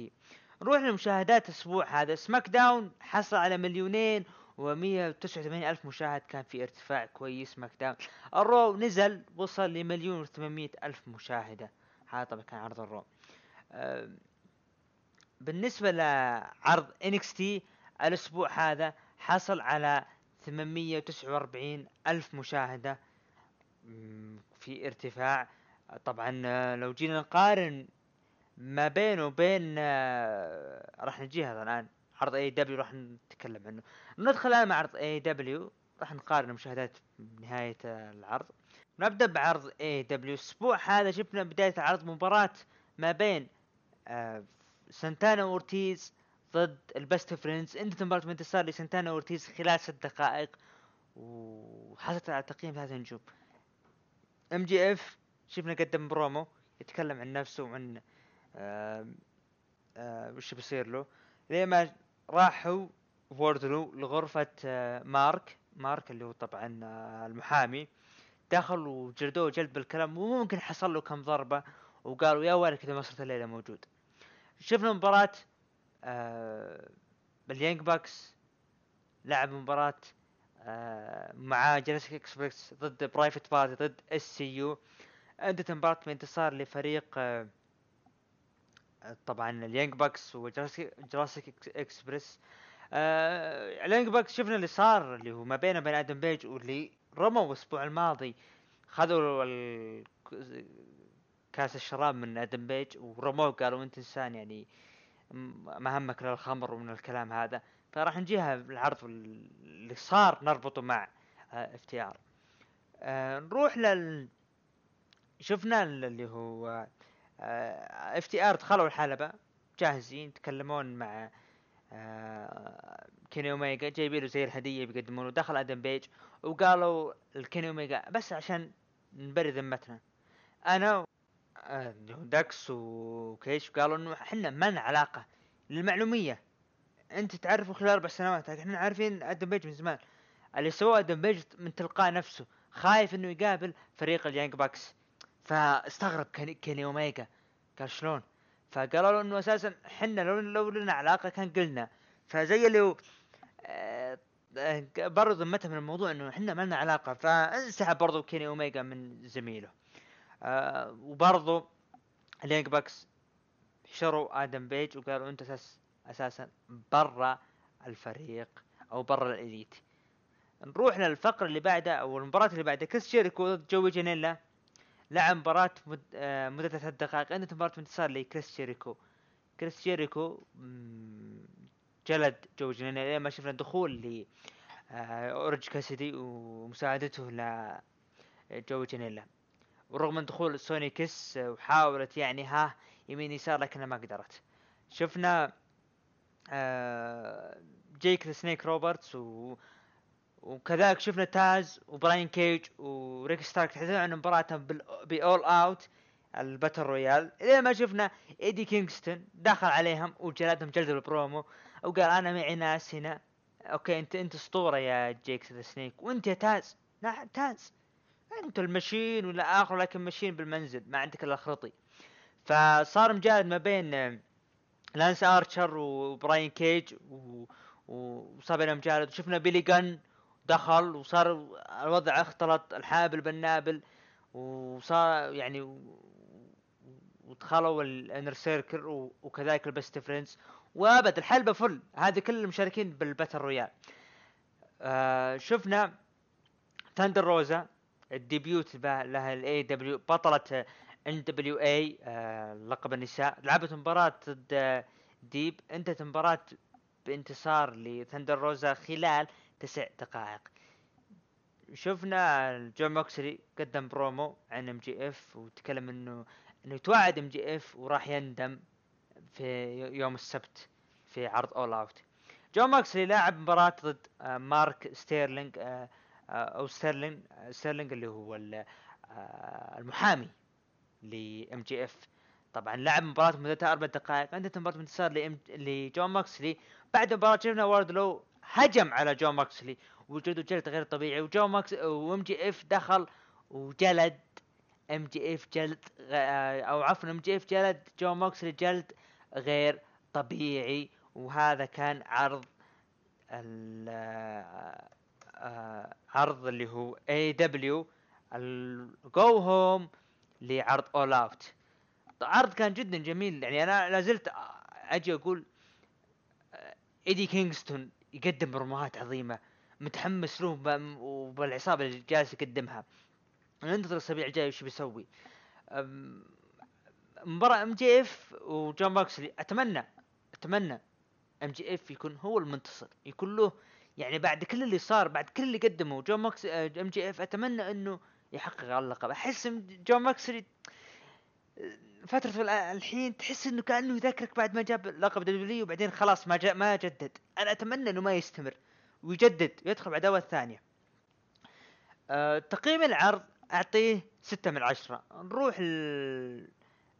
نروح 0.61 0.81
لمشاهدات 0.81 1.49
الأسبوع 1.49 2.01
هذا. 2.01 2.15
SmackDown 2.15 2.91
حصل 2.99 3.37
على 3.37 3.57
مليونين 3.57 4.23
و189 4.57 5.37
ألف 5.37 5.85
مشاهد. 5.85 6.21
كان 6.21 6.43
في 6.43 6.61
ارتفاع 6.63 7.05
كويس. 7.05 7.53
SmackDown 7.53 7.71
ال 7.79 7.95
Raw 8.35 8.77
نزل 8.77 9.21
وصل 9.37 9.73
لمليون 9.73 10.25
و800 10.25 10.83
ألف 10.83 11.01
مشاهدة. 11.07 11.71
هذا 12.07 12.23
طبعا 12.23 12.41
كان 12.43 12.59
عرض 12.59 12.79
ال 12.79 12.84
Raw. 12.84 13.03
بالنسبة 15.41 15.91
لعرض 15.91 16.87
NXT 17.03 17.43
الأسبوع 18.03 18.49
هذا 18.51 18.93
حصل 19.17 19.61
على 19.61 20.05
849 20.45 21.87
ألف 22.07 22.33
مشاهدة. 22.33 22.97
مم، 23.85 24.37
في 24.59 24.87
ارتفاع. 24.87 25.47
طبعا 26.05 26.41
آه، 26.45 26.75
لو 26.75 26.93
جينا 26.93 27.19
نقارن 27.19 27.87
ما 28.63 28.87
بينه 28.87 29.25
وبين 29.25 29.75
آه، 29.77 30.95
راح 30.99 31.21
نجيها 31.21 31.63
الآن. 31.63 31.87
عرض 32.21 32.35
AEW 32.35 32.77
راح 32.77 32.93
نتكلم 32.93 33.67
عنه. 33.67 33.81
ندخل 34.19 34.49
الآن 34.49 34.67
مع 34.67 34.75
عرض 34.75 34.95
AEW 34.95 35.71
راح 35.99 36.13
نقارن 36.13 36.49
المشاهدات 36.49 36.97
بنهاية 37.19 37.77
آه، 37.85 38.11
العرض. 38.11 38.45
نبدأ 38.99 39.25
بعرض 39.25 39.71
AEW 39.81 40.33
الأسبوع 40.33 40.77
هذا 40.85 41.11
شفنا 41.11 41.43
بداية 41.43 41.73
العرض 41.77 42.05
مباراة 42.05 42.53
ما 42.97 43.11
بين 43.11 43.47
آه، 44.07 44.43
سانتانا 44.89 45.41
أورتيز 45.41 46.13
ضد 46.53 46.77
ال 46.95 47.03
Best 47.03 47.33
Friends 47.33 47.77
انتهت 47.77 48.03
مباراة 48.03 48.31
انتصار 48.31 48.65
لسانتانا 48.65 49.09
أورتيز 49.09 49.47
خلال 49.47 49.79
ست 49.79 50.03
دقائق. 50.03 50.55
وحصلت 51.15 52.29
على 52.29 52.43
تقييم 52.43 52.73
ثلاثة 52.73 52.95
نجوم. 52.95 53.19
MJF 54.53 55.17
شفنا 55.47 55.73
قدم 55.73 56.07
برومو 56.07 56.47
يتكلم 56.81 57.19
عن 57.19 57.33
نفسه 57.33 57.63
وعن 57.63 58.01
وش 60.35 60.53
بيصير 60.53 60.87
له؟ 60.87 61.05
إلى 61.49 61.65
ما 61.65 61.89
راح 62.29 62.58
هو 62.58 62.87
ووردلو 63.29 63.91
لغرفة 63.95 64.47
آه 64.65 65.03
مارك 65.03 65.57
مارك 65.75 66.11
اللي 66.11 66.25
هو 66.25 66.31
طبعا 66.31 66.79
آه 66.83 67.25
المحامي 67.25 67.87
دخل 68.51 68.87
وجلدوه 68.87 69.49
جلد 69.49 69.73
بالكلام 69.73 70.17
وممكن 70.17 70.59
حصل 70.59 70.93
له 70.93 71.01
كم 71.01 71.23
ضربة 71.23 71.63
وقالوا 72.03 72.43
يا 72.43 72.53
ويلك 72.53 72.83
إذا 72.83 72.93
ما 72.93 73.01
صرت 73.01 73.21
الليلة 73.21 73.45
موجود. 73.45 73.85
شفنا 74.59 74.93
مباراة 74.93 75.31
آه 76.03 76.89
بال 77.47 77.57
Young 77.57 77.81
Bucks 77.81 78.35
لعب 79.25 79.51
مباراة 79.51 79.93
آه 80.61 81.33
مع 81.33 81.79
Jurassic 81.79 82.13
Express 82.13 82.73
ضد 82.79 83.03
Private 83.03 83.51
Party 83.51 83.75
ضد 83.87 84.01
SCU 84.11 84.77
انتهت 85.41 85.69
المباراة 85.69 85.99
بانتصار 86.05 86.53
لفريق 86.53 87.05
آه 87.17 87.47
طبعا 89.25 89.65
ال 89.65 89.70
Young 89.70 89.93
Bucks 89.93 90.35
و 90.35 90.48
Jurassic 90.48 91.53
Express. 91.75 92.39
آه 92.93 93.85
ال 93.85 93.89
Young 93.89 94.07
Bucks 94.07 94.33
شفنا 94.33 94.55
اللي 94.55 94.67
صار 94.67 95.15
اللي 95.15 95.31
هو 95.31 95.43
ما 95.43 95.55
بينه 95.55 95.79
وبين 95.79 95.93
آدم 95.93 96.19
بيج 96.19 96.45
واللي 96.47 96.91
رموا 97.17 97.45
الأسبوع 97.47 97.83
الماضي. 97.83 98.35
خذوا 98.87 99.45
كاس 101.53 101.75
الشراب 101.75 102.15
من 102.15 102.37
آدم 102.37 102.67
بيج 102.67 102.97
ورموه 102.97 103.51
قالوا 103.51 103.83
أنت 103.83 103.97
إنسان 103.97 104.35
يعني 104.35 104.67
ما 105.31 105.97
همك 105.97 106.21
الا 106.21 106.33
الخمر 106.33 106.73
ومن 106.73 106.89
الكلام 106.89 107.33
هذا. 107.33 107.61
فراح 107.91 108.17
نجيها 108.17 108.55
بالعرض 108.55 109.03
وال- 109.03 109.49
اللي 109.63 109.95
صار 109.95 110.39
نربطه 110.41 110.81
مع 110.81 111.07
FTR. 111.53 112.17
نروح 113.39 113.77
لل 113.77 114.27
شفنا 115.39 115.83
ال- 115.83 116.05
اللي 116.05 116.25
هو 116.25 116.87
FTR 117.39 118.55
دخلوا 118.55 118.87
الحلبة 118.87 119.31
جاهزين 119.79 120.33
تكلمون 120.33 120.95
مع 120.95 121.29
آه، 121.93 123.07
كيني 123.31 123.51
اوميجا 123.51 123.89
جايبين 123.89 124.21
له 124.21 124.27
زي 124.27 124.43
الهدية 124.43 124.85
بيقدمونه 124.85 125.29
دخل 125.29 125.57
أدم 125.57 125.81
بيج 125.81 126.03
وقالوا 126.43 127.13
لكيني 127.35 127.69
اوميجا 127.69 128.03
بس 128.11 128.33
عشان 128.33 128.71
نبري 129.13 129.51
ذمتنا. 129.51 129.99
أنا 130.67 131.05
آه، 131.57 131.93
داكس 132.07 132.69
وكيش 132.69 133.69
قالوا 133.69 133.97
إنه 133.97 134.13
إحنا 134.13 134.49
ما 134.49 134.71
لنا 134.71 134.81
علاقة 134.81 135.25
للمعلومية. 135.69 136.41
أنت 137.11 137.35
تعرفه 137.35 137.73
خلال 137.73 137.89
أربع 137.89 138.07
سنوات 138.07 138.49
إحنا 138.49 138.77
عارفين 138.77 139.23
أدم 139.23 139.49
بيج 139.49 139.67
من 139.67 139.73
زمان. 139.73 139.97
اللي 140.57 140.71
سواه 140.71 140.99
أدم 140.99 141.21
بيج 141.21 141.41
من 141.57 141.75
تلقاء 141.75 142.13
نفسه 142.13 142.45
خايف 142.71 143.15
إنه 143.15 143.27
يقابل 143.27 143.73
فريق 143.97 144.27
ال 144.27 144.32
Young 144.32 144.55
Bucks. 144.55 144.95
فاستغرب 145.43 146.25
كيني, 146.61 146.85
اوميجا 146.85 147.27
قال 147.79 147.89
شلون؟ 147.89 148.21
فقالوا 148.71 149.11
له 149.11 149.21
إنه 149.21 149.39
أساسا 149.39 149.75
حنا 149.85 150.21
لو 150.21 150.39
لو 150.39 150.69
لنا 150.69 150.93
علاقة 150.93 151.29
كان 151.29 151.49
قلنا. 151.49 151.89
فزي 152.27 152.67
اللي 152.67 152.81
هو 152.81 152.97
آه، 153.65 154.19
بروا 154.97 155.43
ذمته 155.43 155.69
من 155.69 155.77
الموضوع 155.77 156.11
إنه 156.11 156.29
إحنا 156.29 156.53
ما 156.53 156.65
لنا 156.65 156.75
علاقة. 156.75 157.13
فانسحب 157.13 157.97
برضو 157.97 158.23
كيني 158.23 158.47
اوميجا 158.47 158.81
من 158.81 159.27
زميله. 159.27 159.69
آه 160.43 160.91
وبرضو 160.91 161.65
ال 162.43 162.47
Young 162.47 162.67
Bucks 162.67 163.07
حشروا 163.91 164.43
آدم 164.43 164.67
بيج 164.67 164.97
وقالوا 164.97 165.29
أنت 165.29 165.41
أساس 165.41 165.79
أساسا 166.05 166.49
برا 166.91 167.39
الفريق 167.87 168.47
أو 168.91 169.03
برا 169.03 169.33
ال 169.33 169.39
Elite. 169.39 169.75
نروح 170.65 170.97
للفقرة 170.97 171.45
اللي 171.45 171.59
بعدها 171.59 171.93
أو 171.93 172.17
المباراة 172.17 172.47
اللي 172.47 172.63
بعدها. 172.63 172.87
كريس 172.87 173.11
جيريكو 173.11 173.55
ضد 173.55 173.67
جوي 173.67 173.91
جانيلا 173.91 174.37
لعب 175.11 175.37
مباراة. 175.37 175.71
آه 176.15 176.49
مدتها 176.49 176.77
ثلاث 176.79 176.93
دقائق. 176.93 177.31
انتهت 177.33 177.53
مباراة 177.53 177.71
انتصار 177.77 178.11
لكريس 178.11 178.57
جيريكو 178.57 178.95
كريس 179.59 179.83
جيريكو 179.83 180.43
جلد 182.07 182.35
جو 182.59 182.71
جانيلا 182.71 183.19
ما 183.19 183.29
شفنا 183.29 183.51
دخول 183.51 183.91
ل 184.01 184.25
آه 184.91 185.31
اورنج 185.31 185.69
كاسيدي 185.69 186.11
ومساعدته 186.15 187.31
ل 187.31 187.71
جو 188.69 188.83
جانيلا 188.83 189.25
ورغم 189.89 190.19
دخول 190.19 190.59
سوني 190.59 190.89
كيس 190.89 191.37
آه، 191.37 191.51
وحاولت 191.51 192.17
يعني 192.17 192.43
ها 192.45 192.75
يمين 193.09 193.31
يسار 193.31 193.59
لكنها 193.59 193.85
ما 193.85 193.95
قدرت. 193.97 194.41
شفنا 194.89 195.53
آه 196.49 197.61
جيك 198.01 198.31
سنيك 198.31 198.65
روبرتس 198.65 199.15
و 199.15 199.57
وكذلك 200.43 200.99
شفنا 200.99 201.23
تاز 201.23 201.79
وبراين 201.87 202.27
كيج 202.27 202.65
وريك 202.77 203.41
ستارك 203.41 203.71
تحدثون 203.71 203.95
عن 203.95 204.13
مباراتهم 204.13 204.67
ب 205.05 205.15
All 205.15 205.43
Out 205.43 205.89
ال 206.37 206.43
battle 206.43 206.81
royal. 206.81 207.31
إلى 207.41 207.61
ما 207.61 207.73
شفنا 207.73 208.11
إيدي 208.41 208.65
كينغستون 208.65 209.25
دخل 209.33 209.67
عليهم 209.67 210.13
وجلدهم 210.19 210.69
جلد 210.69 210.89
البرومو 210.89 211.45
وقال 211.83 212.09
أنا 212.09 212.33
معي 212.33 212.55
ناس 212.55 212.95
هنا. 212.95 213.19
أوكي 213.65 213.99
انت 213.99 214.15
أنت 214.15 214.35
أسطورة 214.35 214.77
يا 214.77 215.11
جيك 215.25 215.51
ذا 215.51 215.61
سنيك. 215.61 216.03
وأنت 216.03 216.27
يا 216.27 216.33
تاز. 216.33 216.77
لا 217.01 217.27
تاز. 217.33 217.73
أنت 218.43 218.59
ال 218.59 218.67
machine 218.67 219.25
ولا 219.25 219.61
آخر 219.61 219.77
لكن 219.77 219.99
ماشيين 219.99 220.35
بالمنزل 220.35 220.83
ما 220.87 220.97
عندك 220.97 221.23
إلا 221.23 221.35
خرطي. 221.35 221.71
فصار 222.45 223.13
مجالد 223.13 223.45
ما 223.45 223.57
بين 223.57 223.93
آه، 223.93 224.19
لانس 224.95 225.23
آرشر 225.23 225.77
وبراين 225.77 226.49
كيج 226.49 226.93
و... 227.09 227.45
وصار 227.87 228.57
بينهم 228.57 228.77
مجالد 228.77 229.09
وشفنا 229.09 229.37
بيلي 229.37 229.61
جن 229.61 229.99
دخل 230.45 230.95
وصار 230.95 231.31
الوضع 231.83 232.21
اختلط 232.21 232.73
الحابل 232.73 233.21
بالنابل 233.21 233.81
وصار 234.33 235.33
يعني 235.33 235.79
ودخلوا 237.23 237.83
ال 237.83 237.91
Inner 237.91 238.33
Circle 238.33 239.09
وكذلك 239.23 239.67
ال 239.67 239.74
Best 239.74 239.99
Friends 239.99 240.37
وابد 240.75 241.17
الحلبة 241.17 241.53
full. 241.53 241.81
هذه 241.95 242.19
كل 242.19 242.43
المشاركين 242.43 242.89
بال 242.89 243.01
battle 243.01 243.37
royal. 243.37 243.69
آه 244.81 245.37
شفنا 245.37 245.93
ثاندر 246.95 247.23
روزا 247.23 247.67
ال 248.11 248.22
debut 248.22 248.75
لها 248.75 249.33
ال 249.33 249.63
AEW 249.63 249.97
بطلة 250.09 250.65
NWA 251.07 251.97
لقب 252.67 252.93
النساء. 252.93 253.37
لعبت 253.43 253.73
مباراة 253.73 254.13
ضد 254.29 254.83
ديب 255.23 255.59
انتهت 255.71 256.01
مباراة 256.01 256.45
بانتصار 257.05 257.75
لثندر 257.75 258.37
روزا 258.37 258.73
خلال 258.73 259.27
تسع 259.63 259.85
دقائق. 259.99 260.41
شفنا 261.73 262.57
جون 262.77 262.93
موكسلي 262.93 263.39
قدم 263.59 263.87
برومو 263.87 264.35
عن 264.51 264.69
MJF 264.69 265.35
وتكلم 265.35 265.89
انه 265.89 266.25
انه 266.65 266.77
توعد 266.77 267.19
MJF 267.19 267.75
وراح 267.75 268.07
يندم 268.07 268.59
في 269.33 269.73
يوم 269.93 270.15
السبت 270.15 270.69
في 271.09 271.27
عرض 271.27 271.53
All 271.53 271.73
Out 271.73 272.03
جون 272.55 272.69
موكسلي 272.69 273.05
لاعب 273.05 273.39
مباراة 273.39 273.75
ضد 273.83 274.07
آه، 274.21 274.37
مارك 274.37 274.93
ستيرلينج 274.93 275.57
آه، 275.59 275.89
آه، 276.29 276.33
أو 276.33 276.67
ستيرلينج 276.67 277.19
ستيرلينج 277.51 277.93
اللي 277.93 278.07
هو 278.07 278.35
ال- 278.35 278.65
المحامي 279.77 280.29
ل 281.01 281.61
MJF. 281.61 281.97
طبعا 282.53 282.75
لعب 282.75 283.03
مباراة 283.03 283.37
مدتها 283.37 283.71
أربع 283.71 283.87
دقائق 283.87 284.35
انتهت 284.35 284.57
مباراة 284.57 284.77
بانتصار 284.77 285.11
لإم- 285.13 285.49
لجون 285.51 286.05
ماكسلي 286.09 286.57
بعد 286.93 287.11
المباراة 287.13 287.39
شفنا 287.43 287.65
واردلو 287.65 288.23
هجم 288.51 288.93
على 288.93 289.15
جون 289.15 289.35
ماكسلي. 289.35 289.77
وجلده 290.09 290.41
جلد 290.41 290.69
غير 290.69 290.83
طبيعي 290.83 291.21
وجون 291.21 291.49
ماكس 291.49 291.73
و 291.73 292.21
MJF 292.21 292.65
دخل 292.65 293.07
وجلد 293.49 294.19
MJF 294.91 295.47
جلد 295.53 295.79
غ- 296.01 296.63
أو 296.69 296.81
عفوا 296.81 297.09
MJF 297.11 297.45
جلد 297.45 297.89
جون 297.99 298.17
ماكسلي 298.17 298.51
جلد 298.51 298.91
غير 299.35 299.79
طبيعي. 300.13 300.89
وهذا 301.15 301.65
كان 301.65 302.03
عرض 302.05 302.45
ال 303.31 303.89
آه، 305.37 305.95
عرض 306.09 306.47
اللي 306.47 306.67
هو 306.69 306.97
AEW 307.09 307.87
ال 308.33 308.68
go 308.68 309.37
home 309.37 309.89
لعرض 310.41 310.83
All 310.95 311.13
Out 311.13 311.53
عرض 312.21 312.53
كان 312.53 312.73
جدا 312.73 312.97
جميل. 312.97 313.43
يعني 313.43 313.63
أنا 313.63 313.89
لا 313.89 314.01
زلت 314.01 314.31
أجي 314.89 315.13
أقول 315.13 315.45
آه، 316.53 316.75
إيدي 317.07 317.27
كينغستون 317.27 317.89
يقدم 318.13 318.51
بروموهات 318.51 318.97
عظيمة 318.97 319.39
متحمس 319.81 320.41
له 320.41 320.59
وبالعصابة 320.99 321.85
اللي 321.85 322.03
جالس 322.09 322.33
يقدمها. 322.33 322.85
ننتظر 323.63 323.91
الأسابيع 323.91 324.25
الجاية 324.25 324.47
وش 324.47 324.63
بيسوي. 324.63 325.05
مباراة 327.25 327.63
MJF 327.63 328.35
وجون 328.41 328.91
ماكسلي. 328.91 329.33
أتمنى 329.39 329.85
أتمنى 330.33 330.81
MJF 331.43 331.91
يكون 331.91 332.17
هو 332.21 332.37
المنتصر. 332.39 332.87
يكون 333.05 333.35
له 333.35 333.51
يعني 333.97 334.19
بعد 334.19 334.43
كل 334.43 334.63
اللي 334.63 334.77
صار 334.77 335.07
بعد 335.07 335.29
كل 335.29 335.43
اللي 335.43 335.57
قدمه 335.57 336.01
جون 336.01 336.19
ماكس 336.19 336.45
MJF 336.45 337.21
أتمنى 337.21 337.71
إنه 337.71 337.99
يحقق 338.31 338.77
اللقب. 338.77 339.09
أحس 339.09 339.47
جون 339.87 340.01
ماكسلي 340.01 340.45
فترة 342.07 342.41
ال- 342.41 342.49
الحين 342.49 343.17
تحس 343.17 343.47
إنه 343.47 343.61
كأنه 343.61 343.95
يذكرك 343.95 344.35
بعد 344.37 344.55
ما 344.55 344.61
جاب 344.61 344.87
لقب 344.87 345.23
دبليو 345.23 345.63
وبعدين 345.63 345.91
خلاص 345.91 346.27
ما 346.27 346.37
جاء 346.37 346.53
ما 346.55 346.75
جدد. 346.75 347.17
أنا 347.37 347.51
أتمنى 347.51 347.89
إنه 347.89 348.01
ما 348.01 348.13
يستمر 348.15 348.53
ويجدد 349.03 349.51
ويدخل 349.65 349.91
بعداوة 349.91 350.19
ثانية. 350.19 350.61
أه 352.09 352.39
تقييم 352.39 352.83
العرض 352.83 353.21
أعطيه 353.53 353.99
ستة 354.21 354.51
من 354.51 354.63
عشرة. 354.63 355.03
نروح 355.13 355.59
ل- 355.59 356.47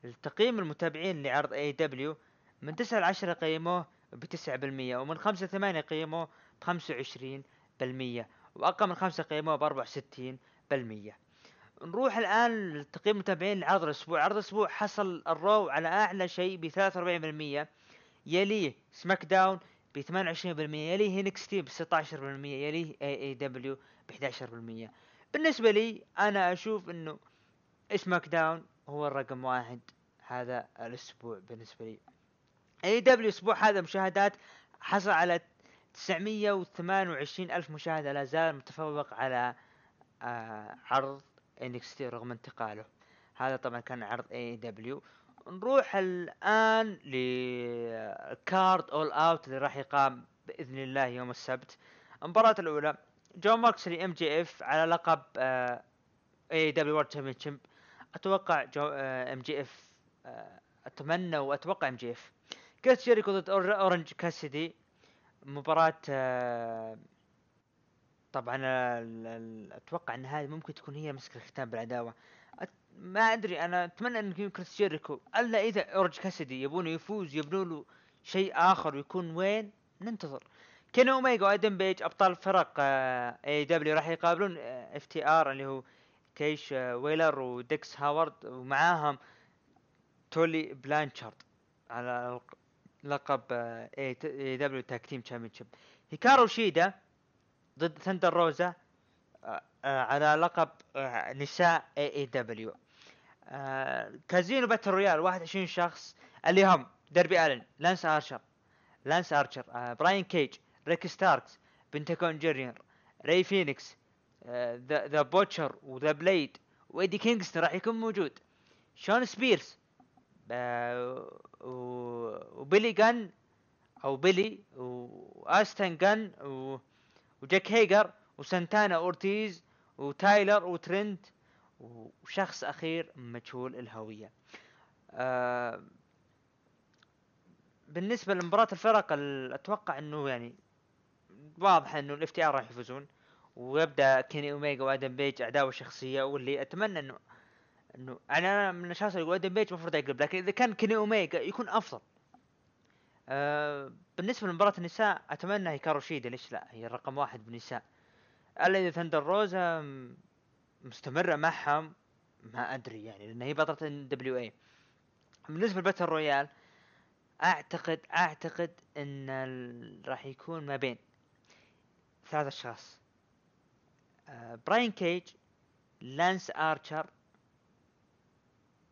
التقييم 0.06 0.60
المتابعين 0.60 1.24
لعرض 1.24 1.54
AEW 1.54 2.18
من 2.62 2.76
تسعة 2.76 3.00
لعشرة 3.00 3.34
قيموه 3.34 3.86
بتسعة 4.14 4.56
بالمية 4.56 4.98
ومن 4.98 5.18
خمسة 5.18 5.46
لثمانية 5.46 5.82
قيموه 5.82 6.28
بخمسة 6.62 6.94
وعشرين 6.94 7.44
بالمية 7.80 8.28
وأقل 8.56 8.88
من 8.88 8.96
خمسة 8.96 9.24
قيموه 9.24 9.56
بأربعة 9.56 9.82
وستين 9.84 10.40
بالمية. 10.72 11.18
نروح 11.84 12.18
الآن 12.18 12.74
لتقييم 12.74 13.16
المتابعين 13.16 13.60
لعرض 13.60 13.84
الأسبوع. 13.84 14.24
عرض 14.24 14.34
الأسبوع 14.34 14.68
حصل 14.68 15.24
ال 15.28 15.38
Raw 15.38 15.70
على 15.70 15.88
أعلى 15.88 16.28
شيء 16.28 16.72
وأربعين 16.78 17.22
بالمية. 17.22 17.70
يليه 18.26 18.74
SmackDown 18.92 19.60
ب 19.96 20.02
28% 20.02 20.50
يليه 20.76 21.10
NXT 21.10 21.62
ب 21.62 21.70
16% 21.70 22.14
يليه 22.46 22.96
AEW 23.02 23.78
ب 24.10 24.12
11% 24.12 24.90
بالنسبة 25.34 25.72
لي 25.72 26.04
أنا 26.20 26.54
أشوف 26.54 26.90
إنه 26.90 27.20
SmackDown 27.96 28.66
هو 28.90 29.08
الرقم 29.08 29.46
واحد 29.46 29.80
هذا 30.28 30.68
الأسبوع 30.80 31.40
بالنسبة 31.50 31.86
لي. 31.86 32.00
AEW 32.86 33.20
الأسبوع 33.20 33.56
هذا 33.56 33.82
مشاهدات 33.82 34.34
حصل 34.80 35.12
على 35.12 35.40
928 35.94 37.52
ألف 37.52 37.70
مشاهدة. 37.70 38.14
لا 38.14 38.24
زال 38.24 38.56
متفوق 38.56 39.14
على 39.14 39.56
آه 40.22 40.76
عرض 40.86 41.22
NXT 41.62 42.10
رغم 42.10 42.32
انتقاله. 42.32 42.86
هذا 43.36 43.56
طبعا 43.56 43.80
كان 43.80 44.04
عرض 44.04 44.26
AEW 44.32 45.04
نروح 45.48 45.96
الآن 45.96 47.00
ل 47.06 47.43
card 47.43 48.90
All 48.90 49.12
Out 49.12 49.48
اللي 49.48 49.58
راح 49.58 49.78
يقام 49.78 50.26
بإذن 50.48 50.78
الله 50.78 51.06
يوم 51.06 51.30
السبت. 51.30 51.78
المباراة 52.24 52.56
الأولى 52.60 52.96
جون 53.36 53.60
ماكسلي 53.60 54.06
MJF 54.06 54.64
على 54.64 54.92
لقب 54.92 55.22
AEW 56.52 56.72
World 56.72 57.08
Championship 57.08 57.60
أتوقع 58.16 58.64
جو 58.64 58.88
MJF 58.88 59.90
أتمنى 60.86 61.38
وأتوقع 61.38 61.88
MJF 61.88 62.32
كريس 62.86 63.06
جيريكو 63.06 63.40
ضد 63.40 63.50
اورنج 63.50 64.14
كاسيدي 64.18 64.76
مباراة 65.46 66.02
آه، 66.10 66.98
طبعا 68.34 68.58
أتوقع 69.78 70.16
إن 70.16 70.26
هذه 70.26 70.48
ممكن 70.48 70.74
تكون 70.74 70.96
هي 70.96 71.14
مسك 71.14 71.36
الختام 71.36 71.70
بالعداوة. 71.70 72.14
أت... 72.60 72.70
ما 72.98 73.22
أدري 73.22 73.60
أنا 73.62 73.86
أتمنى 73.86 74.20
إن 74.20 74.32
يكون 74.32 74.50
كريس 74.50 74.78
جيريكو 74.78 75.20
ألا 75.38 75.62
إذا 75.62 75.82
أورنج 75.82 76.18
كاسيدي 76.20 76.62
يبونه 76.62 76.90
يفوز 76.90 77.36
يبنوا 77.36 77.66
له 77.66 77.86
شيء 78.24 78.52
آخر 78.56 78.96
ويكون 78.96 79.36
وين؟ 79.36 79.72
ننتظر. 80.02 80.44
كين 80.94 81.10
اوميجا 81.10 81.46
وآدم 81.46 81.78
بيج 81.78 82.04
أبطال 82.04 82.36
فرق 82.36 82.74
AEW 82.80 83.96
راح 83.96 84.08
يقابلون 84.08 84.58
FTR 84.58 85.52
اللي 85.52 85.66
هو 85.66 85.84
كاش 86.36 86.74
آه، 86.74 86.98
ويلر 86.98 87.40
وداكس 87.40 88.00
هاروود 88.00 88.34
ومعاهم 88.46 89.18
تولي 90.32 90.74
بلانشارد 90.74 91.34
على 91.90 92.40
لق- 92.40 92.58
لقب 93.04 93.42
AEW 93.98 94.58
Tag 94.58 95.06
Team 95.06 95.22
Championship 95.22 95.68
هيكارو 96.12 96.48
شيدا 96.48 96.94
ضد 97.80 98.00
ثندر 98.00 98.34
روزا 98.34 98.74
آه، 99.44 99.62
آه، 99.86 100.02
على 100.02 100.36
لقب 100.42 100.70
آه، 100.96 101.34
نساء 101.34 101.86
AEW 101.98 102.16
Casino 102.16 104.68
Battle 104.68 104.92
Royal 104.92 105.20
21 105.20 105.68
شخص 105.68 106.16
اللي 106.48 106.66
هم 106.66 106.88
ديربي 107.12 107.46
آلن 107.46 107.62
لانس 107.80 108.06
آرشر 108.06 108.42
لانس 109.06 109.34
آرشر 109.34 109.94
براين 110.00 110.24
كيج 110.24 110.54
ريكي 110.88 111.08
ستاركس 111.08 111.60
بنتاغون 111.94 112.40
جونيور 112.40 112.82
راي 113.26 113.44
فينيكس 113.44 113.98
ذا 114.88 115.22
بوتشر 115.22 115.76
وذا 115.84 116.12
بليد 116.12 116.58
وإيدي 116.90 117.18
كينغستون 117.18 117.64
راح 117.64 117.74
يكون 117.74 117.96
موجود. 117.96 118.40
شون 118.96 119.26
سبيرز 119.26 119.78
وبيلي 121.62 122.92
جان 122.92 123.30
أو 124.04 124.16
بيلي 124.16 124.60
وآستن 124.76 125.98
جان 125.98 126.32
و 126.42 126.78
وجاك 127.44 127.72
هيجر 127.72 128.12
وسانتانا 128.38 128.96
أورتيز 128.96 129.64
وتايلر 129.98 130.66
وترنت 130.66 131.26
وشخص 131.80 132.64
أخير 132.64 133.12
مجهول 133.16 133.76
الهوية. 133.76 134.32
آه 135.12 135.84
بالنسبة 137.88 138.34
لمباراة 138.34 138.68
الفرق 138.72 139.14
ال- 139.14 139.54
أتوقع 139.54 139.98
إنه 139.98 140.30
يعني 140.30 140.56
واضح 141.58 141.96
إنه 141.96 142.14
ال 142.14 142.32
FTR 142.32 142.56
راح 142.56 142.72
يفوزون 142.72 143.08
ويبدأ 143.56 144.22
كيني 144.22 144.52
أوميجا 144.52 144.84
وآدم 144.84 145.16
بيج 145.16 145.42
عداوه 145.42 145.72
شخصيه 145.72 146.24
واللي 146.24 146.62
أتمنى 146.62 147.00
انه 147.00 147.20
انه 147.96 148.20
أنا 148.32 148.72
من 148.72 148.86
الأشخاص 148.86 149.16
اللي 149.16 149.36
آدم 149.36 149.50
بيج 149.54 149.68
المفروض 149.74 149.96
يقلب 149.96 150.22
لكن 150.22 150.38
إذا 150.38 150.52
كان 150.52 150.74
كيني 150.74 150.96
أوميجا 150.96 151.42
يكون 151.42 151.70
أفضل. 151.70 152.02
آه 153.30 153.92
بالنسبة 154.18 154.48
لمباراة 154.48 154.74
النساء 154.78 155.22
أتمنى 155.30 155.70
هيكارو 155.70 156.00
شيدا 156.00 156.30
ليش 156.30 156.52
لا؟ 156.52 156.68
هي 156.72 156.86
الرقم 156.86 157.18
واحد 157.18 157.46
بالنساء. 157.46 157.84
ألا 158.62 158.80
إذا 158.80 158.90
ثندر 158.90 159.24
روزا 159.24 159.82
مستمرة 160.84 161.36
معهم 161.36 161.94
ما 162.44 162.76
أدري 162.76 163.06
يعني 163.06 163.28
لأن 163.28 163.42
هي 163.42 163.54
بطلة 163.54 163.90
NWA 163.90 164.54
بالنسبة 165.50 165.80
ل 165.80 165.83
Battle 165.83 166.06
Royal 166.06 166.50
أعتقد 167.44 168.00
أعتقد 168.16 168.72
إن 168.98 170.02
راح 170.06 170.26
يكون 170.26 170.66
ما 170.66 170.76
بين 170.76 170.98
ثلاث 172.30 172.48
أشخاص. 172.48 173.00
آه 174.30 174.60
براين 174.68 174.92
كيج 174.92 175.24
لانس 176.02 176.52
آرشر 176.56 177.10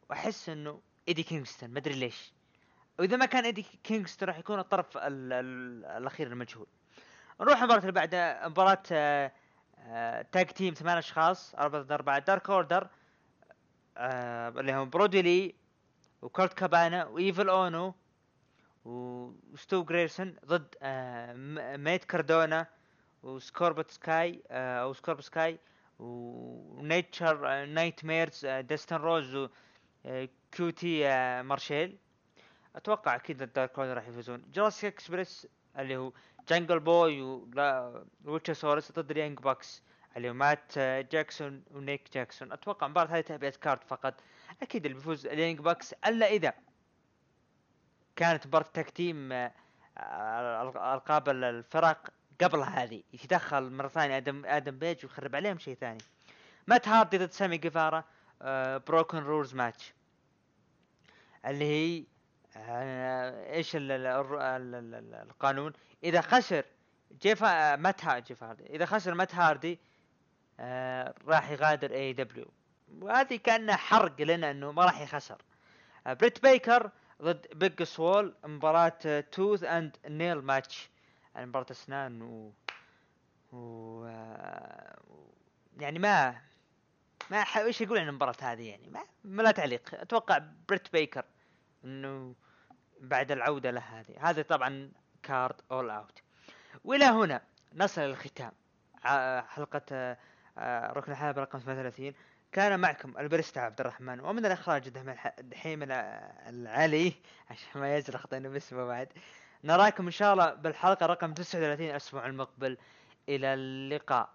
وأحس 0.09 0.49
إنه 0.49 0.81
إيدي 1.07 1.23
كينغستون 1.23 1.69
ما 1.69 1.79
أدري 1.79 1.93
ليش. 1.93 2.31
وإذا 3.01 3.17
ما 3.17 3.25
كان 3.25 3.45
إيدي 3.45 3.65
كينغستون 3.83 4.27
راح 4.27 4.39
يكون 4.39 4.59
الطرف 4.59 4.97
ال 4.97 5.33
ال 5.33 5.85
الأخير 5.85 6.27
المجهول. 6.27 6.67
نروح 7.41 7.57
المباراة 7.59 7.79
اللي 7.79 7.91
بعدها 7.91 8.47
مباراة 8.47 8.83
آه، 8.91 9.31
آه، 9.79 10.21
tag 10.21 10.45
team 10.45 10.73
ثمان 10.73 10.97
أشخاص 10.97 11.55
أربعة 11.55 11.81
ضد 11.81 11.91
أربعة 11.91 12.19
Dark 12.19 12.49
Order 12.49 12.87
آه 13.97 14.49
اللي 14.49 14.73
هم 14.73 14.89
برودي 14.89 15.21
لي 15.21 15.55
وكورت 16.21 16.53
كابانا 16.53 17.05
وإيفل 17.05 17.49
أونو 17.49 17.93
وستو 18.85 19.83
جرايسون 19.83 20.35
ضد 20.45 20.75
آه 20.81 21.33
مات 21.77 22.03
كاردونا 22.03 22.67
وسكوربيو 23.23 23.91
سكاي 23.91 24.43
آه 24.51 24.81
أو 24.81 24.93
سكورب 24.93 25.21
سكاي 25.21 25.59
و 25.99 26.18
Natural 26.18 27.47
آه 27.47 27.65
Nightmares 27.65 28.45
آه 28.45 28.61
داستن 28.61 28.95
رودز 28.95 29.35
و 29.35 29.49
آه 30.05 30.29
كيوتي 30.51 31.07
آه 31.07 31.41
مارشال 31.41 31.97
أتوقع 32.75 33.15
أكيد 33.15 33.41
ال 33.41 33.49
Dark 33.49 33.79
Order 33.79 33.93
راح 33.93 34.07
يفوزون. 34.07 34.43
Jurassic 34.53 34.93
Express 34.93 35.47
اللي 35.77 35.97
هو 35.97 36.11
جانجل 36.47 36.79
بوي 36.79 37.21
ولوتشاسورس 38.25 38.91
ضد 38.91 39.11
ال 39.11 39.16
Young 39.16 39.39
Bucks 39.39 39.83
اللي 40.17 40.29
هو 40.29 40.33
مات 40.33 40.73
آه، 40.77 41.01
جاكسون 41.01 41.63
ونيك 41.71 42.13
جاكسون. 42.13 42.51
أتوقع 42.51 42.87
المباراة 42.87 43.07
هذه 43.07 43.21
تعبئة 43.21 43.53
card 43.61 43.83
فقط. 43.83 44.13
أكيد 44.61 44.85
اللي 44.85 44.97
بيفوز 44.97 45.27
ال 45.27 45.32
Young 45.32 45.59
Bucks 45.59 45.93
إلا 45.93 46.25
إذا 46.25 46.53
كانت 48.15 48.47
مباراة 48.47 48.65
tag 48.73 48.98
team 48.98 49.31
آه، 49.31 49.51
ألقاب 50.93 51.29
الفرق 51.29 52.13
قبل 52.41 52.59
هذه. 52.59 53.03
يتدخل 53.13 53.71
مرة 53.71 53.87
ثانية 53.87 54.17
آدم 54.17 54.45
آدم 54.45 54.79
بيج 54.79 55.05
ويخرب 55.05 55.35
عليهم 55.35 55.57
شيء 55.57 55.75
ثاني. 55.75 56.03
مات 56.67 56.87
هاردي 56.87 57.17
ضد 57.17 57.31
سامي 57.31 57.57
جيفارا 57.57 58.03
Broken 58.87 59.17
Rules 59.17 59.53
match 59.55 59.93
اللي 61.45 61.65
هي 61.65 62.05
إيش 62.55 63.75
ال- 63.75 63.91
ال- 63.91 65.13
القانون؟ 65.13 65.73
إذا 66.03 66.21
خسر 66.21 66.65
جيف 67.21 67.43
آه، 67.43 67.75
مات 67.75 68.05
جيف 68.27 68.43
هاردي. 68.43 68.65
إذا 68.65 68.85
خسر 68.85 69.13
مات 69.13 69.35
هاردي 69.35 69.79
آه، 70.59 71.13
راح 71.27 71.49
يغادر 71.51 71.91
AEW 71.93 72.45
وهذه 73.01 73.35
كانها 73.35 73.75
حرق 73.75 74.21
لنا 74.21 74.51
إنه 74.51 74.71
ما 74.71 74.85
راح 74.85 75.01
يخسر. 75.01 75.41
آه، 76.07 76.13
بريت 76.13 76.43
بيكر 76.43 76.91
ضد 77.21 77.47
بيج 77.53 77.83
سوول 77.83 78.35
مباراة 78.43 79.19
Tooth 79.31 79.63
and 79.63 79.97
Nail 80.07 80.41
match. 80.41 80.89
يعني 81.35 81.47
مباراة 81.47 81.65
أسنان 81.71 82.21
و, 82.21 82.53
و... 83.51 84.05
آه، 84.05 84.97
يعني 85.79 85.99
ما 85.99 86.41
ما 87.31 87.37
إيش 87.37 87.81
يقول 87.81 87.97
عن 87.97 88.07
المباراة 88.07 88.35
هذه 88.41 88.69
يعني؟ 88.69 88.89
ما, 88.89 88.99
ما 89.23 89.41
لا 89.41 89.51
تعليق. 89.51 89.89
أتوقع 89.93 90.41
بريت 90.69 90.91
بيكر 90.93 91.25
إنه 91.85 92.35
بعد 92.99 93.31
العودة 93.31 93.71
له 93.71 93.81
هذه. 93.81 94.29
هذا 94.29 94.41
طبعا 94.41 94.91
card 95.23 95.55
All 95.71 95.89
Out 95.89 96.19
وإلى 96.85 97.05
هنا 97.05 97.41
نصل 97.75 98.01
للختام 98.01 98.51
ع- 99.03 99.41
حلقة 99.41 100.17
آه، 100.57 100.91
ركن 100.91 101.11
الحلبة 101.11 101.41
رقم 101.41 101.59
38 101.59 102.13
كان 102.51 102.79
معكم 102.79 103.17
البريستا 103.17 103.59
عبد 103.59 103.79
الرحمن 103.79 104.19
ومن 104.19 104.45
الإخراج 104.45 104.89
دحيم 105.39 105.83
العلي 106.47 107.13
عشان 107.49 107.81
ما 107.81 107.99
طينا 108.31 108.49
باسمه 108.49 108.85
بعد. 108.85 109.07
نراكم 109.63 110.05
إن 110.05 110.11
شاء 110.11 110.33
الله 110.33 110.53
بالحلقة 110.53 111.05
رقم 111.05 111.33
39 111.33 111.89
الأسبوع 111.89 112.25
المقبل. 112.25 112.77
إلى 113.29 113.53
اللقاء. 113.53 114.29